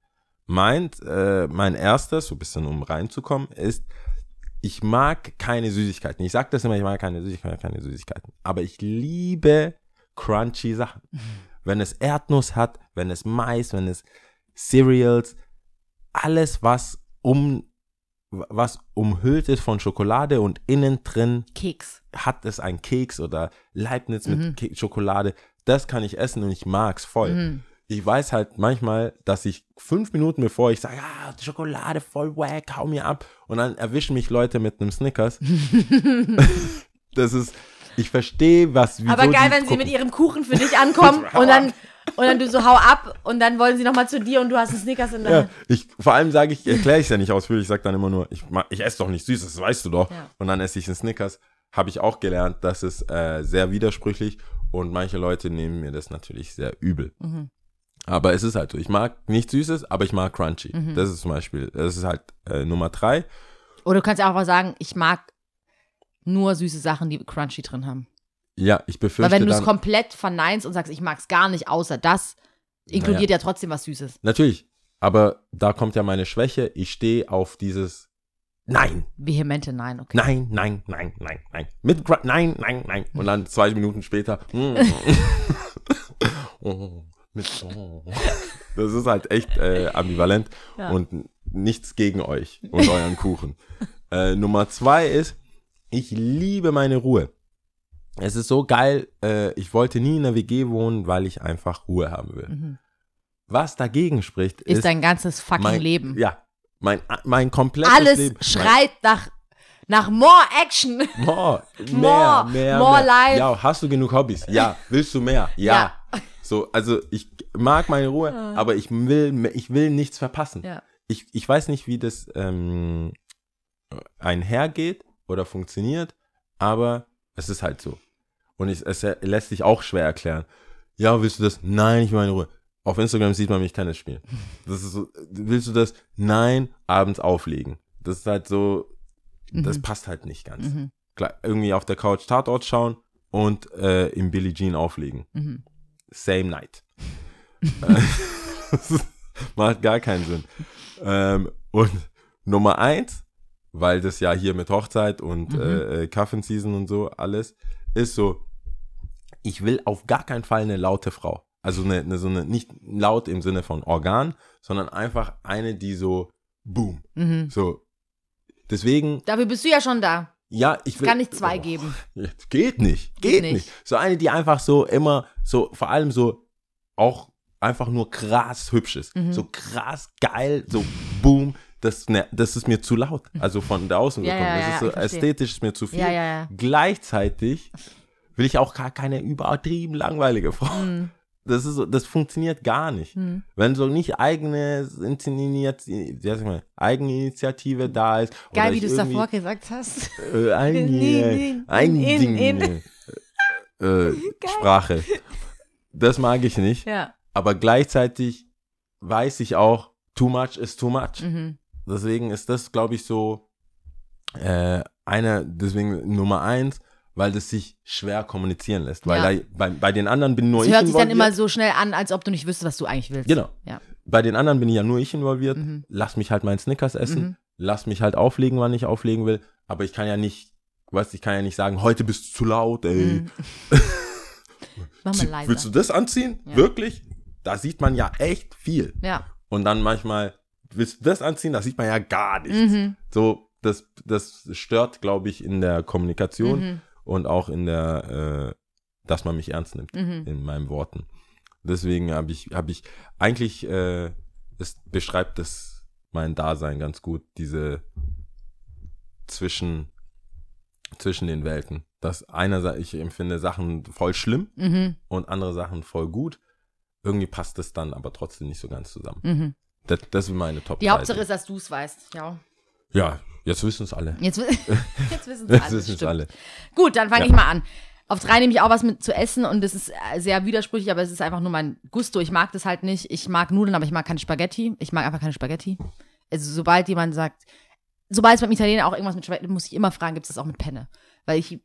[0.46, 3.84] Meint, äh, mein erstes, so ein bisschen um reinzukommen, ist,
[4.62, 6.26] ich mag keine Süßigkeiten.
[6.26, 8.34] Ich sage das immer, ich mag keine Süßigkeiten, keine Süßigkeiten.
[8.44, 9.76] Aber ich liebe
[10.16, 11.02] crunchy Sachen.
[11.64, 14.04] Wenn es Erdnuss hat, wenn es Mais, wenn es
[14.56, 15.36] Cereals,
[16.14, 17.64] alles, was um
[18.30, 22.04] was umhüllt ist von Schokolade und innen drin Keks.
[22.14, 24.56] hat es einen Keks oder Leibniz mit Mhm.
[24.56, 25.34] Ke Schokolade.
[25.64, 27.34] Das kann ich essen und ich mag's voll.
[27.34, 27.64] Mhm.
[27.90, 32.76] Ich weiß halt manchmal, dass ich fünf Minuten bevor ich sage, ah, Schokolade voll wack,
[32.76, 33.26] hau mir ab.
[33.48, 35.40] Und dann erwischen mich Leute mit einem Snickers.
[37.14, 37.54] das ist,
[37.96, 41.48] ich verstehe, was, wieso Aber geil, wenn sie mit ihrem Kuchen für dich ankommen und
[41.48, 41.68] dann,
[42.18, 44.58] und dann du so hau ab und dann wollen sie nochmal zu dir und du
[44.58, 45.50] hast einen Snickers in der Ja, Hand.
[45.70, 48.10] ich, vor allem sage ich, erkläre ich es ja nicht ausführlich, ich sage dann immer
[48.10, 50.12] nur, ich, ich esse doch nicht süß, das weißt du doch.
[50.12, 50.30] Ja.
[50.38, 51.40] Und dann esse ich einen Snickers.
[51.72, 54.38] Habe ich auch gelernt, das ist äh, sehr widersprüchlich
[54.72, 57.14] und manche Leute nehmen mir das natürlich sehr übel.
[57.20, 57.50] Mhm.
[58.08, 60.72] Aber es ist halt so, ich mag nicht Süßes, aber ich mag Crunchy.
[60.74, 60.96] Mhm.
[60.96, 63.26] Das ist zum Beispiel, das ist halt äh, Nummer drei.
[63.84, 65.34] Oder du kannst ja auch mal sagen, ich mag
[66.24, 68.08] nur süße Sachen, die Crunchy drin haben.
[68.56, 71.50] Ja, ich Weil befürchte wenn du es komplett verneinst und sagst, ich mag es gar
[71.50, 72.38] nicht, außer das,
[72.86, 74.20] inkludiert ja trotzdem was Süßes.
[74.24, 74.68] natürlich,
[75.00, 78.08] aber da kommt ja meine Schwäche, ich stehe auf dieses
[78.70, 80.18] Nein, Vehemente Nein, okay.
[80.18, 81.68] Nein, nein, nein, nein, nein.
[81.84, 83.06] Mit nein, nein, nein.
[83.14, 84.40] Und dann zwei Minuten später.
[84.52, 84.76] mm.
[86.60, 87.06] oh,
[87.38, 88.04] mit, oh.
[88.76, 90.90] Das ist halt echt äh, ambivalent Ja.
[90.92, 91.08] und
[91.52, 93.56] nichts gegen euch und euren Kuchen.
[94.10, 95.36] Äh, Nummer zwei ist,
[95.90, 97.30] ich liebe meine Ruhe.
[98.16, 101.90] Es ist so geil, äh, ich wollte nie in einer WG wohnen, weil ich einfach
[101.90, 102.48] Ruhe haben will.
[102.48, 102.78] Mhm.
[103.48, 106.18] Was dagegen spricht, Ist ist, dein ganzes fucking mein Leben.
[106.18, 106.38] Ja,
[106.80, 108.36] mein, mein komplettes Alles Leben.
[108.36, 109.28] Mein, schreit nach,
[109.88, 110.32] nach more
[110.64, 111.04] Action.
[111.18, 113.06] More, mehr, More, mehr, more mehr.
[113.06, 113.40] life.
[113.40, 114.46] Ja, hast du genug Hobbys?
[114.48, 114.78] Ja.
[114.90, 115.50] Willst du mehr?
[115.58, 115.74] Ja.
[115.74, 115.97] Ja.
[116.48, 120.64] So, also ich mag meine Ruhe, aber ich will, ich will nichts verpassen.
[120.64, 120.82] Ja.
[121.08, 123.12] Ich, ich weiß nicht, wie das ähm,
[124.20, 126.16] einhergeht oder funktioniert,
[126.58, 127.98] aber es ist halt so.
[128.56, 130.46] Und ich, es lässt sich auch schwer erklären.
[130.96, 131.60] Ja, willst du das?
[131.62, 132.50] Nein, ich will meine Ruhe.
[132.84, 134.22] Auf Instagram sieht man mich Tennis spielen.
[134.66, 135.94] Das ist so, willst du das?
[136.16, 137.78] Nein, abends auflegen.
[138.00, 138.98] Das ist halt so,
[139.52, 140.66] das passt halt nicht ganz.
[140.66, 140.92] Mhm.
[141.16, 142.98] Klar, irgendwie auf der Couch Tatort schauen
[143.32, 145.26] und äh, im Billie Jean auflegen.
[145.34, 145.64] Mhm.
[146.10, 146.84] Same night.
[147.82, 148.02] Äh,
[148.72, 149.04] das
[149.56, 150.44] macht gar keinen Sinn.
[151.02, 151.92] Ähm, und
[152.46, 153.24] Nummer eins,
[153.72, 155.60] weil das ja hier mit Hochzeit und Mhm.
[155.62, 157.56] äh, äh, Season und so alles
[157.96, 158.46] ist so,
[159.42, 161.48] ich will auf gar keinen Fall eine laute Frau.
[161.64, 165.96] Also eine, eine so eine, nicht laut im Sinne von Organ, sondern einfach eine, die
[165.96, 166.30] so
[166.64, 167.02] boom.
[167.16, 167.50] Mhm.
[167.50, 167.86] So.
[168.70, 170.37] Deswegen, Dafür bist du ja schon da.
[170.50, 171.08] Ja, ich will.
[171.08, 171.62] kann nicht zwei Oh.
[171.62, 171.96] geben.
[172.50, 173.16] Geht nicht.
[173.22, 173.54] Geht, Geht nicht.
[173.54, 173.72] nicht.
[173.84, 176.48] So eine, die einfach so immer, so, vor allem so,
[176.96, 177.30] auch
[177.60, 179.16] einfach nur krass hübsch ist.
[179.16, 179.34] Mhm.
[179.34, 180.84] So krass geil, so
[181.22, 181.56] boom.
[181.82, 183.24] Das, ne, das ist mir zu laut.
[183.40, 184.40] Also von der Außenwirkung.
[184.46, 186.00] Ja, ja, das ist so ästhetisch ist mir zu viel.
[186.00, 186.50] Ja, ja, ja.
[186.58, 187.72] Gleichzeitig
[188.36, 190.74] will ich auch gar keine übertrieben langweilige Frau.
[190.74, 191.12] Mhm.
[191.48, 193.16] Das ist so, das funktioniert gar nicht.
[193.16, 193.44] Hm.
[193.56, 194.88] Wenn so nicht eigene
[195.26, 198.34] Initiative, Eigeninitiative da ist.
[198.54, 200.10] Geil, wie du es davor gesagt hast.
[200.34, 202.82] äh, ein, Nee, äh, nee, Ding, in.
[203.80, 204.14] Äh,
[204.48, 205.04] Sprache.
[205.94, 206.88] Das mag ich nicht.
[206.88, 207.14] Ja.
[207.34, 208.48] Aber gleichzeitig
[209.02, 211.22] weiß ich auch, too much is too much.
[211.22, 211.58] Mhm.
[211.86, 213.50] Deswegen ist das, glaube ich, so
[214.34, 216.80] äh, einer, deswegen Nummer eins,
[217.18, 219.08] weil das sich schwer kommunizieren lässt.
[219.08, 219.42] Weil Ja.
[219.42, 221.28] da, bei, bei den anderen bin nur Es ich hört sich dann involviert.
[221.30, 223.28] immer so schnell an, als ob du nicht wüsstest, was du eigentlich willst.
[223.28, 223.50] Genau.
[223.66, 223.82] Ja.
[224.06, 225.58] Bei den anderen bin ja nur ich involviert.
[225.58, 225.84] Mhm.
[225.90, 227.22] Lass mich halt meinen Snickers essen.
[227.22, 227.36] Mhm.
[227.58, 229.42] Lass mich halt auflegen, wann ich auflegen will.
[229.66, 230.54] Aber ich kann ja nicht,
[230.92, 233.22] weißt ich kann ja nicht sagen, heute bist du zu laut, ey.
[233.22, 233.32] Mhm.
[235.04, 235.50] Mach mal leiser.
[235.50, 236.40] Willst du das anziehen?
[236.46, 236.56] Ja.
[236.56, 237.02] Wirklich?
[237.44, 238.94] Da sieht man ja echt viel.
[239.02, 239.26] ja.
[239.50, 240.34] Und dann manchmal,
[240.74, 241.54] willst du das anziehen?
[241.54, 242.74] Da sieht man ja gar nichts.
[242.74, 242.98] Mhm.
[243.14, 246.82] So, das, das stört, glaube ich, in der Kommunikation Mhm.
[247.08, 250.24] Und auch in der, äh, dass man mich ernst nimmt Mhm.
[250.26, 251.06] in meinen Worten.
[251.64, 252.84] Deswegen habe ich, habe ich
[253.18, 254.12] eigentlich, äh,
[254.58, 257.84] es beschreibt das mein Dasein ganz gut, diese
[259.28, 259.88] zwischen,
[261.00, 261.84] zwischen den Welten.
[262.00, 264.96] Dass einerseits, ich empfinde Sachen voll schlimm Mhm.
[265.08, 266.40] und andere Sachen voll gut.
[267.04, 269.20] Irgendwie passt es dann aber trotzdem nicht so ganz zusammen.
[269.24, 269.56] Mhm.
[269.86, 272.14] Das, das sind meine Top Die Hauptsache ist, dass du es weißt.
[272.14, 272.38] Ja.
[272.94, 274.16] Ja, jetzt wissen es alle.
[274.20, 274.38] Jetzt,
[275.12, 275.72] jetzt wissen es Jetzt alle.
[275.72, 276.04] wissen es stimmt.
[276.04, 276.28] alle.
[276.76, 277.26] Gut, dann fange Ja.
[277.28, 277.64] ich mal an.
[278.10, 280.90] Auf drei nehme ich auch was mit zu essen und das ist äh, sehr widersprüchlich,
[280.92, 282.20] aber es ist einfach nur mein Gusto.
[282.22, 283.12] Ich mag das halt nicht.
[283.12, 284.76] Ich mag Nudeln, aber ich mag keine Spaghetti.
[284.80, 285.78] Ich mag einfach keine Spaghetti.
[286.32, 287.44] Also sobald jemand sagt,
[288.10, 290.38] sobald es beim Italiener auch irgendwas mit Spaghetti, muss ich immer fragen, gibt es das
[290.38, 290.88] auch mit Penne?
[291.26, 291.60] Weil ich,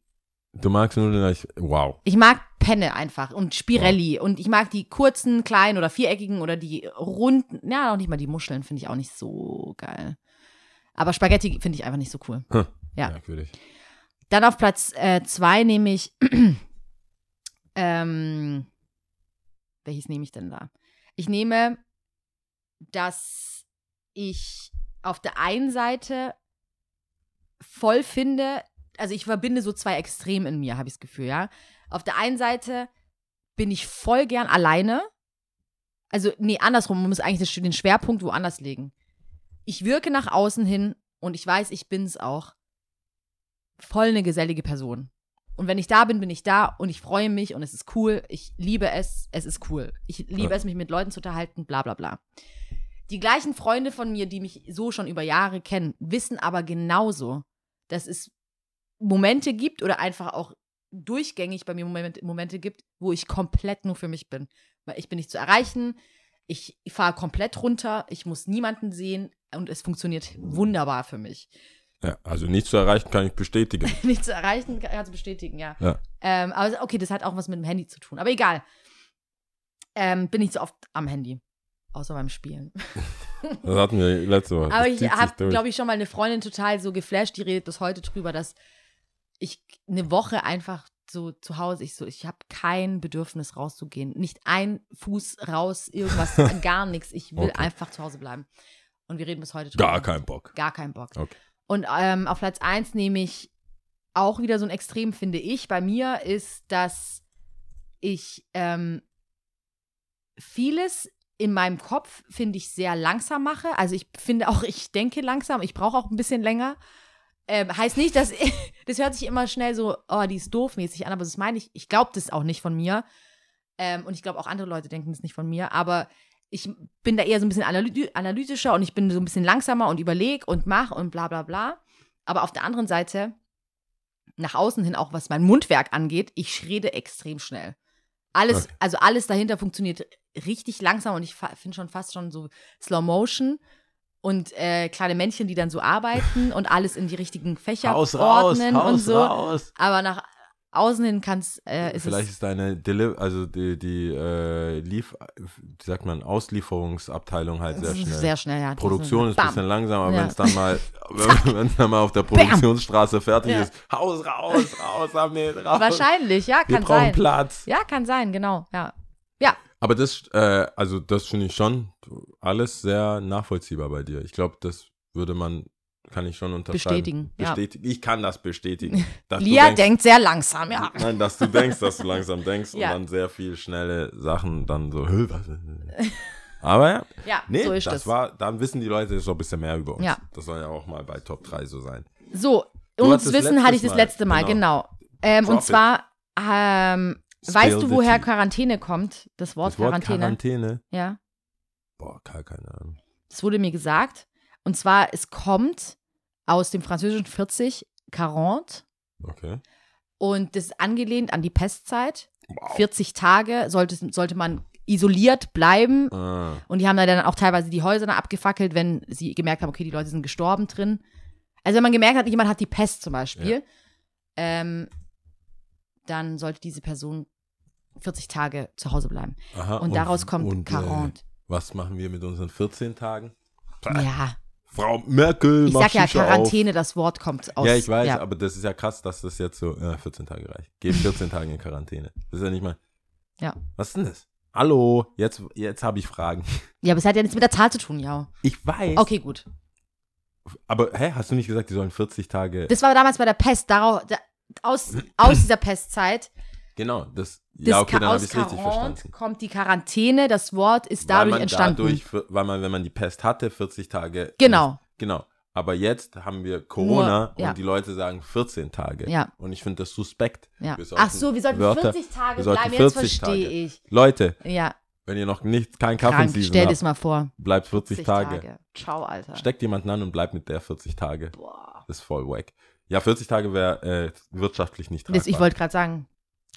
[0.54, 1.96] Du magst Nudeln, ich, wow.
[2.04, 6.56] ich mag Penne einfach und Spirelli und ich mag die kurzen, kleinen oder viereckigen oder
[6.58, 10.18] die runden, ja, auch nicht mal die Muscheln finde ich auch nicht so geil.
[10.94, 12.44] Aber Spaghetti finde ich einfach nicht so cool.
[12.50, 12.66] Hm.
[12.96, 13.10] Ja.
[13.10, 13.50] Merkwürdig.
[14.28, 16.14] Dann auf Platz äh, zwei nehme ich,
[17.74, 18.66] ähm,
[19.84, 20.70] welches nehme ich denn da?
[21.16, 21.78] Ich nehme,
[22.78, 23.64] dass
[24.14, 24.72] ich
[25.02, 26.34] auf der einen Seite
[27.60, 28.62] voll finde,
[28.98, 31.48] also ich verbinde so zwei Extreme in mir, habe ich das Gefühl, ja.
[31.90, 32.88] Auf der einen Seite
[33.56, 35.02] bin ich voll gern alleine.
[36.10, 38.92] Also, nee, andersrum, man muss eigentlich den Schwerpunkt woanders legen.
[39.64, 42.54] Ich wirke nach außen hin und ich weiß, ich bin es auch
[43.78, 45.10] voll eine gesellige Person.
[45.56, 47.94] Und wenn ich da bin, bin ich da und ich freue mich und es ist
[47.94, 48.22] cool.
[48.28, 49.92] Ich liebe es, es ist cool.
[50.06, 50.56] Ich liebe Ja.
[50.56, 52.20] es, mich mit Leuten zu unterhalten, bla bla bla.
[53.10, 57.42] Die gleichen Freunde von mir, die mich so schon über Jahre kennen, wissen aber genauso,
[57.88, 58.30] dass es
[58.98, 60.54] Momente gibt oder einfach auch
[60.90, 64.48] durchgängig bei mir Momente, Momente gibt, wo ich komplett nur für mich bin.
[64.86, 65.98] Weil ich bin nicht zu erreichen,
[66.46, 71.48] ich fahre komplett runter, ich muss niemanden sehen und es funktioniert wunderbar für mich.
[72.02, 73.90] Ja, also nicht zu erreichen kann ich bestätigen.
[74.02, 75.76] nicht zu erreichen, kannst du bestätigen, ja.
[75.78, 76.00] Ja.
[76.20, 78.18] Ähm, aber okay, das hat auch was mit dem Handy zu tun.
[78.18, 78.62] Aber egal.
[79.94, 81.40] Ähm, bin nicht so oft am Handy.
[81.92, 82.72] Außer beim Spielen.
[83.64, 84.72] Das hatten wir letzte Woche.
[84.72, 87.80] Aber ich habe, glaube ich, schon mal eine Freundin total so geflasht, die redet bis
[87.80, 88.54] heute drüber, dass
[89.40, 94.10] ich eine Woche einfach so zu Hause, ich so, ich habe kein Bedürfnis rauszugehen.
[94.10, 97.10] Nicht ein Fuß raus, irgendwas, gar nichts.
[97.10, 97.58] Ich will Okay.
[97.58, 98.46] einfach zu Hause bleiben.
[99.12, 99.84] Und wir reden bis heute drüber.
[99.84, 100.54] Gar keinen Bock.
[100.54, 101.10] Gar keinen Bock.
[101.14, 101.36] Okay.
[101.66, 103.50] Und ähm, auf Platz 1 nehme ich
[104.14, 105.68] auch wieder so ein Extrem, finde ich.
[105.68, 107.22] Bei mir ist, dass
[108.00, 109.02] ich ähm,
[110.38, 113.76] vieles in meinem Kopf, finde ich, sehr langsam mache.
[113.76, 116.76] Also ich finde auch, ich denke langsam, ich brauche auch ein bisschen länger.
[117.46, 118.32] Ähm, heißt nicht, dass
[118.86, 121.58] das hört sich immer schnell so, oh, die ist doof mäßig an, aber das meine
[121.58, 123.04] ich, ich glaube das auch nicht von mir.
[123.76, 126.08] Ähm, und ich glaube auch andere Leute denken das nicht von mir, aber
[126.54, 126.68] ich
[127.02, 129.88] bin da eher so ein bisschen analy analytischer und ich bin so ein bisschen langsamer
[129.88, 131.78] und überleg und mach und bla bla bla.
[132.26, 133.32] Aber auf der anderen Seite,
[134.36, 137.74] nach außen hin auch was mein Mundwerk angeht, ich rede extrem schnell.
[138.34, 138.74] Alles, Okay.
[138.80, 140.06] also alles dahinter funktioniert
[140.46, 142.48] richtig langsam und ich finde schon fast schon so
[142.82, 143.58] Slow Motion
[144.20, 148.14] und äh, kleine Männchen, die dann so arbeiten und alles in die richtigen Fächer Haus
[148.14, 149.22] raus, ordnen Haus und so.
[149.22, 149.72] raus.
[149.76, 150.22] Aber nach
[150.72, 155.14] außen hin kann äh, ist Vielleicht es ist deine Deli also die, die äh, Lief
[155.36, 158.14] wie sagt man, Auslieferungsabteilung halt sehr es schnell.
[158.18, 158.74] sehr schnell, ja.
[158.74, 159.46] Produktion ist ein Bam.
[159.54, 160.20] bisschen langsam, aber Ja.
[160.22, 160.80] wenn es dann mal,
[161.44, 163.62] wenn es dann mal auf der Produktionsstraße fertig Ja.
[163.62, 165.80] ist, Haus raus, raus, Ahmed, raus.
[165.80, 167.12] Wahrscheinlich, ja, Wir kann brauchen sein.
[167.12, 167.62] Platz.
[167.66, 168.92] Ja, kann sein, genau, ja.
[169.80, 171.88] Aber das, äh, also das finde ich schon
[172.40, 174.22] alles sehr nachvollziehbar bei dir.
[174.22, 175.64] Ich glaube, das würde man,
[176.12, 176.82] kann ich schon unterschreiben.
[176.96, 177.48] Bestätigen, ja.
[177.54, 177.84] Bestätigen.
[177.84, 179.04] Ich kann das bestätigen.
[179.38, 180.90] Lia denkst- denkt sehr langsam, ja.
[180.98, 182.88] Nein, dass du denkst, dass du langsam denkst Ja.
[182.88, 185.46] und dann sehr viel schnelle Sachen dann so, "Hä, was?
[186.60, 188.06] Aber ja, Ja, nee, so ist das das.
[188.06, 190.04] war, dann wissen die Leute so ein bisschen mehr über uns.
[190.04, 190.16] Ja.
[190.32, 192.04] Das soll ja auch mal bei Top 3 so sein.
[192.32, 192.64] So,
[192.96, 194.82] Du ums Wissen hatte ich das letzte Mal, genau.
[194.82, 194.88] genau.
[195.22, 196.04] Ähm, und zwar
[196.38, 198.18] ähm, Weißt du, woher.
[198.20, 199.28] Quarantäne kommt?
[199.36, 200.18] Das Wort das Wort Quarantäne.
[200.18, 200.80] Quarantäne?
[200.90, 201.18] Ja.
[201.98, 202.98] Boah, gar keine Ahnung.
[203.28, 204.28] Das wurde mir gesagt.
[204.64, 205.96] Und zwar, es kommt
[206.52, 208.84] aus dem französischen 40, 40.
[209.24, 209.58] Okay.
[210.18, 212.28] Und das ist angelehnt an die Pestzeit.
[212.48, 212.76] Wow.
[212.76, 216.12] 40 Tage sollte, sollte man isoliert bleiben.
[216.12, 219.70] Ah, Und die haben da dann auch teilweise die Häuser abgefackelt, wenn sie gemerkt haben,
[219.70, 221.00] okay, die Leute sind gestorben drin.
[221.64, 223.62] Also wenn man gemerkt hat, jemand hat die Pest zum Beispiel,
[224.36, 224.88] ähm,
[226.06, 227.26] dann sollte diese Person
[228.00, 229.36] 40 Tage zu Hause bleiben.
[229.56, 229.76] aha.
[229.76, 231.24] Und, daraus kommt und, äh, 40.
[231.46, 233.32] was machen wir mit unseren 14 Tagen?
[233.84, 234.36] ja,
[234.74, 237.58] Frau Merkel, ich sag ja Shisha Quarantäne, das Wort kommt Auf.
[237.58, 237.66] aus.
[237.66, 238.20] Ja, ich weiß, ja.
[238.20, 240.70] aber das ist ja krass, dass das jetzt so ja, 14 Tage reicht.
[240.80, 242.10] Geh 14 Tage in Quarantäne.
[242.30, 242.78] Das ist ja nicht mal.
[243.38, 243.54] Ja.
[243.76, 244.26] Was ist denn das?
[244.54, 246.42] Hallo, jetzt, jetzt habe ich Fragen.
[246.80, 248.28] ja, aber es hat ja nichts mit der Zahl zu tun, ja.
[248.40, 248.96] Ich weiß.
[248.96, 249.44] Okay, gut.
[250.66, 252.66] Aber hä, hast du nicht gesagt, die sollen 40 Tage.
[252.66, 254.16] Das war damals bei der Pest, darauf, da,
[254.62, 256.30] aus, aus dieser Pestzeit.
[256.76, 257.42] Genau, das.
[257.54, 259.10] Das Ja, okay, Ka- dann habe ich es richtig verstanden.
[259.12, 261.82] kommt die Quarantäne, das Wort ist Weil dadurch man entstanden.
[261.82, 264.34] Dadurch, weil man, wenn man die Pest hatte, 40 Tage.
[264.38, 264.78] Genau.
[264.98, 265.24] Genau.
[265.54, 267.48] Aber jetzt haben wir Corona Nur, ja.
[267.50, 269.10] und die Leute sagen 14 Tage.
[269.10, 269.30] Ja.
[269.36, 270.48] Und ich finde das suspekt.
[270.60, 270.78] Ja.
[270.96, 273.54] Ach so, wir sollten Wörter- 40 Tage wir sollten bleiben, jetzt 40 verstehe Tage.
[273.54, 273.82] ich.
[273.90, 277.28] Leute, Ja, wenn ihr noch nicht kein krank, Kaffeeseason stell dir mal vor.
[277.36, 278.58] bleibt 40, 40 Tage.
[278.74, 279.36] Ciao, Alter.
[279.36, 281.30] Steckt jemanden an und bleibt mit der 40 Tage.
[281.36, 281.84] Boah.
[281.86, 282.54] Das ist voll wack.
[282.88, 285.26] Ja, 40 Tage wäre äh, wirtschaftlich nicht tragbar.
[285.26, 286.06] Ich wollte gerade sagen.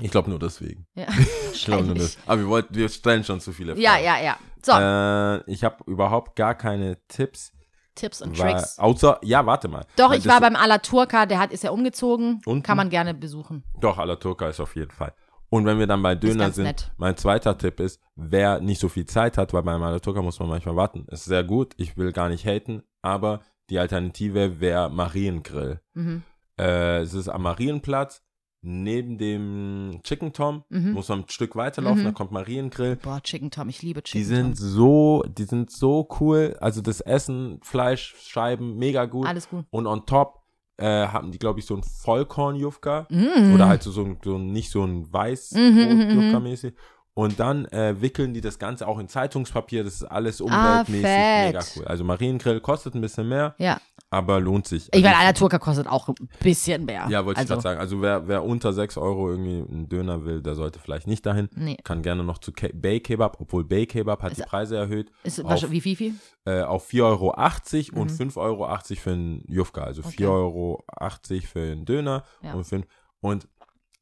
[0.01, 0.87] Ich glaube nur deswegen.
[0.95, 1.07] Ja,
[1.53, 2.17] Ich glaube nur das.
[2.25, 3.81] Aber wir, wollten, wir stellen schon zu viele Fragen.
[3.81, 4.37] Ja, ja, ja.
[4.63, 7.51] So, Äh, ich habe überhaupt gar keine Tipps.
[7.95, 8.77] Tipps und Weil, Tricks.
[8.77, 9.85] außer, ja, warte mal.
[9.95, 12.41] Doch, Weil ich war beim Alaturka, der hat, ist ja umgezogen.
[12.45, 12.61] Unten?
[12.61, 13.63] Kann man gerne besuchen.
[13.79, 15.13] Doch, Alaturka ist auf jeden Fall.
[15.49, 16.91] Und wenn wir dann bei Döner sind, nett.
[16.97, 20.49] mein zweiter Tipp ist, wer nicht so viel Zeit hat, weil beim Alaturka muss man
[20.49, 21.05] manchmal warten.
[21.09, 23.39] Ist sehr gut, ich will gar nicht haten, aber
[23.69, 25.79] die Alternative wäre Mariengrill.
[25.93, 26.23] Mhm.
[26.59, 28.23] Äh, es ist am Marienplatz,
[28.65, 30.93] neben dem Chicken Tom, Mhm.
[30.93, 32.05] muss man ein Stück weiterlaufen, Mhm.
[32.05, 32.95] da kommt Mariengrill.
[32.97, 34.67] Boah, Chicken Tom, ich liebe Chicken Die sind Tom.
[34.67, 36.57] so, die sind so cool.
[36.59, 39.27] Also das Essen, Fleisch, Scheiben, mega gut.
[39.27, 39.65] Alles gut.
[39.69, 40.41] Und on top
[40.77, 43.07] äh, haben die, glaube ich, so ein Vollkorn-Jufka.
[43.09, 43.53] Mm.
[43.53, 46.73] Oder halt so, so, so nicht so ein weiß jufka mäßig
[47.17, 49.85] Und dann äh, wickeln die das Ganze auch in Zeitungspapier.
[49.85, 51.85] Das ist alles umweltmäßig Ah, mega cool.
[51.85, 53.79] Also Mariengrill kostet ein bisschen mehr, Ja.
[54.09, 54.89] aber lohnt sich.
[54.93, 57.07] Ich meine, Also, Alaturka kostet auch ein bisschen mehr.
[57.09, 57.79] ja, wollte ich also, gerade sagen.
[57.79, 61.47] Also wer, wer unter 6 Euro irgendwie einen Döner will, der sollte vielleicht nicht dahin.
[61.55, 61.77] Nee.
[61.85, 65.09] Kann gerne noch zu Ke Bay Kebab, obwohl Bay Kebab hat Ist- die Preise erhöht
[65.23, 66.15] Ist, auf- was, wie, wie viel?
[66.43, 68.15] äh, auf 4,80 Euro und Mhm.
[68.17, 69.83] 5,80 Euro für einen Jufka.
[69.85, 70.17] Also Okay.
[70.17, 70.83] 4,80 Euro
[71.47, 72.55] für einen Döner Ja.
[72.55, 72.81] und, für,
[73.21, 73.47] und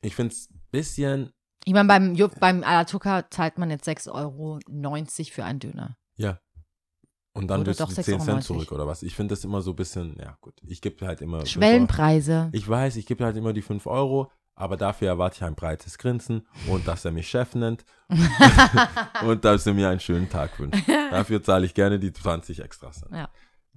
[0.01, 1.31] ich finde es ein bisschen,
[1.65, 4.59] Ich meine, beim, beim Alaturka zahlt man jetzt 6,90 Euro
[5.31, 5.97] für einen Döner.
[6.15, 6.39] ja.
[7.35, 9.01] Und dann wirst du doch die 6,90 10 Cent zurück oder was.
[9.01, 11.39] Ich finde das immer so ein bisschen, ja gut, ich gebe halt immer.
[11.39, 12.49] 5 Schwellenpreise.
[12.51, 15.97] Ich weiß, ich gebe halt immer die 5 Euro, aber dafür erwarte ich ein breites
[15.97, 17.85] Grinsen und dass er mich Chef nennt
[19.25, 20.87] und dass er mir einen schönen Tag wünscht.
[20.87, 23.03] Dafür zahle ich gerne die 20 Extras.
[23.11, 23.29] Ja.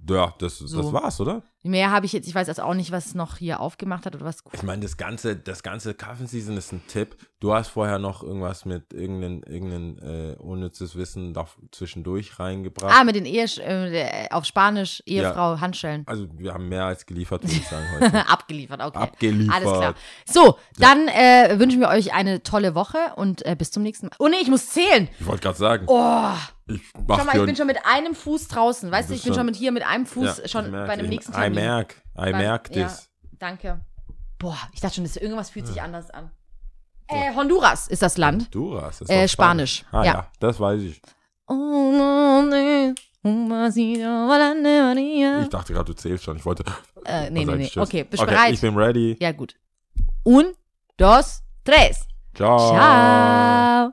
[0.07, 0.82] Ja, das, So.
[0.82, 1.43] das war's, oder?
[1.67, 4.25] Mehr habe ich jetzt, ich weiß also auch nicht, was noch hier aufgemacht hat oder
[4.25, 4.39] was.
[4.53, 7.17] Ich meine, das ganze, das ganze Kaffeeseason ist ein Tipp.
[7.41, 12.95] Du hast vorher noch irgendwas mit irgendein, irgendein äh, unnützes Wissen da zwischendurch reingebracht.
[12.99, 16.03] Ah, mit den Ehe, äh, auf Spanisch Ehefrau Handschellen.
[16.07, 18.29] also wir haben mehr als geliefert, würde ich sagen, heute.
[18.29, 18.99] Abgeliefert, okay.
[18.99, 19.55] Abgeliefert.
[19.55, 19.95] Alles klar.
[20.25, 24.17] So, dann äh, wünschen wir euch eine tolle Woche und äh, bis zum nächsten Mal.
[24.19, 25.09] Oh nee, ich muss zählen.
[25.21, 26.33] Ich wollte gerade sagen, Oh,
[26.69, 28.91] ich schau mal, ich bin schon mit einem Fuß draußen.
[28.91, 31.33] Weißt du, ich bin schon- mit hier mit einem Fuß Ja, schon bei dem nächsten
[31.33, 31.56] Termin.
[31.57, 33.09] Merk, I merk ja, this.
[33.39, 33.81] Danke.
[34.39, 36.31] Boah, ich dachte schon, das, irgendwas fühlt sich anders an.
[37.09, 38.45] Äh, Honduras ist das Land.
[38.55, 40.13] Honduras ist Äh, doch Spanisch, Ah ja.
[40.13, 40.27] ja.
[40.41, 41.01] das weiß ich.
[41.49, 42.93] Äh,
[45.43, 46.37] Ich dachte gerade, du zählst schon.
[46.37, 46.65] Ich wollte.
[47.05, 47.67] nee, nee, Dann sag nee.
[47.69, 47.83] Tschüss.
[47.83, 48.53] Okay, bist du okay, bereit?
[48.55, 49.17] ich bin ready.
[49.21, 49.55] Ja, gut.
[50.25, 50.53] Un,
[50.97, 52.07] dos, tres.
[52.35, 52.59] Ciao.
[52.75, 53.93] Ciao.